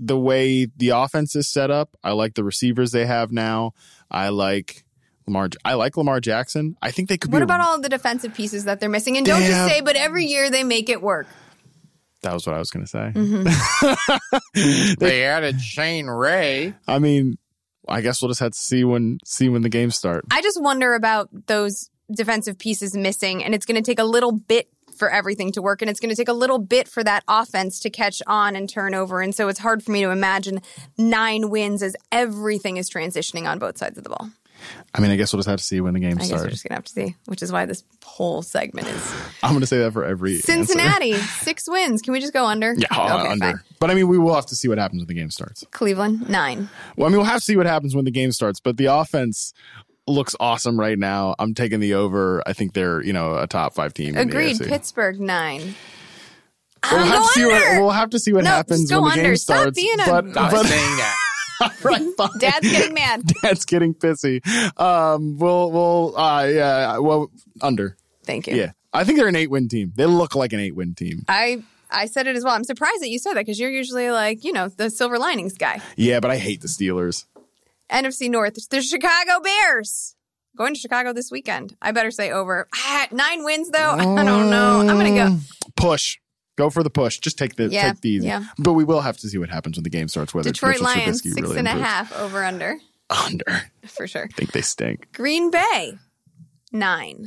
the 0.00 0.18
way 0.18 0.66
the 0.76 0.90
offense 0.90 1.34
is 1.36 1.52
set 1.52 1.70
up. 1.70 1.96
I 2.04 2.12
like 2.12 2.34
the 2.34 2.44
receivers 2.44 2.92
they 2.92 3.04
have 3.04 3.30
now. 3.32 3.72
I 4.10 4.28
like 4.30 4.84
Lamar. 5.28 5.50
I 5.64 5.74
like 5.74 5.96
Lamar 5.96 6.20
Jackson. 6.20 6.76
I 6.82 6.90
think 6.90 7.08
they 7.08 7.16
could 7.18 7.30
be 7.30 7.34
What 7.36 7.40
be. 7.40 7.44
about 7.44 7.60
all 7.60 7.80
the 7.80 7.88
defensive 7.88 8.34
pieces 8.34 8.64
that 8.64 8.80
they're 8.80 8.88
missing? 8.88 9.16
And 9.16 9.24
don't 9.26 9.40
They 9.40 9.48
just 9.48 9.68
say, 9.68 9.80
but 9.80 9.94
every 9.96 10.24
year 10.26 10.50
they 10.50 10.64
make 10.64 10.88
it 10.88 11.00
work. 11.02 11.26
that 12.22 12.32
was 12.32 12.46
what 12.46 12.56
I 12.56 12.58
was 12.58 12.70
going 12.70 12.84
to 12.84 12.90
say. 12.90 13.12
Mm-hmm. 13.14 14.94
They 14.98 15.24
added 15.24 15.60
Shane 15.60 16.06
Ray. 16.06 16.74
I 16.86 16.98
mean, 16.98 17.38
I 17.86 18.00
guess 18.00 18.20
we'll 18.20 18.28
just 18.30 18.40
have 18.40 18.52
to 18.52 18.58
see 18.58 18.84
when 18.84 19.18
see 19.24 19.48
when 19.48 19.62
the 19.62 19.68
games 19.68 19.96
start. 19.96 20.24
I 20.30 20.42
just 20.42 20.60
wonder 20.60 20.94
about 20.94 21.28
those 21.46 21.90
defensive 22.14 22.58
pieces 22.58 22.94
missing, 22.96 23.44
and 23.44 23.54
it's 23.54 23.64
going 23.66 23.80
to 23.82 23.88
take 23.88 23.98
a 23.98 24.04
little 24.04 24.32
bit 24.32 24.68
for 24.96 25.08
everything 25.10 25.52
to 25.52 25.62
work. 25.62 25.80
And 25.80 25.88
it's 25.88 26.00
going 26.00 26.10
to 26.10 26.16
take 26.16 26.28
a 26.28 26.32
little 26.32 26.58
bit 26.58 26.88
for 26.88 27.04
that 27.04 27.22
offense 27.28 27.78
to 27.80 27.90
catch 27.90 28.20
on 28.26 28.56
and 28.56 28.68
turn 28.68 28.94
over. 28.94 29.20
And 29.20 29.32
so 29.32 29.46
it's 29.48 29.60
hard 29.60 29.82
for 29.84 29.92
me 29.92 30.00
to 30.02 30.10
imagine 30.10 30.60
nine 30.98 31.50
wins 31.50 31.84
as 31.84 31.94
everything 32.10 32.78
is 32.78 32.90
transitioning 32.90 33.48
on 33.48 33.60
both 33.60 33.78
sides 33.78 33.96
of 33.96 34.02
the 34.02 34.10
ball. 34.10 34.30
I 34.94 35.00
mean, 35.00 35.10
I 35.10 35.16
guess 35.16 35.32
we'll 35.32 35.38
just 35.38 35.48
have 35.48 35.58
to 35.58 35.64
see 35.64 35.80
when 35.80 35.94
the 35.94 36.00
game 36.00 36.12
I 36.12 36.20
guess 36.22 36.30
we're 36.32 36.38
starts. 36.38 36.52
just 36.54 36.64
going 36.64 36.70
to 36.70 36.74
have 36.76 36.84
to 36.84 36.92
see, 36.92 37.16
which 37.26 37.42
is 37.42 37.52
why 37.52 37.66
this 37.66 37.84
whole 38.04 38.42
segment 38.42 38.86
is 38.88 39.14
I'm 39.42 39.50
going 39.50 39.60
to 39.60 39.66
say 39.66 39.78
that 39.78 39.92
for 39.92 40.04
every. 40.04 40.38
Cincinnati, 40.38 41.12
six 41.42 41.68
wins. 41.68 42.02
Can 42.02 42.12
we 42.12 42.20
just 42.20 42.32
go 42.32 42.44
under? 42.46 42.74
Yeah, 42.74 42.86
uh, 42.90 43.18
Okay, 43.20 43.28
under. 43.32 43.46
fine. 43.46 43.60
But 43.80 43.90
I 43.90 43.94
mean, 43.94 44.08
we 44.08 44.18
will 44.18 44.34
have 44.34 44.46
to 44.46 44.54
see 44.56 44.68
what 44.68 44.78
happens 44.78 45.00
when 45.02 45.06
the 45.08 45.14
game 45.14 45.30
starts. 45.30 45.64
Cleveland, 45.70 46.28
nine. 46.28 46.68
Well, 46.96 47.06
I 47.06 47.10
mean, 47.10 47.18
we'll 47.18 47.26
have 47.26 47.40
to 47.40 47.44
see 47.44 47.56
what 47.56 47.66
happens 47.66 47.94
when 47.94 48.04
the 48.04 48.10
game 48.10 48.32
starts. 48.32 48.60
But 48.60 48.76
the 48.76 48.86
offense 48.86 49.52
looks 50.06 50.34
awesome 50.40 50.80
right 50.80 50.98
now. 50.98 51.34
I'm 51.38 51.52
taking 51.54 51.80
the 51.80 51.94
over. 51.94 52.42
I 52.46 52.52
think 52.54 52.72
they're 52.72 53.02
you 53.02 53.12
know 53.12 53.36
a 53.38 53.46
top 53.46 53.74
five 53.74 53.92
team. 53.94 54.08
in 54.08 54.14
the 54.14 54.20
Agreed. 54.22 54.56
AFC. 54.56 54.68
Pittsburgh, 54.68 55.20
nine. 55.20 55.74
We'll 56.90 57.00
have, 57.04 57.22
to 57.24 57.28
see 57.30 57.44
what, 57.44 57.60
under. 57.62 57.80
we'll 57.80 57.90
have 57.90 58.10
to 58.10 58.18
see 58.20 58.32
what 58.32 58.44
No, 58.44 58.50
happens 58.50 58.90
when 58.92 59.02
the 59.02 59.10
game 59.10 59.18
under. 59.24 59.36
Stop 59.36 59.56
starts. 59.58 59.76
being 59.80 59.98
a- 60.00 60.06
but, 60.06 60.32
but 60.32 60.64
saying 60.66 60.96
that. 60.98 61.16
right, 61.82 62.02
fine. 62.16 62.38
Dad's 62.38 62.70
getting 62.70 62.94
mad. 62.94 63.22
Dad's 63.42 63.64
getting 63.64 63.94
pissy. 63.94 64.40
Um, 64.78 65.38
we'll 65.38 65.70
we'll 65.70 66.16
uh 66.16 66.44
yeah 66.46 66.98
well 66.98 67.30
under 67.60 67.96
Thank 68.24 68.46
you. 68.46 68.56
yeah. 68.56 68.72
I 68.92 69.04
think 69.04 69.18
they're 69.18 69.28
an 69.28 69.36
eight 69.36 69.50
win 69.50 69.68
team. 69.68 69.92
They 69.96 70.06
look 70.06 70.34
like 70.34 70.52
an 70.52 70.60
eight 70.60 70.74
win 70.74 70.94
team. 70.94 71.24
I 71.28 71.62
I 71.90 72.06
said 72.06 72.26
it 72.26 72.36
as 72.36 72.44
well. 72.44 72.54
I'm 72.54 72.64
surprised 72.64 73.00
that 73.00 73.08
you 73.08 73.18
said 73.18 73.34
that 73.34 73.40
because 73.46 73.58
you're 73.58 73.70
usually 73.70 74.10
like, 74.10 74.44
you 74.44 74.52
know, 74.52 74.68
the 74.68 74.90
silver 74.90 75.18
linings 75.18 75.56
guy. 75.56 75.80
Yeah, 75.96 76.20
but 76.20 76.30
I 76.30 76.36
hate 76.36 76.60
the 76.60 76.68
Steelers. 76.68 77.24
NFC 77.90 78.28
North, 78.30 78.54
the 78.68 78.82
Chicago 78.82 79.40
Bears. 79.42 80.14
Going 80.56 80.74
to 80.74 80.80
Chicago 80.80 81.12
this 81.12 81.30
weekend. 81.30 81.76
I 81.80 81.92
better 81.92 82.10
say 82.10 82.30
over. 82.32 82.66
Ah, 82.74 83.06
nine 83.12 83.44
wins 83.44 83.70
though. 83.70 83.92
I 83.92 84.04
don't 84.04 84.50
know. 84.50 84.80
I'm 84.80 84.86
gonna 84.98 85.14
go. 85.14 85.38
Push. 85.76 86.18
Go 86.58 86.70
for 86.70 86.82
the 86.82 86.90
push. 86.90 87.18
Just 87.20 87.38
take 87.38 87.54
the 87.54 87.68
Yeah, 87.68 87.92
take 87.92 88.00
the 88.00 88.08
easy. 88.10 88.26
yeah. 88.26 88.42
But 88.58 88.72
we 88.72 88.82
will 88.82 89.00
have 89.00 89.16
to 89.18 89.28
see 89.28 89.38
what 89.38 89.48
happens 89.48 89.76
when 89.76 89.84
the 89.84 89.90
game 89.90 90.08
starts. 90.08 90.34
Whether 90.34 90.50
Detroit 90.50 90.80
Lions, 90.80 91.22
Trubisky 91.22 91.34
six 91.34 91.40
really 91.40 91.58
and 91.58 91.68
a 91.68 91.70
half 91.70 92.12
over 92.18 92.44
under 92.44 92.78
Under. 93.08 93.62
For 93.86 94.08
sure. 94.08 94.24
I 94.24 94.34
think 94.34 94.50
they 94.50 94.60
stink. 94.60 95.12
Green 95.12 95.52
Bay, 95.52 95.92
nine. 96.72 97.26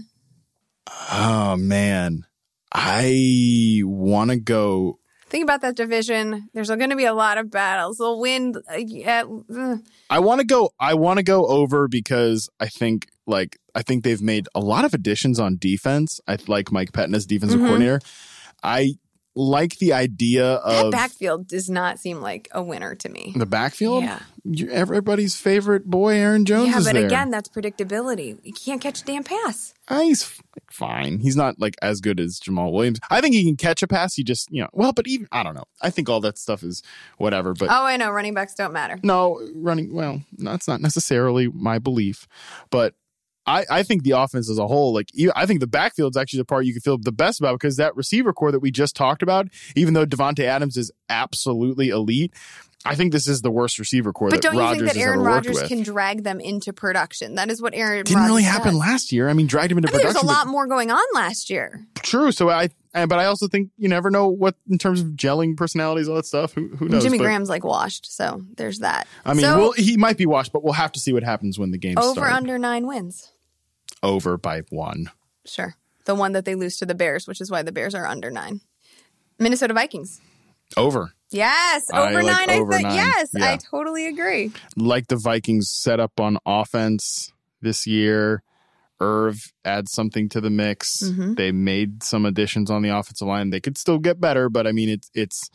Oh 1.14 1.56
man, 1.58 2.26
I 2.74 3.82
want 3.86 4.32
to 4.32 4.38
go. 4.38 5.00
Think 5.30 5.44
about 5.44 5.62
that 5.62 5.78
division. 5.78 6.50
There's 6.54 6.68
going 6.68 6.90
to 6.90 6.98
be 6.98 7.06
a 7.06 7.14
lot 7.14 7.38
of 7.38 7.50
battles. 7.50 7.98
They'll 8.00 8.20
win. 8.20 8.54
Uh, 8.70 9.24
uh, 9.56 9.78
I 10.10 10.20
want 10.20 10.42
to 10.42 10.46
go. 10.46 10.72
I 10.78 10.94
want 10.96 11.20
to 11.20 11.24
go 11.24 11.46
over 11.48 11.88
because 11.88 12.50
I 12.60 12.68
think 12.68 13.08
like 13.26 13.58
I 13.74 13.82
think 13.82 14.04
they've 14.04 14.22
made 14.22 14.50
a 14.54 14.60
lot 14.60 14.84
of 14.84 14.94
additions 14.94 15.40
on 15.40 15.56
defense. 15.58 16.20
I 16.28 16.38
like 16.48 16.70
Mike 16.74 16.92
Pettine 16.92 17.16
as 17.16 17.26
defensive 17.26 17.62
Mhm. 17.62 17.66
coordinator. 17.68 18.02
I 18.62 18.96
like 19.36 19.78
the 19.78 19.94
idea 19.94 20.56
of 20.56 20.92
that 20.92 20.92
backfield 20.92 21.48
does 21.48 21.70
not 21.70 22.00
seem 22.00 22.20
like 22.22 22.50
a 22.52 22.62
winner 22.62 22.96
to 22.96 23.10
me. 23.10 23.34
the 23.36 23.46
backfield. 23.46 24.04
Yeah. 24.04 24.20
You- 24.44 24.70
everybody's 24.72 25.36
favorite 25.36 25.86
boy, 25.86 26.16
Aaron 26.16 26.46
Jones. 26.46 26.70
Yeah, 26.70 26.82
but 26.84 26.94
there. 26.94 27.06
again, 27.06 27.30
that's 27.32 27.48
predictability. 27.48 28.38
You 28.44 28.52
can't 28.54 28.82
catch 28.82 29.02
a 29.02 29.06
damn 29.06 29.24
pass. 29.24 29.74
Ah, 29.88 30.02
he's 30.02 30.40
fine. 30.70 31.20
He's 31.20 31.36
not 31.36 31.60
like 31.60 31.76
as 31.82 32.02
good 32.02 32.20
as 32.20 32.40
Jamaal 32.40 32.72
Williams. 32.72 33.00
I 33.10 33.22
think 33.22 33.36
he 33.36 33.44
can 33.46 33.56
catch 33.56 33.84
a 33.84 33.88
pass. 33.88 34.16
He 34.16 34.24
just, 34.24 34.50
you 34.52 34.62
know, 34.64 34.70
well, 34.74 34.94
but 34.94 35.08
even 35.08 35.28
I 35.32 35.44
don't 35.44 35.56
know. 35.56 35.66
I 35.82 35.90
think 35.92 36.10
all 36.10 36.22
that 36.22 36.38
stuff 36.38 36.64
is 36.64 36.82
whatever. 37.18 37.54
But 37.54 37.70
Oh, 37.70 37.86
I 37.86 37.98
know. 37.98 38.10
Running 38.12 38.34
backs 38.34 38.56
don't 38.56 38.74
matter. 38.74 39.00
no, 39.04 39.40
running 39.56 39.94
well, 39.94 40.22
that's 40.38 40.68
not 40.68 40.82
necessarily 40.82 41.48
my 41.50 41.78
belief. 41.80 42.28
But 42.70 42.96
I, 43.52 43.66
I 43.70 43.84
think 43.84 44.04
the 44.04 44.12
offense 44.12 44.50
as 44.50 44.58
a 44.58 44.68
whole, 44.68 44.94
like 44.94 45.10
I 45.36 45.46
think 45.46 45.60
the 45.60 45.68
backfield's 45.68 46.16
actually 46.16 46.40
the 46.40 46.46
part 46.46 46.66
you 46.66 46.74
can 46.74 46.82
feel 46.82 46.98
the 46.98 47.12
best 47.12 47.40
about 47.42 47.54
because 47.54 47.76
that 47.78 47.96
receiver 47.96 48.32
core 48.32 48.52
that 48.52 48.60
we 48.60 48.72
just 48.72 48.96
talked 48.96 49.22
about, 49.22 49.48
even 49.76 49.94
though 49.94 50.06
Davante 50.06 50.46
Adams 50.46 50.78
is 50.78 50.92
absolutely 51.10 51.90
elite, 51.90 52.34
I 52.84 52.96
think 52.96 53.12
this 53.12 53.28
is 53.28 53.42
the 53.42 53.52
worst 53.52 53.78
receiver 53.78 54.12
core 54.12 54.30
But 54.30 54.42
that 54.42 54.54
don't 54.54 54.56
you 54.56 54.76
think 54.86 54.94
that 54.94 54.98
Aaron 54.98 55.20
Rodgers 55.20 55.62
can 55.64 55.84
drag 55.84 56.24
them 56.24 56.40
into 56.40 56.74
production? 56.74 57.36
That 57.36 57.52
is 57.52 57.62
what 57.62 57.76
Aaron 57.76 58.04
Didn't 58.06 58.24
really 58.24 58.44
happen 58.44 58.72
does. 58.72 58.80
last 58.80 59.12
year. 59.12 59.30
I 59.30 59.34
mean, 59.34 59.46
dragged 59.48 59.72
him 59.72 59.78
into 59.78 59.90
I 59.90 59.92
mean, 59.92 60.02
there's 60.02 60.14
production. 60.14 60.30
a 60.30 60.32
lot 60.32 60.48
more 60.48 60.66
going 60.66 60.90
on 60.90 61.04
last 61.14 61.50
year. 61.50 61.86
True. 61.98 62.32
So 62.32 62.50
I, 62.50 62.70
and- 62.94 63.10
but 63.10 63.20
I 63.20 63.26
also 63.26 63.48
think 63.48 63.70
you 63.78 63.88
never 63.88 64.10
know 64.10 64.30
what 64.30 64.56
in 64.68 64.78
terms 64.78 65.02
of 65.02 65.08
gelling 65.10 65.56
personalities, 65.56 66.08
all 66.10 66.16
that 66.16 66.26
stuff. 66.26 66.54
Who, 66.54 66.70
who 66.70 66.88
knows? 66.90 67.04
Jimmy 67.04 67.20
But, 67.20 67.26
Graham's 67.26 67.50
like 67.50 67.64
washed, 67.64 68.12
so 68.12 68.42
there's 68.56 68.80
that. 68.80 69.08
I 69.26 69.34
mean, 69.34 69.42
so, 69.42 69.58
we'll, 69.58 69.72
he 69.74 69.98
might 69.98 70.18
be 70.18 70.26
washed, 70.26 70.52
but 70.52 70.64
we'll 70.64 70.74
have 70.74 70.92
to 70.94 71.00
see 71.00 71.14
what 71.14 71.24
happens 71.24 71.60
when 71.60 71.70
the 71.72 71.78
game 71.78 71.98
over 72.00 72.14
starts. 72.14 72.36
under 72.36 72.58
nine 72.58 72.88
wins. 72.88 73.32
Over 74.04 74.38
by 74.38 74.62
one. 74.70 75.12
Sure, 75.46 75.76
the 76.06 76.16
one 76.16 76.32
that 76.34 76.46
they 76.46 76.56
lose 76.56 76.78
to 76.78 76.86
the 76.86 76.96
Bears, 76.96 77.28
which 77.28 77.42
is 77.42 77.52
why 77.52 77.62
the 77.62 77.72
Bears 77.72 77.94
are 77.96 78.06
under 78.08 78.32
nine. 78.32 78.62
Minnesota 79.40 79.74
Vikings. 79.74 80.20
Over. 80.78 81.12
Yes, 81.32 81.84
I 81.94 82.10
over 82.10 82.24
like 82.24 82.48
nine. 82.48 82.60
over 82.60 82.74
I 82.74 82.78
think 82.78 82.88
nine. 82.90 82.96
yes, 82.96 83.30
Yeah. 83.36 83.52
I 83.54 83.58
totally 83.58 84.08
agree. 84.08 84.52
Like 84.76 85.08
the 85.08 85.16
Vikings 85.18 85.70
set 85.72 86.00
up 86.00 86.20
on 86.20 86.38
offense 86.46 87.32
this 87.62 87.86
year. 87.88 88.44
Irv 89.00 89.52
adds 89.66 89.92
something 89.92 90.30
to 90.30 90.40
the 90.42 90.50
mix. 90.52 91.02
Mhm. 91.04 91.36
They 91.36 91.52
made 91.52 92.04
some 92.04 92.26
additions 92.26 92.70
on 92.70 92.84
the 92.84 92.90
offensive 92.90 93.28
line. 93.28 93.50
They 93.50 93.60
could 93.60 93.78
still 93.78 93.98
get 93.98 94.20
better, 94.22 94.48
but 94.50 94.68
I 94.68 94.72
mean, 94.74 94.90
it's 94.90 95.10
it's 95.16 95.50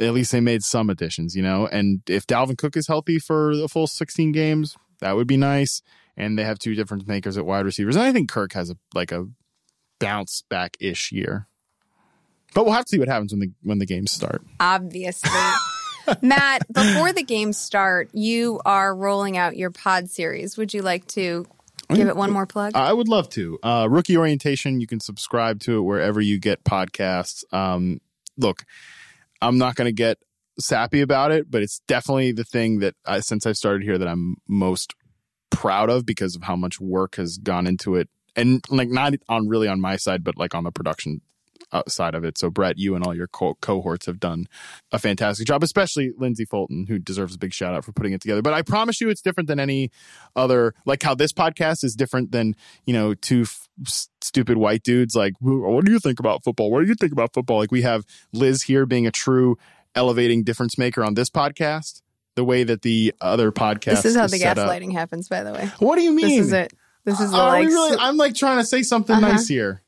at 0.00 0.12
least 0.14 0.32
they 0.32 0.40
made 0.40 0.62
some 0.62 0.88
additions, 0.90 1.34
you 1.36 1.42
know. 1.42 1.66
And 1.66 2.00
if 2.08 2.26
Dalvin 2.26 2.56
Cook 2.56 2.76
is 2.76 2.88
healthy 2.88 3.18
for 3.18 3.54
the 3.54 3.68
full 3.68 3.86
16 3.86 4.32
games, 4.32 4.76
that 5.00 5.14
would 5.14 5.26
be 5.26 5.36
nice. 5.36 5.82
And 6.16 6.38
they 6.38 6.44
have 6.44 6.58
two 6.58 6.74
different 6.74 7.08
makers 7.08 7.36
at 7.36 7.46
wide 7.46 7.64
receivers. 7.64 7.96
And 7.96 8.04
I 8.04 8.12
think 8.12 8.28
Kirk 8.28 8.52
has 8.52 8.70
a 8.70 8.76
like 8.94 9.12
a 9.12 9.26
bounce 9.98 10.42
back 10.48 10.76
ish 10.80 11.10
year. 11.12 11.48
But 12.54 12.64
we'll 12.64 12.74
have 12.74 12.84
to 12.84 12.88
see 12.88 12.98
what 12.98 13.08
happens 13.08 13.32
when 13.32 13.40
the 13.40 13.52
when 13.62 13.78
the 13.78 13.86
games 13.86 14.12
start. 14.12 14.42
Obviously. 14.60 15.30
Matt, 16.22 16.70
before 16.72 17.12
the 17.12 17.22
games 17.22 17.58
start, 17.58 18.10
you 18.12 18.60
are 18.64 18.94
rolling 18.94 19.36
out 19.36 19.56
your 19.56 19.70
pod 19.70 20.10
series. 20.10 20.56
Would 20.56 20.74
you 20.74 20.82
like 20.82 21.06
to 21.08 21.46
give 21.88 22.08
it 22.08 22.16
one 22.16 22.30
more 22.30 22.46
plug? 22.46 22.72
I 22.74 22.92
would 22.92 23.08
love 23.08 23.28
to. 23.30 23.58
Uh, 23.62 23.88
Rookie 23.90 24.16
Orientation, 24.16 24.80
you 24.80 24.86
can 24.86 25.00
subscribe 25.00 25.60
to 25.60 25.78
it 25.78 25.82
wherever 25.82 26.20
you 26.20 26.38
get 26.38 26.62
podcasts. 26.62 27.42
Um, 27.52 28.00
look, 28.36 28.64
I'm 29.40 29.58
not 29.58 29.76
going 29.76 29.86
to 29.86 29.92
get 29.92 30.18
sappy 30.58 31.00
about 31.00 31.32
it, 31.32 31.50
but 31.50 31.62
it's 31.62 31.80
definitely 31.88 32.32
the 32.32 32.44
thing 32.44 32.80
that 32.80 32.94
I, 33.04 33.20
since 33.20 33.46
I've 33.46 33.56
started 33.56 33.82
here 33.82 33.98
that 33.98 34.08
I'm 34.08 34.36
most 34.48 34.94
proud 35.54 35.90
of 35.90 36.06
because 36.06 36.36
of 36.36 36.42
how 36.42 36.56
much 36.56 36.80
work 36.80 37.16
has 37.16 37.38
gone 37.38 37.66
into 37.66 37.96
it. 37.96 38.08
And 38.36 38.64
like 38.68 38.88
not 38.88 39.14
on 39.28 39.48
really 39.48 39.68
on 39.68 39.80
my 39.80 39.96
side, 39.96 40.24
but 40.24 40.36
like 40.36 40.54
on 40.54 40.64
the 40.64 40.72
production 40.72 41.20
uh, 41.72 41.82
side 41.88 42.14
of 42.14 42.24
it. 42.24 42.38
So 42.38 42.50
Brett, 42.50 42.78
you 42.78 42.94
and 42.94 43.04
all 43.04 43.14
your 43.14 43.26
co- 43.26 43.56
cohorts 43.60 44.06
have 44.06 44.20
done 44.20 44.46
a 44.92 44.98
fantastic 44.98 45.46
job, 45.46 45.62
especially 45.62 46.12
Lindsay 46.16 46.44
Fulton, 46.44 46.86
who 46.86 46.98
deserves 46.98 47.34
a 47.34 47.38
big 47.38 47.52
shout 47.52 47.74
out 47.74 47.84
for 47.84 47.92
putting 47.92 48.12
it 48.12 48.20
together. 48.20 48.42
But 48.42 48.54
I 48.54 48.62
promise 48.62 49.00
you, 49.00 49.08
it's 49.08 49.20
different 49.20 49.48
than 49.48 49.60
any 49.60 49.90
other. 50.36 50.74
Like 50.86 51.02
how 51.02 51.14
this 51.14 51.32
podcast 51.32 51.84
is 51.84 51.94
different 51.94 52.30
than 52.32 52.54
you 52.86 52.92
know 52.92 53.14
two 53.14 53.42
f- 53.42 53.68
stupid 54.20 54.56
white 54.56 54.82
dudes. 54.82 55.14
Like, 55.14 55.34
what 55.40 55.84
do 55.84 55.92
you 55.92 55.98
think 55.98 56.20
about 56.20 56.44
football? 56.44 56.70
What 56.70 56.80
do 56.80 56.86
you 56.86 56.94
think 56.94 57.12
about 57.12 57.34
football? 57.34 57.58
Like 57.58 57.72
we 57.72 57.82
have 57.82 58.04
Liz 58.32 58.62
here 58.62 58.86
being 58.86 59.06
a 59.06 59.12
true 59.12 59.58
elevating 59.94 60.44
difference 60.44 60.78
maker 60.78 61.04
on 61.04 61.14
this 61.14 61.30
podcast. 61.30 62.02
The 62.36 62.44
way 62.44 62.64
that 62.64 62.82
the 62.82 63.14
other 63.20 63.52
podcast 63.52 64.02
this 64.02 64.06
is 64.06 64.16
how 64.16 64.26
the 64.26 64.38
set 64.38 64.58
up. 64.58 64.68
gaslighting 64.68 64.92
happens, 64.92 65.28
by 65.28 65.42
the 65.44 65.52
way. 65.52 65.70
What 65.78 65.96
do 65.96 66.02
you 66.02 66.12
mean? 66.12 66.26
This 66.38 66.46
is 66.46 66.52
it. 66.52 66.72
This 67.04 67.20
is 67.20 67.30
the 67.30 67.36
Are 67.36 67.48
like. 67.50 67.66
really? 67.68 67.96
I'm 67.98 68.16
like 68.16 68.34
trying 68.34 68.58
to 68.58 68.64
say 68.64 68.82
something 68.82 69.14
Uh-huh. 69.16 69.28
nice 69.32 69.46
here. 69.46 69.82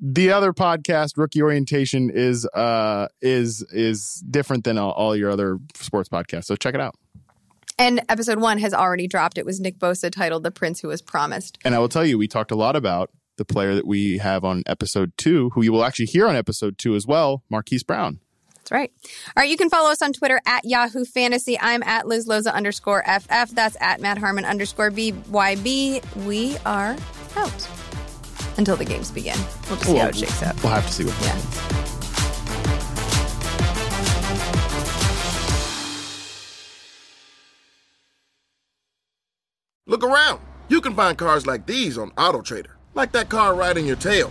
The 0.00 0.30
other 0.32 0.52
podcast, 0.52 1.16
Rookie 1.16 1.42
Orientation, 1.42 2.10
is 2.10 2.46
uh 2.46 3.08
is 3.20 3.62
is 3.72 4.22
different 4.28 4.64
than 4.64 4.76
all, 4.78 4.90
all 4.92 5.16
your 5.16 5.30
other 5.30 5.58
sports 5.74 6.08
podcasts. 6.08 6.44
So 6.44 6.56
check 6.56 6.74
it 6.74 6.80
out. 6.80 6.94
and 7.78 8.00
episode 8.08 8.38
one 8.38 8.58
has 8.58 8.74
already 8.74 9.06
dropped. 9.08 9.38
It 9.38 9.46
was 9.46 9.58
Nick 9.60 9.78
Bosa 9.78 10.10
titled 10.10 10.42
"The 10.42 10.50
Prince 10.50 10.80
Who 10.80 10.88
Was 10.88 11.02
Promised." 11.02 11.58
And 11.64 11.74
I 11.74 11.78
will 11.78 11.88
tell 11.88 12.04
you, 12.04 12.18
we 12.18 12.28
talked 12.28 12.50
a 12.50 12.56
lot 12.56 12.76
about 12.76 13.10
the 13.38 13.44
player 13.44 13.74
that 13.74 13.86
we 13.86 14.18
have 14.18 14.44
on 14.44 14.62
episode 14.66 15.12
two, 15.16 15.50
who 15.54 15.62
you 15.62 15.72
will 15.72 15.84
actually 15.84 16.06
hear 16.06 16.28
on 16.28 16.36
episode 16.36 16.78
two 16.78 16.94
as 16.96 17.06
well, 17.06 17.42
Marquise 17.48 17.82
Brown. 17.82 18.20
That's 18.72 18.80
right. 18.80 18.92
All 19.36 19.42
right, 19.42 19.50
you 19.50 19.56
can 19.58 19.68
follow 19.68 19.90
us 19.90 20.00
on 20.00 20.12
Twitter 20.14 20.40
at 20.46 20.64
Yahoo 20.64 21.04
Fantasy. 21.04 21.58
I'm 21.60 21.82
at 21.82 22.06
Liz 22.06 22.26
Loza 22.26 22.52
underscore 22.54 23.02
FF. 23.04 23.50
That's 23.54 23.76
at 23.80 24.00
Matt 24.00 24.16
Harmon 24.18 24.44
underscore 24.46 24.90
BYB. 24.90 26.24
We 26.26 26.56
are 26.64 26.96
out 27.36 27.68
until 28.56 28.76
the 28.76 28.84
games 28.86 29.10
begin. 29.10 29.36
We'll 29.68 29.76
just 29.76 29.84
see 29.90 29.96
how 29.98 30.08
it 30.08 30.16
shakes 30.16 30.42
out. 30.42 30.62
We'll 30.62 30.72
have 30.72 30.86
to 30.86 30.92
see 30.92 31.04
what 31.04 31.14
Yeah. 31.20 31.28
happens. 31.32 32.82
Look 39.86 40.04
around. 40.04 40.40
You 40.68 40.80
can 40.80 40.94
find 40.94 41.18
cars 41.18 41.46
like 41.46 41.66
these 41.66 41.98
on 41.98 42.10
AutoTrader, 42.12 42.70
like 42.94 43.12
that 43.12 43.28
car 43.28 43.54
riding 43.54 43.86
your 43.86 43.96
tail. 43.96 44.30